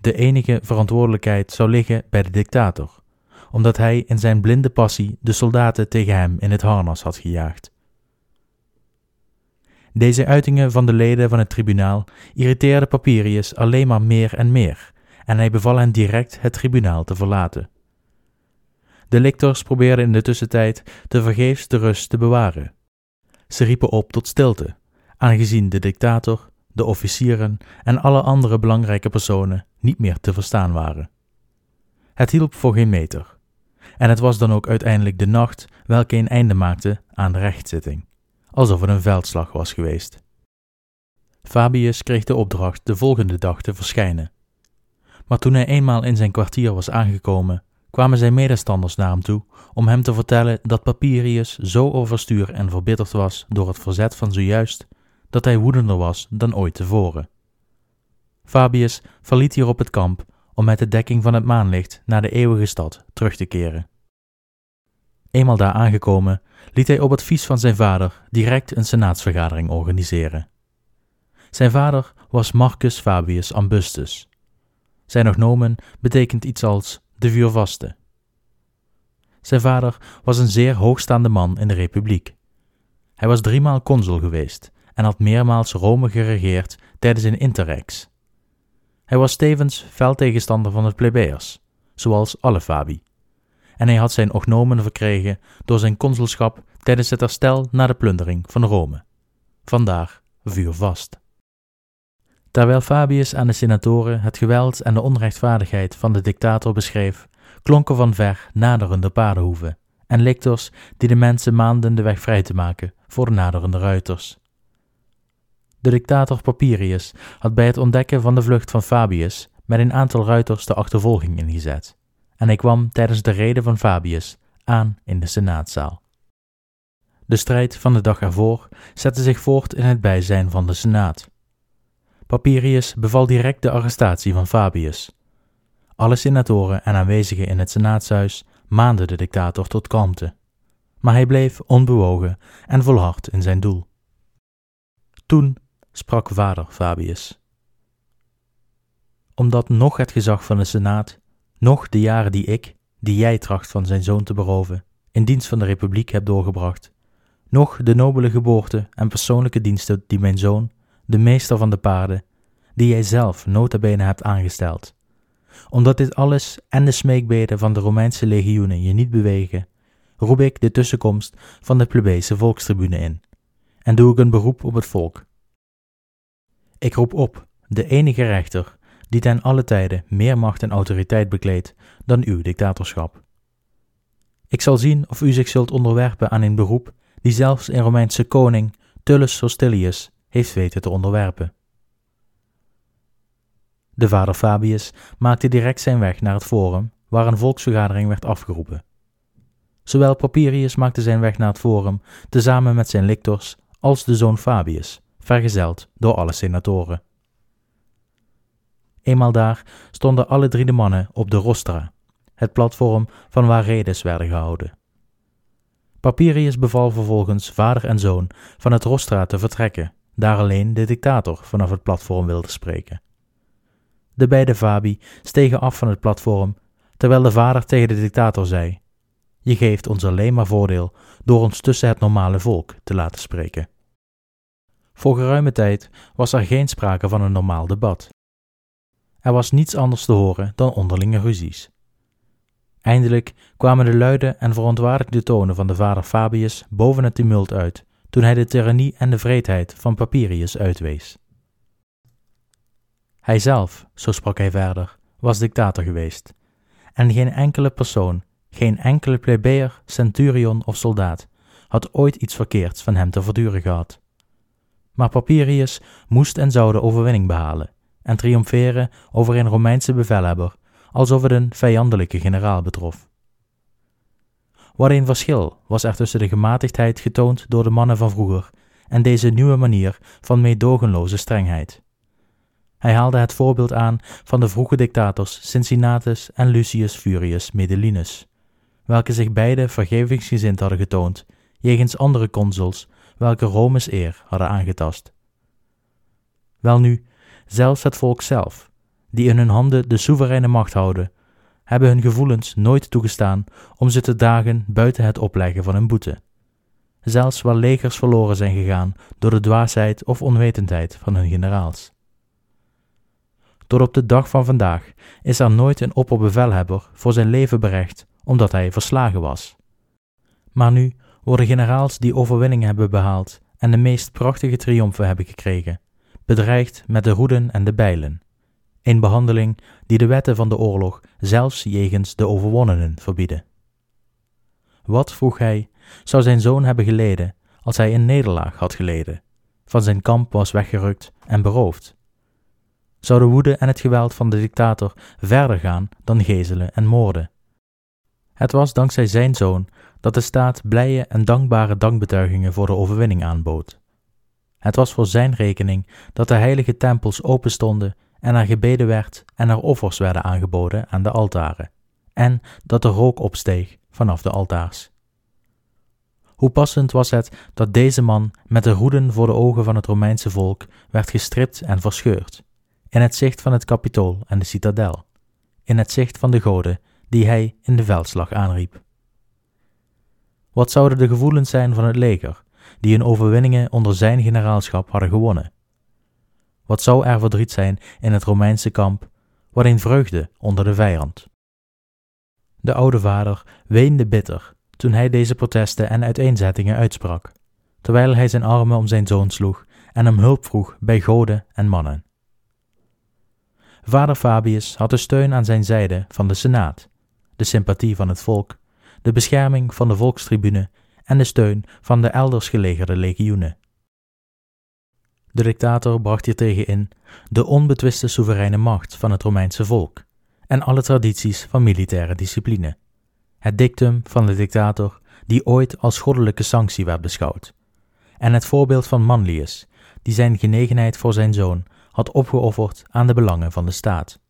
De 0.00 0.12
enige 0.12 0.60
verantwoordelijkheid 0.62 1.52
zou 1.52 1.70
liggen 1.70 2.02
bij 2.10 2.22
de 2.22 2.30
dictator, 2.30 3.02
omdat 3.50 3.76
hij 3.76 3.98
in 3.98 4.18
zijn 4.18 4.40
blinde 4.40 4.70
passie 4.70 5.18
de 5.20 5.32
soldaten 5.32 5.88
tegen 5.88 6.14
hem 6.14 6.36
in 6.38 6.50
het 6.50 6.62
harnas 6.62 7.02
had 7.02 7.16
gejaagd. 7.16 7.72
Deze 9.92 10.26
uitingen 10.26 10.72
van 10.72 10.86
de 10.86 10.92
leden 10.92 11.28
van 11.28 11.38
het 11.38 11.50
tribunaal 11.50 12.04
irriteerden 12.34 12.88
Papirius 12.88 13.56
alleen 13.56 13.86
maar 13.86 14.02
meer 14.02 14.34
en 14.34 14.52
meer, 14.52 14.92
en 15.24 15.36
hij 15.36 15.50
beval 15.50 15.76
hen 15.76 15.92
direct 15.92 16.40
het 16.40 16.52
tribunaal 16.52 17.04
te 17.04 17.14
verlaten. 17.14 17.70
De 19.08 19.20
lictors 19.20 19.62
probeerden 19.62 20.04
in 20.04 20.12
de 20.12 20.22
tussentijd 20.22 20.82
te 21.08 21.22
vergeefs 21.22 21.68
de 21.68 21.76
rust 21.76 22.08
te 22.08 22.18
bewaren. 22.18 22.72
Ze 23.48 23.64
riepen 23.64 23.90
op 23.90 24.12
tot 24.12 24.26
stilte, 24.26 24.76
aangezien 25.16 25.68
de 25.68 25.78
dictator, 25.78 26.50
de 26.72 26.84
officieren 26.84 27.58
en 27.82 28.02
alle 28.02 28.20
andere 28.20 28.58
belangrijke 28.58 29.08
personen 29.08 29.66
niet 29.78 29.98
meer 29.98 30.20
te 30.20 30.32
verstaan 30.32 30.72
waren. 30.72 31.10
Het 32.14 32.30
hielp 32.30 32.54
voor 32.54 32.74
geen 32.74 32.88
meter, 32.88 33.38
en 33.96 34.08
het 34.08 34.18
was 34.18 34.38
dan 34.38 34.52
ook 34.52 34.68
uiteindelijk 34.68 35.18
de 35.18 35.26
nacht 35.26 35.64
welke 35.86 36.16
een 36.16 36.28
einde 36.28 36.54
maakte 36.54 37.00
aan 37.14 37.32
de 37.32 37.38
rechtszitting 37.38 38.08
alsof 38.50 38.80
het 38.80 38.90
een 38.90 39.02
veldslag 39.02 39.52
was 39.52 39.72
geweest. 39.72 40.22
Fabius 41.42 42.02
kreeg 42.02 42.24
de 42.24 42.34
opdracht 42.34 42.80
de 42.84 42.96
volgende 42.96 43.38
dag 43.38 43.60
te 43.60 43.74
verschijnen. 43.74 44.32
Maar 45.26 45.38
toen 45.38 45.54
hij 45.54 45.66
eenmaal 45.66 46.04
in 46.04 46.16
zijn 46.16 46.30
kwartier 46.30 46.74
was 46.74 46.90
aangekomen, 46.90 47.64
kwamen 47.90 48.18
zijn 48.18 48.34
medestanders 48.34 48.94
naar 48.94 49.10
hem 49.10 49.22
toe 49.22 49.44
om 49.72 49.88
hem 49.88 50.02
te 50.02 50.14
vertellen 50.14 50.58
dat 50.62 50.82
Papirius 50.82 51.58
zo 51.58 51.90
overstuur 51.90 52.52
en 52.52 52.70
verbitterd 52.70 53.10
was 53.10 53.46
door 53.48 53.68
het 53.68 53.78
verzet 53.78 54.16
van 54.16 54.32
zojuist, 54.32 54.86
dat 55.30 55.44
hij 55.44 55.58
woedender 55.58 55.96
was 55.96 56.26
dan 56.30 56.54
ooit 56.54 56.74
tevoren. 56.74 57.28
Fabius 58.44 59.02
verliet 59.22 59.54
hierop 59.54 59.78
het 59.78 59.90
kamp 59.90 60.24
om 60.54 60.64
met 60.64 60.78
de 60.78 60.88
dekking 60.88 61.22
van 61.22 61.34
het 61.34 61.44
maanlicht 61.44 62.02
naar 62.06 62.22
de 62.22 62.30
eeuwige 62.30 62.66
stad 62.66 63.04
terug 63.12 63.36
te 63.36 63.46
keren. 63.46 63.88
Eenmaal 65.30 65.56
daar 65.56 65.72
aangekomen, 65.72 66.42
liet 66.72 66.88
hij 66.88 67.00
op 67.00 67.12
advies 67.12 67.46
van 67.46 67.58
zijn 67.58 67.76
vader 67.76 68.22
direct 68.30 68.76
een 68.76 68.84
senaatsvergadering 68.84 69.70
organiseren. 69.70 70.48
Zijn 71.50 71.70
vader 71.70 72.12
was 72.30 72.52
Marcus 72.52 73.00
Fabius 73.00 73.52
Ambustus. 73.52 74.28
Zijn 75.06 75.28
ognomen 75.28 75.76
betekent 76.00 76.44
iets 76.44 76.64
als 76.64 77.00
de 77.16 77.30
vuurvaste. 77.30 77.96
Zijn 79.40 79.60
vader 79.60 79.96
was 80.24 80.38
een 80.38 80.48
zeer 80.48 80.74
hoogstaande 80.74 81.28
man 81.28 81.58
in 81.58 81.68
de 81.68 81.74
republiek. 81.74 82.34
Hij 83.14 83.28
was 83.28 83.40
driemaal 83.40 83.82
consul 83.82 84.18
geweest 84.18 84.70
en 84.94 85.04
had 85.04 85.18
meermaals 85.18 85.72
Rome 85.72 86.08
geregeerd 86.08 86.78
tijdens 86.98 87.24
een 87.24 87.38
interrex. 87.38 88.08
Hij 89.04 89.18
was 89.18 89.36
tevens 89.36 89.86
fel 89.90 90.14
tegenstander 90.14 90.72
van 90.72 90.84
de 90.84 90.94
plebeiers, 90.94 91.60
zoals 91.94 92.40
alle 92.40 92.60
Fabi. 92.60 93.02
En 93.80 93.88
hij 93.88 93.96
had 93.96 94.12
zijn 94.12 94.32
ognomen 94.32 94.82
verkregen 94.82 95.38
door 95.64 95.78
zijn 95.78 95.96
consulschap 95.96 96.62
tijdens 96.78 97.10
het 97.10 97.20
herstel 97.20 97.68
na 97.70 97.86
de 97.86 97.94
plundering 97.94 98.44
van 98.48 98.64
Rome. 98.64 99.04
Vandaar 99.64 100.20
vuurvast. 100.44 101.20
Terwijl 102.50 102.80
Fabius 102.80 103.34
aan 103.34 103.46
de 103.46 103.52
senatoren 103.52 104.20
het 104.20 104.38
geweld 104.38 104.80
en 104.80 104.94
de 104.94 105.00
onrechtvaardigheid 105.00 105.96
van 105.96 106.12
de 106.12 106.20
dictator 106.20 106.72
beschreef, 106.72 107.28
klonken 107.62 107.96
van 107.96 108.14
ver 108.14 108.50
naderende 108.52 109.10
paardenhoeven 109.10 109.78
en 110.06 110.20
lictors 110.20 110.70
die 110.96 111.08
de 111.08 111.14
mensen 111.14 111.54
maanden 111.54 111.94
de 111.94 112.02
weg 112.02 112.20
vrij 112.20 112.42
te 112.42 112.54
maken 112.54 112.94
voor 113.06 113.24
de 113.24 113.32
naderende 113.32 113.78
ruiters. 113.78 114.38
De 115.78 115.90
dictator 115.90 116.42
Papirius 116.42 117.14
had 117.38 117.54
bij 117.54 117.66
het 117.66 117.76
ontdekken 117.76 118.20
van 118.20 118.34
de 118.34 118.42
vlucht 118.42 118.70
van 118.70 118.82
Fabius 118.82 119.48
met 119.64 119.78
een 119.78 119.92
aantal 119.92 120.26
ruiters 120.26 120.66
de 120.66 120.74
achtervolging 120.74 121.38
ingezet, 121.38 121.98
en 122.40 122.46
hij 122.46 122.56
kwam 122.56 122.90
tijdens 122.90 123.22
de 123.22 123.30
reden 123.30 123.62
van 123.62 123.78
Fabius 123.78 124.38
aan 124.64 124.98
in 125.04 125.20
de 125.20 125.26
senaatzaal. 125.26 126.02
De 127.26 127.36
strijd 127.36 127.76
van 127.76 127.92
de 127.92 128.00
dag 128.00 128.20
ervoor 128.20 128.68
zette 128.94 129.22
zich 129.22 129.40
voort 129.40 129.74
in 129.74 129.84
het 129.84 130.00
bijzijn 130.00 130.50
van 130.50 130.66
de 130.66 130.72
senaat. 130.72 131.30
Papirius 132.26 132.94
beval 132.94 133.26
direct 133.26 133.62
de 133.62 133.70
arrestatie 133.70 134.32
van 134.32 134.46
Fabius. 134.46 135.16
Alle 135.96 136.16
senatoren 136.16 136.84
en 136.84 136.94
aanwezigen 136.94 137.46
in 137.46 137.58
het 137.58 137.70
senaatshuis 137.70 138.44
maanden 138.68 139.06
de 139.06 139.16
dictator 139.16 139.66
tot 139.66 139.86
kalmte, 139.86 140.34
maar 140.98 141.14
hij 141.14 141.26
bleef 141.26 141.60
onbewogen 141.60 142.38
en 142.66 142.82
volhard 142.82 143.28
in 143.28 143.42
zijn 143.42 143.60
doel. 143.60 143.86
Toen 145.26 145.56
sprak 145.92 146.28
vader 146.28 146.66
Fabius. 146.68 147.40
Omdat 149.34 149.68
nog 149.68 149.96
het 149.96 150.12
gezag 150.12 150.44
van 150.44 150.56
de 150.56 150.64
Senaat, 150.64 151.19
nog 151.60 151.88
de 151.88 152.00
jaren 152.00 152.32
die 152.32 152.44
ik, 152.44 152.76
die 153.00 153.16
jij 153.16 153.38
tracht 153.38 153.70
van 153.70 153.86
zijn 153.86 154.02
zoon 154.02 154.22
te 154.22 154.34
beroven, 154.34 154.84
in 155.12 155.24
dienst 155.24 155.48
van 155.48 155.58
de 155.58 155.64
Republiek 155.64 156.08
heb 156.08 156.24
doorgebracht, 156.24 156.92
nog 157.48 157.76
de 157.82 157.94
nobele 157.94 158.30
geboorte 158.30 158.88
en 158.90 159.08
persoonlijke 159.08 159.60
diensten 159.60 160.04
die 160.06 160.18
mijn 160.18 160.38
zoon, 160.38 160.70
de 161.04 161.18
meester 161.18 161.58
van 161.58 161.70
de 161.70 161.76
paarden, 161.76 162.24
die 162.74 162.88
jij 162.88 163.02
zelf 163.02 163.46
nota 163.46 163.78
bene 163.78 164.02
hebt 164.02 164.22
aangesteld. 164.22 164.94
Omdat 165.68 165.96
dit 165.96 166.14
alles 166.14 166.58
en 166.68 166.84
de 166.84 166.90
smeekbeden 166.90 167.58
van 167.58 167.72
de 167.72 167.80
Romeinse 167.80 168.26
legioenen 168.26 168.82
je 168.82 168.92
niet 168.92 169.10
bewegen, 169.10 169.68
roep 170.16 170.40
ik 170.40 170.60
de 170.60 170.70
tussenkomst 170.70 171.36
van 171.60 171.78
de 171.78 171.86
plebejse 171.86 172.36
volkstribune 172.36 172.98
in, 172.98 173.20
en 173.82 173.94
doe 173.94 174.12
ik 174.12 174.18
een 174.18 174.30
beroep 174.30 174.64
op 174.64 174.74
het 174.74 174.86
volk, 174.86 175.24
ik 176.78 176.94
roep 176.94 177.14
op 177.14 177.46
de 177.66 177.86
enige 177.86 178.26
rechter 178.26 178.78
die 179.10 179.20
ten 179.20 179.42
alle 179.42 179.64
tijden 179.64 180.04
meer 180.08 180.38
macht 180.38 180.62
en 180.62 180.70
autoriteit 180.70 181.28
bekleedt 181.28 181.74
dan 182.04 182.22
uw 182.24 182.42
dictatorschap. 182.42 183.22
Ik 184.48 184.60
zal 184.60 184.78
zien 184.78 185.04
of 185.08 185.20
u 185.20 185.32
zich 185.32 185.48
zult 185.48 185.70
onderwerpen 185.70 186.30
aan 186.30 186.42
een 186.42 186.54
beroep 186.54 186.92
die 187.22 187.32
zelfs 187.32 187.68
een 187.68 187.80
Romeinse 187.80 188.24
koning, 188.24 188.76
Tullus 189.02 189.40
Hostilius, 189.40 190.10
heeft 190.28 190.54
weten 190.54 190.80
te 190.80 190.90
onderwerpen. 190.90 191.52
De 193.90 194.08
vader 194.08 194.34
Fabius 194.34 194.92
maakte 195.18 195.48
direct 195.48 195.80
zijn 195.80 195.98
weg 195.98 196.20
naar 196.20 196.34
het 196.34 196.44
forum 196.44 196.92
waar 197.08 197.26
een 197.26 197.38
volksvergadering 197.38 198.08
werd 198.08 198.24
afgeroepen. 198.24 198.84
Zowel 199.82 200.16
Papirius 200.16 200.76
maakte 200.76 201.02
zijn 201.02 201.20
weg 201.20 201.38
naar 201.38 201.48
het 201.48 201.58
forum, 201.58 202.00
tezamen 202.28 202.74
met 202.74 202.88
zijn 202.88 203.04
lictors, 203.04 203.56
als 203.80 204.04
de 204.04 204.16
zoon 204.16 204.38
Fabius, 204.38 205.00
vergezeld 205.18 205.88
door 205.94 206.14
alle 206.14 206.32
senatoren. 206.32 207.02
Eenmaal 209.02 209.32
daar 209.32 209.62
stonden 209.90 210.28
alle 210.28 210.48
drie 210.48 210.64
de 210.64 210.72
mannen 210.72 211.08
op 211.12 211.30
de 211.30 211.36
rostra, 211.36 211.92
het 212.34 212.52
platform 212.52 213.08
van 213.28 213.46
waar 213.46 213.64
redes 213.64 214.02
werden 214.02 214.28
gehouden. 214.28 214.78
Papirius 216.00 216.58
beval 216.58 216.90
vervolgens 216.90 217.50
vader 217.50 217.84
en 217.84 217.98
zoon 217.98 218.30
van 218.58 218.72
het 218.72 218.84
rostra 218.84 219.26
te 219.26 219.38
vertrekken, 219.38 219.92
daar 220.14 220.36
alleen 220.36 220.74
de 220.74 220.84
dictator 220.84 221.38
vanaf 221.42 221.70
het 221.70 221.82
platform 221.82 222.26
wilde 222.26 222.50
spreken. 222.50 223.02
De 224.14 224.28
beide 224.28 224.54
Fabi 224.54 225.00
stegen 225.22 225.60
af 225.60 225.78
van 225.78 225.88
het 225.88 226.00
platform, 226.00 226.56
terwijl 226.96 227.22
de 227.22 227.30
vader 227.30 227.64
tegen 227.64 227.88
de 227.88 227.94
dictator 227.94 228.46
zei: 228.46 228.80
Je 229.40 229.56
geeft 229.56 229.86
ons 229.86 230.04
alleen 230.04 230.34
maar 230.34 230.46
voordeel 230.46 230.92
door 231.24 231.40
ons 231.40 231.60
tussen 231.60 231.88
het 231.88 232.00
normale 232.00 232.40
volk 232.40 232.74
te 232.84 232.94
laten 232.94 233.20
spreken. 233.20 233.68
Voor 234.92 235.16
geruime 235.16 235.52
tijd 235.52 235.90
was 236.14 236.32
er 236.32 236.46
geen 236.46 236.68
sprake 236.68 237.08
van 237.08 237.20
een 237.20 237.32
normaal 237.32 237.66
debat. 237.66 238.08
Er 239.20 239.32
was 239.32 239.50
niets 239.50 239.76
anders 239.76 240.04
te 240.04 240.12
horen 240.12 240.52
dan 240.54 240.72
onderlinge 240.72 241.18
ruzies. 241.18 241.70
Eindelijk 242.80 243.32
kwamen 243.56 243.84
de 243.84 243.96
luide 243.96 244.28
en 244.28 244.54
verontwaardigde 244.54 245.22
tonen 245.22 245.54
van 245.54 245.66
de 245.66 245.74
vader 245.74 246.02
Fabius 246.02 246.64
boven 246.70 247.04
het 247.04 247.14
tumult 247.14 247.52
uit, 247.52 247.84
toen 248.10 248.22
hij 248.22 248.34
de 248.34 248.44
tirannie 248.44 248.94
en 248.98 249.10
de 249.10 249.18
vreedheid 249.18 249.74
van 249.74 249.94
Papirius 249.94 250.58
uitwees. 250.58 251.18
Hij 253.20 253.38
zelf, 253.38 253.86
zo 253.94 254.12
sprak 254.12 254.38
hij 254.38 254.50
verder, 254.50 254.98
was 255.18 255.38
dictator 255.38 255.84
geweest, 255.84 256.34
en 256.92 257.12
geen 257.12 257.30
enkele 257.30 257.70
persoon, 257.70 258.22
geen 258.50 258.78
enkele 258.78 259.18
plebeër, 259.18 259.82
centurion 259.86 260.62
of 260.64 260.76
soldaat 260.76 261.28
had 261.68 261.94
ooit 261.94 262.16
iets 262.16 262.34
verkeerds 262.34 262.82
van 262.82 262.94
hem 262.94 263.10
te 263.10 263.22
verduren 263.22 263.62
gehad. 263.62 264.00
Maar 264.92 265.08
Papirius 265.08 265.80
moest 266.08 266.38
en 266.38 266.50
zou 266.50 266.72
de 266.72 266.82
overwinning 266.82 267.26
behalen 267.26 267.70
en 268.02 268.16
triomferen 268.16 268.90
over 269.12 269.36
een 269.36 269.48
Romeinse 269.48 269.92
bevelhebber, 269.92 270.54
alsof 270.92 271.22
het 271.22 271.32
een 271.32 271.54
vijandelijke 271.54 272.20
generaal 272.20 272.62
betrof. 272.62 273.08
Wat 274.76 274.90
een 274.90 275.06
verschil 275.06 275.58
was 275.66 275.84
er 275.84 275.96
tussen 275.96 276.18
de 276.18 276.28
gematigdheid 276.28 277.00
getoond 277.00 277.44
door 277.48 277.62
de 277.62 277.70
mannen 277.70 277.96
van 277.96 278.10
vroeger 278.10 278.50
en 278.88 279.02
deze 279.02 279.28
nieuwe 279.28 279.56
manier 279.56 279.98
van 280.20 280.40
meedogenloze 280.40 281.16
strengheid. 281.16 281.82
Hij 282.78 282.94
haalde 282.94 283.18
het 283.18 283.32
voorbeeld 283.32 283.72
aan 283.72 283.98
van 284.02 284.40
de 284.40 284.48
vroege 284.48 284.76
dictators 284.76 285.50
Cincinnatus 285.50 286.32
en 286.32 286.48
Lucius 286.48 286.96
Furius 286.96 287.52
Medellinus, 287.52 288.28
welke 288.84 289.12
zich 289.12 289.32
beide 289.32 289.68
vergevingsgezind 289.68 290.60
hadden 290.60 290.78
getoond 290.78 291.26
jegens 291.58 291.98
andere 291.98 292.30
consuls 292.30 292.88
welke 293.16 293.46
Rome's 293.46 293.92
eer 293.92 294.22
hadden 294.26 294.48
aangetast. 294.48 295.12
Welnu, 296.60 297.04
zelfs 297.52 297.82
het 297.82 297.96
volk 297.96 298.22
zelf, 298.22 298.70
die 299.10 299.28
in 299.28 299.38
hun 299.38 299.48
handen 299.48 299.88
de 299.88 299.96
soevereine 299.96 300.48
macht 300.48 300.72
houden, 300.72 301.12
hebben 301.64 301.88
hun 301.88 302.00
gevoelens 302.00 302.54
nooit 302.54 302.90
toegestaan 302.90 303.44
om 303.76 303.88
ze 303.88 304.00
te 304.00 304.14
dragen 304.14 304.64
buiten 304.66 305.04
het 305.04 305.18
opleggen 305.18 305.64
van 305.64 305.74
een 305.74 305.86
boete. 305.86 306.20
Zelfs 307.00 307.42
waar 307.42 307.54
legers 307.54 307.96
verloren 307.96 308.36
zijn 308.36 308.54
gegaan 308.54 308.94
door 309.18 309.30
de 309.30 309.40
dwaasheid 309.40 310.04
of 310.04 310.22
onwetendheid 310.22 310.96
van 310.96 311.14
hun 311.14 311.28
generaals. 311.28 311.92
Tot 313.66 313.80
op 313.80 313.94
de 313.94 314.06
dag 314.06 314.28
van 314.28 314.44
vandaag 314.44 314.92
is 315.22 315.38
er 315.38 315.50
nooit 315.50 315.80
een 315.80 315.94
opperbevelhebber 315.94 316.90
voor 316.92 317.12
zijn 317.12 317.30
leven 317.30 317.60
berecht 317.60 318.06
omdat 318.24 318.52
hij 318.52 318.72
verslagen 318.72 319.20
was. 319.20 319.56
Maar 320.52 320.72
nu 320.72 320.92
worden 321.22 321.46
generaals 321.46 321.98
die 321.98 322.14
overwinningen 322.14 322.66
hebben 322.66 322.90
behaald 322.90 323.40
en 323.58 323.70
de 323.70 323.76
meest 323.76 324.12
prachtige 324.12 324.56
triomfen 324.56 325.06
hebben 325.06 325.24
gekregen, 325.26 325.80
bedreigd 326.30 326.84
met 326.86 327.04
de 327.04 327.10
roeden 327.10 327.50
en 327.50 327.64
de 327.64 327.72
bijlen. 327.72 328.22
Een 328.82 329.00
behandeling 329.00 329.58
die 329.86 329.98
de 329.98 330.06
wetten 330.06 330.36
van 330.36 330.48
de 330.48 330.56
oorlog 330.56 331.00
zelfs 331.20 331.62
jegens 331.62 332.14
de 332.14 332.26
overwonnenen 332.26 332.94
verbieden. 332.98 333.44
Wat, 334.84 335.12
vroeg 335.12 335.38
hij, 335.38 335.68
zou 336.04 336.22
zijn 336.22 336.40
zoon 336.40 336.64
hebben 336.64 336.84
geleden 336.84 337.34
als 337.62 337.76
hij 337.76 337.94
een 337.94 338.04
nederlaag 338.04 338.56
had 338.56 338.74
geleden, 338.74 339.22
van 339.64 339.82
zijn 339.82 340.02
kamp 340.02 340.32
was 340.32 340.50
weggerukt 340.50 341.12
en 341.26 341.42
beroofd? 341.42 341.96
Zou 343.00 343.20
de 343.20 343.26
woede 343.26 343.56
en 343.56 343.68
het 343.68 343.80
geweld 343.80 344.14
van 344.14 344.30
de 344.30 344.36
dictator 344.36 344.92
verder 345.18 345.58
gaan 345.58 345.88
dan 346.04 346.24
gezelen 346.24 346.72
en 346.74 346.86
moorden? 346.86 347.30
Het 348.32 348.52
was 348.52 348.72
dankzij 348.72 349.06
zijn 349.06 349.34
zoon 349.34 349.68
dat 350.00 350.14
de 350.14 350.20
staat 350.20 350.60
blije 350.68 351.06
en 351.06 351.24
dankbare 351.24 351.76
dankbetuigingen 351.76 352.52
voor 352.52 352.66
de 352.66 352.76
overwinning 352.76 353.24
aanbood. 353.24 353.79
Het 354.60 354.76
was 354.76 354.92
voor 354.92 355.06
zijn 355.06 355.34
rekening 355.34 355.86
dat 356.12 356.28
de 356.28 356.34
heilige 356.34 356.76
tempels 356.76 357.22
openstonden 357.22 357.96
en 358.18 358.34
er 358.34 358.46
gebeden 358.46 358.86
werd 358.86 359.24
en 359.34 359.48
er 359.48 359.58
offers 359.58 359.98
werden 359.98 360.24
aangeboden 360.24 360.88
aan 360.88 361.02
de 361.02 361.10
altaren, 361.10 361.70
en 362.12 362.40
dat 362.64 362.82
de 362.82 362.88
rook 362.88 363.18
opsteeg 363.18 363.76
vanaf 363.90 364.22
de 364.22 364.30
altaars. 364.30 364.90
Hoe 366.24 366.50
passend 366.50 366.92
was 366.92 367.10
het 367.10 367.48
dat 367.54 367.74
deze 367.74 368.02
man 368.02 368.30
met 368.46 368.64
de 368.64 368.70
roeden 368.70 369.12
voor 369.12 369.26
de 369.26 369.32
ogen 369.32 369.64
van 369.64 369.74
het 369.74 369.86
Romeinse 369.86 370.30
volk 370.30 370.66
werd 370.90 371.10
gestript 371.10 371.60
en 371.60 371.80
verscheurd, 371.80 372.42
in 372.88 373.00
het 373.00 373.14
zicht 373.14 373.42
van 373.42 373.52
het 373.52 373.64
kapitool 373.64 374.18
en 374.26 374.38
de 374.38 374.44
citadel, 374.44 375.04
in 375.64 375.78
het 375.78 375.90
zicht 375.90 376.18
van 376.18 376.30
de 376.30 376.40
goden 376.40 376.80
die 377.08 377.26
hij 377.26 377.56
in 377.62 377.76
de 377.76 377.84
veldslag 377.84 378.32
aanriep. 378.32 378.82
Wat 380.52 380.70
zouden 380.70 380.98
de 380.98 381.08
gevoelens 381.08 381.50
zijn 381.50 381.74
van 381.74 381.84
het 381.84 381.96
leger, 381.96 382.42
die 382.80 382.92
hun 382.92 383.04
overwinningen 383.04 383.72
onder 383.72 383.94
zijn 383.94 384.22
generaalschap 384.22 384.90
hadden 384.90 385.08
gewonnen? 385.08 385.52
Wat 386.66 386.82
zou 386.82 387.06
er 387.06 387.20
verdriet 387.20 387.50
zijn 387.50 387.78
in 388.00 388.12
het 388.12 388.24
Romeinse 388.24 388.70
kamp, 388.70 389.08
wat 389.50 389.64
een 389.64 389.78
vreugde 389.78 390.30
onder 390.38 390.64
de 390.64 390.74
vijand? 390.74 391.28
De 392.56 392.74
oude 392.74 393.00
vader 393.00 393.42
weende 393.66 394.06
bitter 394.06 394.54
toen 394.70 394.92
hij 394.92 395.08
deze 395.08 395.34
protesten 395.34 395.88
en 395.88 396.04
uiteenzettingen 396.04 396.76
uitsprak, 396.76 397.32
terwijl 397.80 398.14
hij 398.14 398.28
zijn 398.28 398.42
armen 398.42 398.76
om 398.76 398.86
zijn 398.86 399.06
zoon 399.06 399.30
sloeg 399.30 399.66
en 399.92 400.04
hem 400.04 400.18
hulp 400.18 400.44
vroeg 400.44 400.76
bij 400.80 401.00
goden 401.00 401.46
en 401.52 401.68
mannen. 401.68 402.04
Vader 403.82 404.14
Fabius 404.14 404.76
had 404.76 404.90
de 404.90 404.96
steun 404.96 405.34
aan 405.34 405.44
zijn 405.44 405.64
zijde 405.64 406.04
van 406.08 406.28
de 406.28 406.34
Senaat, 406.34 406.88
de 407.36 407.44
sympathie 407.44 407.96
van 407.96 408.08
het 408.08 408.22
volk, 408.22 408.58
de 409.02 409.12
bescherming 409.12 409.74
van 409.74 409.88
de 409.88 409.96
volkstribune 409.96 410.70
en 411.04 411.18
de 411.18 411.24
steun 411.24 411.64
van 411.80 412.02
de 412.02 412.08
elders 412.08 412.48
gelegerde 412.48 412.96
legioenen. 412.96 413.56
De 415.32 415.42
dictator 415.42 416.00
bracht 416.00 416.26
hiertegen 416.26 416.66
in 416.66 416.90
de 417.28 417.46
onbetwiste 417.46 418.08
soevereine 418.08 418.56
macht 418.56 418.96
van 418.96 419.10
het 419.10 419.22
Romeinse 419.22 419.64
volk 419.64 420.04
en 420.46 420.62
alle 420.62 420.82
tradities 420.82 421.46
van 421.50 421.62
militaire 421.62 422.14
discipline. 422.14 422.76
Het 423.38 423.58
dictum 423.58 424.00
van 424.04 424.26
de 424.26 424.34
dictator 424.34 425.00
die 425.26 425.46
ooit 425.46 425.78
als 425.78 425.98
goddelijke 425.98 426.42
sanctie 426.42 426.84
werd 426.84 427.00
beschouwd. 427.00 427.54
En 428.18 428.32
het 428.32 428.44
voorbeeld 428.44 428.86
van 428.86 429.02
Manlius, 429.02 429.68
die 430.02 430.14
zijn 430.14 430.38
genegenheid 430.38 430.96
voor 430.96 431.12
zijn 431.12 431.34
zoon 431.34 431.64
had 431.90 432.12
opgeofferd 432.12 432.82
aan 432.90 433.06
de 433.06 433.14
belangen 433.14 433.52
van 433.52 433.66
de 433.66 433.72
staat. 433.72 434.20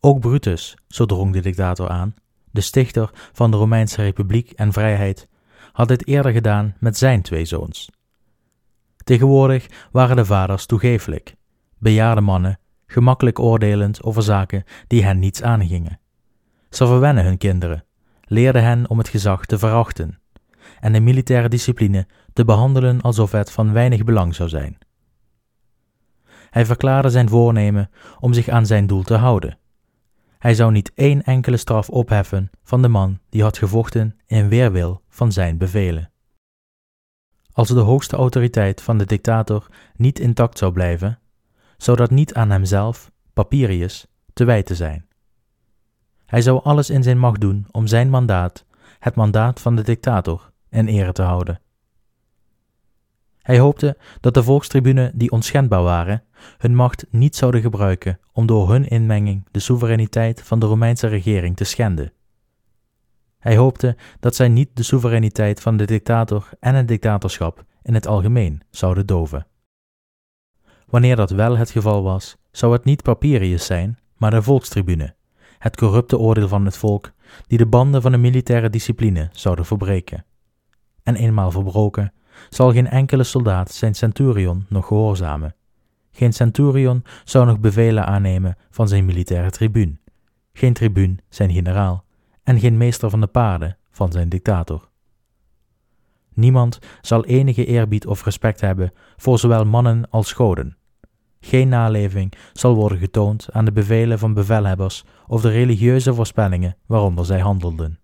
Ook 0.00 0.20
Brutus, 0.20 0.76
zo 0.88 1.06
drong 1.06 1.32
de 1.32 1.40
dictator 1.40 1.88
aan, 1.88 2.14
de 2.50 2.60
stichter 2.60 3.10
van 3.32 3.50
de 3.50 3.56
Romeinse 3.56 4.02
Republiek 4.02 4.50
en 4.50 4.72
Vrijheid, 4.72 5.28
had 5.72 5.88
dit 5.88 6.06
eerder 6.06 6.32
gedaan 6.32 6.74
met 6.78 6.98
zijn 6.98 7.22
twee 7.22 7.44
zoons. 7.44 7.90
Tegenwoordig 9.04 9.66
waren 9.92 10.16
de 10.16 10.24
vaders 10.24 10.66
toegeeflijk, 10.66 11.34
bejaarde 11.78 12.20
mannen, 12.20 12.58
gemakkelijk 12.86 13.38
oordelend 13.38 14.02
over 14.02 14.22
zaken 14.22 14.64
die 14.86 15.04
hen 15.04 15.18
niets 15.18 15.42
aangingen. 15.42 16.00
Ze 16.70 16.86
verwennen 16.86 17.24
hun 17.24 17.38
kinderen, 17.38 17.84
leerden 18.22 18.62
hen 18.62 18.90
om 18.90 18.98
het 18.98 19.08
gezag 19.08 19.46
te 19.46 19.58
verachten 19.58 20.20
en 20.80 20.92
de 20.92 21.00
militaire 21.00 21.48
discipline 21.48 22.06
te 22.32 22.44
behandelen 22.44 23.00
alsof 23.00 23.32
het 23.32 23.50
van 23.50 23.72
weinig 23.72 24.04
belang 24.04 24.34
zou 24.34 24.48
zijn. 24.48 24.78
Hij 26.50 26.66
verklaarde 26.66 27.10
zijn 27.10 27.28
voornemen 27.28 27.90
om 28.20 28.32
zich 28.32 28.48
aan 28.48 28.66
zijn 28.66 28.86
doel 28.86 29.02
te 29.02 29.14
houden. 29.14 29.58
Hij 30.40 30.54
zou 30.54 30.72
niet 30.72 30.92
één 30.94 31.22
enkele 31.22 31.56
straf 31.56 31.88
opheffen 31.88 32.50
van 32.62 32.82
de 32.82 32.88
man 32.88 33.18
die 33.28 33.42
had 33.42 33.58
gevochten 33.58 34.18
in 34.26 34.48
weerwil 34.48 35.02
van 35.08 35.32
zijn 35.32 35.58
bevelen. 35.58 36.10
Als 37.52 37.68
de 37.68 37.80
hoogste 37.80 38.16
autoriteit 38.16 38.82
van 38.82 38.98
de 38.98 39.04
dictator 39.04 39.66
niet 39.96 40.18
intact 40.18 40.58
zou 40.58 40.72
blijven, 40.72 41.18
zou 41.76 41.96
dat 41.96 42.10
niet 42.10 42.34
aan 42.34 42.50
hemzelf, 42.50 43.10
Papirius, 43.32 44.06
te 44.32 44.44
wijten 44.44 44.76
zijn. 44.76 45.06
Hij 46.26 46.42
zou 46.42 46.62
alles 46.62 46.90
in 46.90 47.02
zijn 47.02 47.18
macht 47.18 47.40
doen 47.40 47.66
om 47.70 47.86
zijn 47.86 48.10
mandaat, 48.10 48.64
het 48.98 49.14
mandaat 49.14 49.60
van 49.60 49.76
de 49.76 49.82
dictator, 49.82 50.52
in 50.68 50.86
ere 50.86 51.12
te 51.12 51.22
houden. 51.22 51.60
Hij 53.42 53.58
hoopte 53.58 53.96
dat 54.20 54.34
de 54.34 54.42
volkstribunen 54.42 55.18
die 55.18 55.30
onschendbaar 55.30 55.82
waren, 55.82 56.24
hun 56.58 56.74
macht 56.74 57.06
niet 57.10 57.36
zouden 57.36 57.60
gebruiken 57.60 58.18
om 58.32 58.46
door 58.46 58.70
hun 58.70 58.88
inmenging 58.88 59.46
de 59.50 59.60
soevereiniteit 59.60 60.42
van 60.42 60.58
de 60.58 60.66
Romeinse 60.66 61.06
regering 61.06 61.56
te 61.56 61.64
schenden. 61.64 62.12
Hij 63.38 63.56
hoopte 63.56 63.96
dat 64.20 64.34
zij 64.34 64.48
niet 64.48 64.68
de 64.72 64.82
soevereiniteit 64.82 65.60
van 65.60 65.76
de 65.76 65.84
dictator 65.84 66.48
en 66.60 66.74
het 66.74 66.88
dictatorschap 66.88 67.64
in 67.82 67.94
het 67.94 68.06
algemeen 68.06 68.62
zouden 68.70 69.06
doven. 69.06 69.46
Wanneer 70.86 71.16
dat 71.16 71.30
wel 71.30 71.56
het 71.56 71.70
geval 71.70 72.02
was, 72.02 72.36
zou 72.50 72.72
het 72.72 72.84
niet 72.84 73.02
Papirius 73.02 73.66
zijn, 73.66 73.98
maar 74.16 74.30
de 74.30 74.42
volkstribune, 74.42 75.14
het 75.58 75.76
corrupte 75.76 76.18
oordeel 76.18 76.48
van 76.48 76.64
het 76.64 76.76
volk, 76.76 77.12
die 77.46 77.58
de 77.58 77.66
banden 77.66 78.02
van 78.02 78.12
de 78.12 78.18
militaire 78.18 78.70
discipline 78.70 79.28
zouden 79.32 79.64
verbreken. 79.64 80.24
En 81.02 81.16
eenmaal 81.16 81.50
verbroken, 81.50 82.12
zal 82.48 82.72
geen 82.72 82.88
enkele 82.88 83.24
soldaat 83.24 83.70
zijn 83.70 83.94
centurion 83.94 84.66
nog 84.68 84.86
gehoorzamen. 84.86 85.54
Geen 86.20 86.32
centurion 86.32 87.04
zou 87.24 87.46
nog 87.46 87.60
bevelen 87.60 88.06
aannemen 88.06 88.56
van 88.70 88.88
zijn 88.88 89.04
militaire 89.04 89.50
tribuun, 89.50 90.00
geen 90.52 90.72
tribuun 90.72 91.20
zijn 91.28 91.52
generaal, 91.52 92.04
en 92.42 92.58
geen 92.58 92.76
meester 92.76 93.10
van 93.10 93.20
de 93.20 93.26
paarden 93.26 93.76
van 93.90 94.12
zijn 94.12 94.28
dictator. 94.28 94.88
Niemand 96.34 96.78
zal 97.00 97.24
enige 97.24 97.66
eerbied 97.66 98.06
of 98.06 98.24
respect 98.24 98.60
hebben 98.60 98.92
voor 99.16 99.38
zowel 99.38 99.64
mannen 99.64 100.10
als 100.10 100.32
goden. 100.32 100.76
Geen 101.40 101.68
naleving 101.68 102.32
zal 102.52 102.74
worden 102.74 102.98
getoond 102.98 103.48
aan 103.52 103.64
de 103.64 103.72
bevelen 103.72 104.18
van 104.18 104.34
bevelhebbers 104.34 105.04
of 105.26 105.40
de 105.40 105.50
religieuze 105.50 106.14
voorspellingen 106.14 106.76
waaronder 106.86 107.24
zij 107.24 107.40
handelden. 107.40 107.98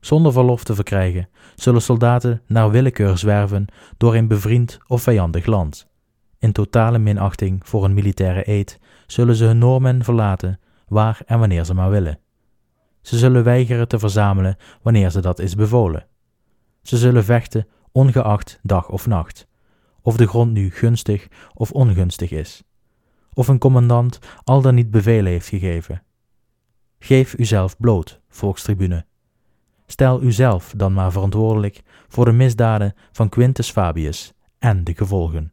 Zonder 0.00 0.32
verlof 0.32 0.64
te 0.64 0.74
verkrijgen, 0.74 1.28
zullen 1.54 1.82
soldaten 1.82 2.42
naar 2.46 2.70
willekeur 2.70 3.18
zwerven 3.18 3.66
door 3.96 4.14
een 4.14 4.28
bevriend 4.28 4.78
of 4.86 5.02
vijandig 5.02 5.46
land. 5.46 5.88
In 6.40 6.52
totale 6.52 6.98
minachting 6.98 7.68
voor 7.68 7.84
een 7.84 7.94
militaire 7.94 8.48
eed 8.48 8.78
zullen 9.06 9.34
ze 9.34 9.44
hun 9.44 9.58
normen 9.58 10.04
verlaten 10.04 10.60
waar 10.88 11.22
en 11.26 11.38
wanneer 11.38 11.64
ze 11.64 11.74
maar 11.74 11.90
willen. 11.90 12.18
Ze 13.00 13.18
zullen 13.18 13.44
weigeren 13.44 13.88
te 13.88 13.98
verzamelen 13.98 14.56
wanneer 14.82 15.10
ze 15.10 15.20
dat 15.20 15.38
is 15.38 15.54
bevolen. 15.54 16.06
Ze 16.82 16.96
zullen 16.96 17.24
vechten 17.24 17.66
ongeacht 17.92 18.58
dag 18.62 18.88
of 18.88 19.06
nacht, 19.06 19.46
of 20.02 20.16
de 20.16 20.26
grond 20.26 20.52
nu 20.52 20.70
gunstig 20.70 21.28
of 21.54 21.72
ongunstig 21.72 22.30
is, 22.30 22.62
of 23.32 23.48
een 23.48 23.58
commandant 23.58 24.18
al 24.44 24.60
dan 24.60 24.74
niet 24.74 24.90
bevelen 24.90 25.32
heeft 25.32 25.48
gegeven. 25.48 26.02
Geef 26.98 27.34
uzelf 27.38 27.76
bloot, 27.76 28.20
volkstribune. 28.28 29.04
Stel 29.86 30.22
uzelf 30.22 30.72
dan 30.76 30.92
maar 30.92 31.12
verantwoordelijk 31.12 31.82
voor 32.08 32.24
de 32.24 32.32
misdaden 32.32 32.94
van 33.12 33.28
Quintus 33.28 33.70
Fabius 33.70 34.32
en 34.58 34.84
de 34.84 34.94
gevolgen. 34.94 35.52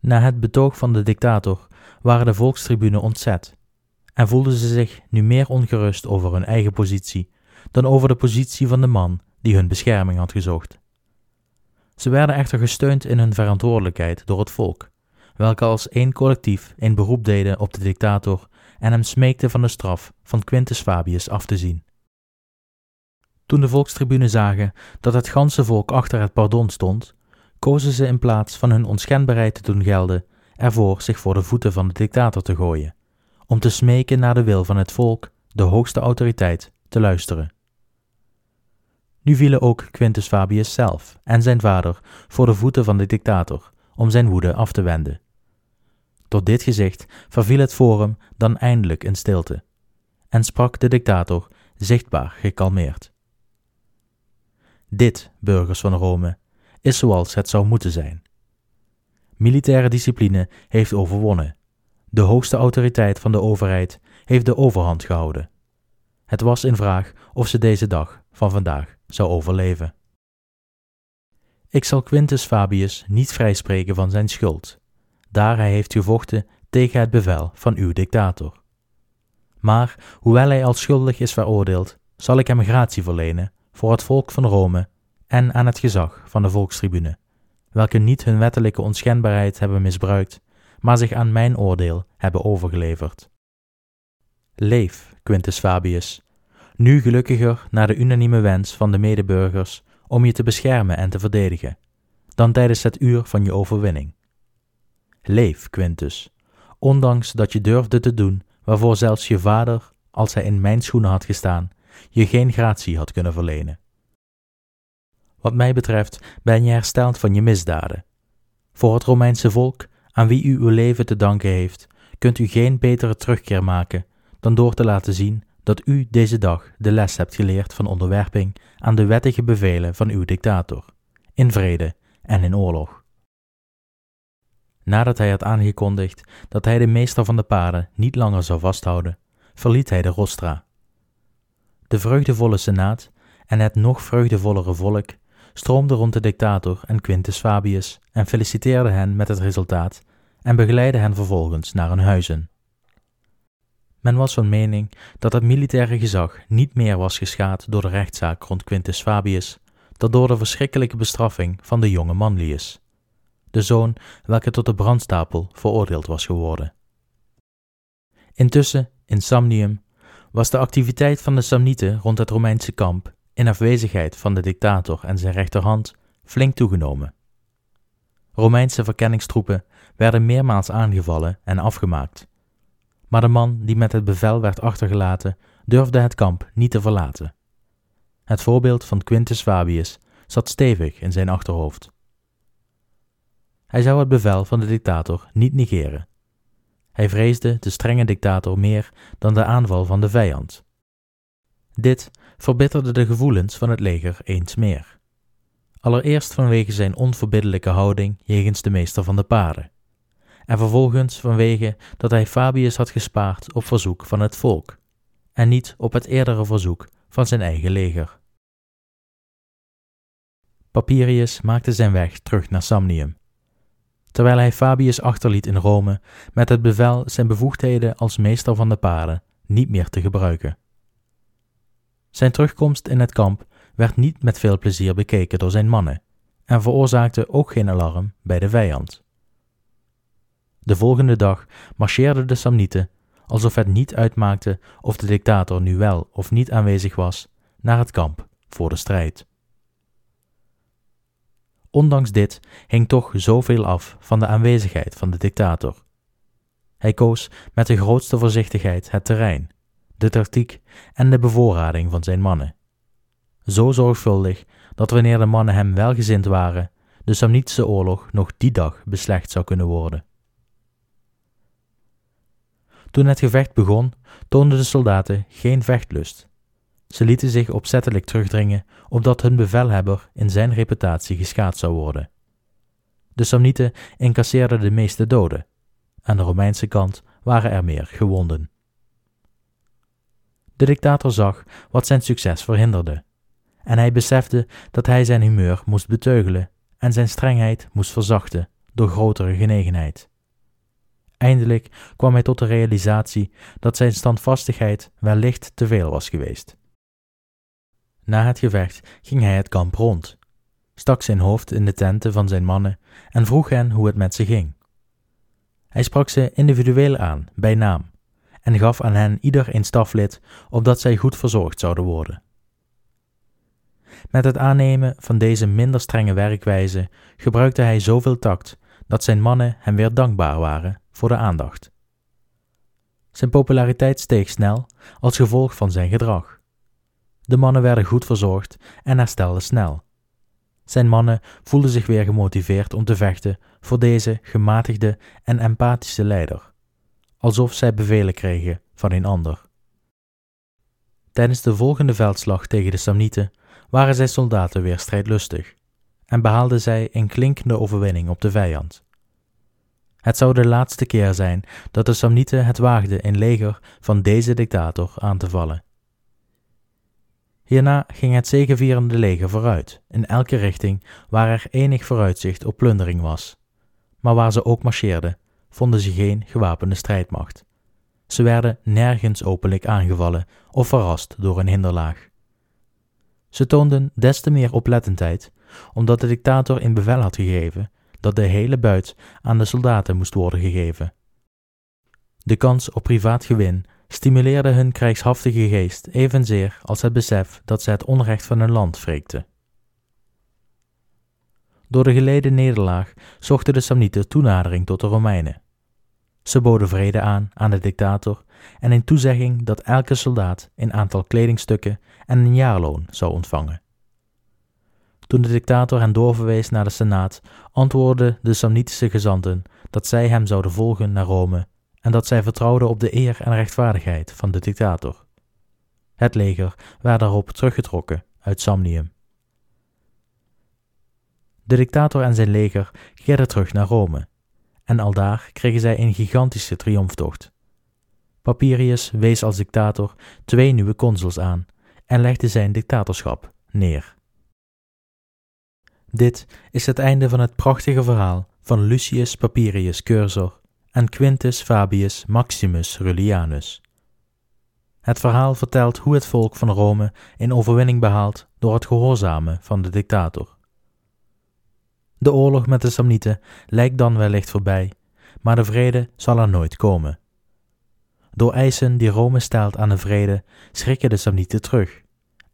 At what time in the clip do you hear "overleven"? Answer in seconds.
69.28-69.94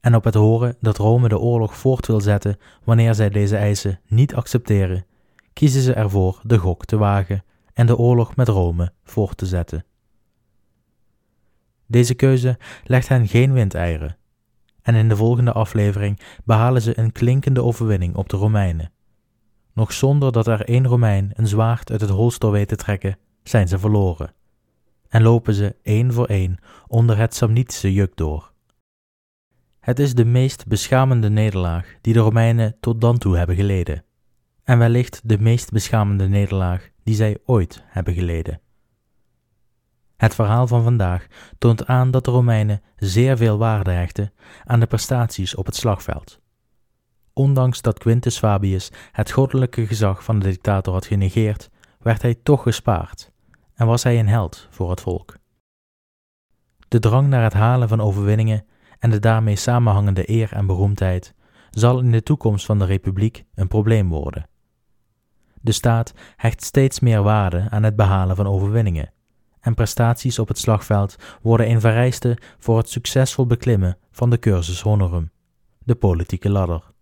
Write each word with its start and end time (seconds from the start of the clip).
en 0.04 0.14
op 0.14 0.24
het 0.24 0.34
horen 0.34 0.76
dat 0.80 0.96
Rome 0.96 1.28
de 1.28 1.38
oorlog 1.38 1.76
voort 1.76 2.06
wil 2.06 2.20
zetten 2.20 2.58
wanneer 2.84 3.14
zij 3.14 3.28
deze 3.28 3.56
eisen 3.56 4.00
niet 4.06 4.34
accepteren, 4.34 5.06
kiezen 5.52 5.82
ze 5.82 5.92
ervoor 5.92 6.40
de 6.42 6.58
gok 6.58 6.84
te 6.84 6.96
wagen 6.96 7.44
en 7.72 7.86
de 7.86 7.96
oorlog 7.96 8.36
met 8.36 8.48
Rome 8.48 8.92
voort 9.04 9.36
te 9.36 9.46
zetten. 9.46 9.84
Deze 11.86 12.14
keuze 12.14 12.58
legt 12.84 13.08
hen 13.08 13.28
geen 13.28 13.52
windeieren, 13.52 14.16
en 14.82 14.94
in 14.94 15.08
de 15.08 15.16
volgende 15.16 15.52
aflevering 15.52 16.20
behalen 16.44 16.82
ze 16.82 16.98
een 16.98 17.12
klinkende 17.12 17.62
overwinning 17.62 18.14
op 18.14 18.28
de 18.28 18.36
Romeinen. 18.36 18.92
Nog 19.74 19.92
zonder 19.92 20.32
dat 20.32 20.46
er 20.46 20.68
één 20.68 20.86
Romein 20.86 21.30
een 21.34 21.46
zwaard 21.46 21.90
uit 21.90 22.00
het 22.00 22.10
holster 22.10 22.50
weet 22.50 22.68
te 22.68 22.76
trekken, 22.76 23.18
zijn 23.42 23.68
ze 23.68 23.78
verloren, 23.78 24.34
en 25.08 25.22
lopen 25.22 25.54
ze 25.54 25.76
één 25.82 26.12
voor 26.12 26.26
één 26.26 26.58
onder 26.86 27.16
het 27.16 27.34
Samnitische 27.34 27.92
juk 27.92 28.16
door. 28.16 28.52
Het 29.80 29.98
is 29.98 30.14
de 30.14 30.24
meest 30.24 30.66
beschamende 30.66 31.30
nederlaag 31.30 31.94
die 32.00 32.12
de 32.12 32.20
Romeinen 32.20 32.76
tot 32.80 33.00
dan 33.00 33.18
toe 33.18 33.36
hebben 33.36 33.56
geleden, 33.56 34.04
en 34.64 34.78
wellicht 34.78 35.20
de 35.24 35.38
meest 35.38 35.70
beschamende 35.70 36.28
nederlaag 36.28 36.90
die 37.02 37.14
zij 37.14 37.38
ooit 37.44 37.82
hebben 37.86 38.14
geleden. 38.14 38.60
Het 40.16 40.34
verhaal 40.34 40.66
van 40.66 40.82
vandaag 40.82 41.26
toont 41.58 41.86
aan 41.86 42.10
dat 42.10 42.24
de 42.24 42.30
Romeinen 42.30 42.82
zeer 42.96 43.36
veel 43.36 43.58
waarde 43.58 43.90
hechten 43.90 44.32
aan 44.64 44.80
de 44.80 44.86
prestaties 44.86 45.54
op 45.54 45.66
het 45.66 45.76
slagveld. 45.76 46.42
Ondanks 47.34 47.82
dat 47.82 47.98
Quintus 47.98 48.38
Fabius 48.38 48.90
het 49.12 49.30
goddelijke 49.30 49.86
gezag 49.86 50.24
van 50.24 50.38
de 50.38 50.48
dictator 50.48 50.92
had 50.92 51.06
genegeerd, 51.06 51.70
werd 51.98 52.22
hij 52.22 52.34
toch 52.34 52.62
gespaard 52.62 53.32
en 53.74 53.86
was 53.86 54.02
hij 54.02 54.18
een 54.18 54.28
held 54.28 54.66
voor 54.70 54.90
het 54.90 55.00
volk. 55.00 55.36
De 56.88 56.98
drang 56.98 57.28
naar 57.28 57.42
het 57.42 57.52
halen 57.52 57.88
van 57.88 58.00
overwinningen 58.00 58.66
en 58.98 59.10
de 59.10 59.18
daarmee 59.18 59.56
samenhangende 59.56 60.30
eer 60.30 60.52
en 60.52 60.66
beroemdheid 60.66 61.34
zal 61.70 62.00
in 62.00 62.12
de 62.12 62.22
toekomst 62.22 62.66
van 62.66 62.78
de 62.78 62.84
republiek 62.84 63.44
een 63.54 63.68
probleem 63.68 64.08
worden. 64.08 64.48
De 65.60 65.72
staat 65.72 66.14
hecht 66.36 66.62
steeds 66.62 67.00
meer 67.00 67.22
waarde 67.22 67.66
aan 67.70 67.82
het 67.82 67.96
behalen 67.96 68.36
van 68.36 68.46
overwinningen, 68.46 69.12
en 69.60 69.74
prestaties 69.74 70.38
op 70.38 70.48
het 70.48 70.58
slagveld 70.58 71.16
worden 71.42 71.70
een 71.70 71.80
vereiste 71.80 72.38
voor 72.58 72.76
het 72.76 72.90
succesvol 72.90 73.46
beklimmen 73.46 73.98
van 74.10 74.30
de 74.30 74.38
cursus 74.38 74.80
honorum, 74.80 75.30
de 75.78 75.94
politieke 75.94 76.50
ladder. 76.50 76.93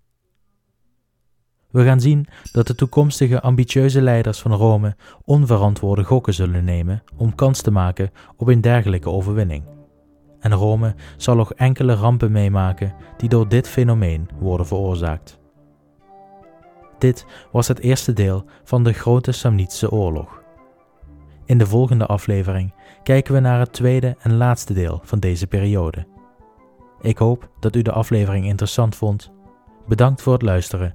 We 1.73 1.85
gaan 1.85 2.01
zien 2.01 2.27
dat 2.53 2.67
de 2.67 2.75
toekomstige 2.75 3.41
ambitieuze 3.41 4.03
leiders 4.03 4.41
van 4.41 4.53
Rome 4.53 4.97
onverantwoorde 5.25 6.05
gokken 6.05 6.35
zullen 6.35 6.65
nemen 6.65 7.03
om 7.17 7.35
kans 7.35 7.63
te 7.63 7.71
maken 7.71 8.11
op 8.37 8.49
een 8.49 8.61
dergelijke 8.61 9.11
overwinning 9.11 9.65
en 10.43 10.53
Rome 10.53 10.95
zal 11.17 11.37
nog 11.37 11.55
enkele 11.55 11.95
rampen 11.95 12.33
meemaken 12.33 12.95
die 13.17 13.29
door 13.29 13.49
dit 13.49 13.69
fenomeen 13.69 14.29
worden 14.39 14.67
veroorzaakt. 14.67 15.41
Dit 16.99 17.27
was 17.53 17.69
het 17.69 17.79
eerste 17.79 18.13
deel 18.13 18.45
van 18.65 18.85
de 18.85 18.93
Grote 18.93 19.33
Samnitische 19.33 19.91
Oorlog. 19.91 20.43
In 21.45 21.59
de 21.59 21.67
volgende 21.67 22.07
aflevering 22.07 22.75
kijken 23.03 23.35
we 23.35 23.41
naar 23.41 23.59
het 23.59 23.73
tweede 23.73 24.17
en 24.21 24.37
laatste 24.37 24.73
deel 24.75 25.01
van 25.05 25.19
deze 25.19 25.47
periode. 25.47 26.07
Ik 27.01 27.19
hoop 27.19 27.49
dat 27.61 27.77
u 27.77 27.83
de 27.83 27.93
aflevering 27.93 28.47
interessant 28.47 28.97
vond. 28.97 29.33
Bedankt 29.87 30.23
voor 30.23 30.33
het 30.33 30.43
luisteren 30.43 30.95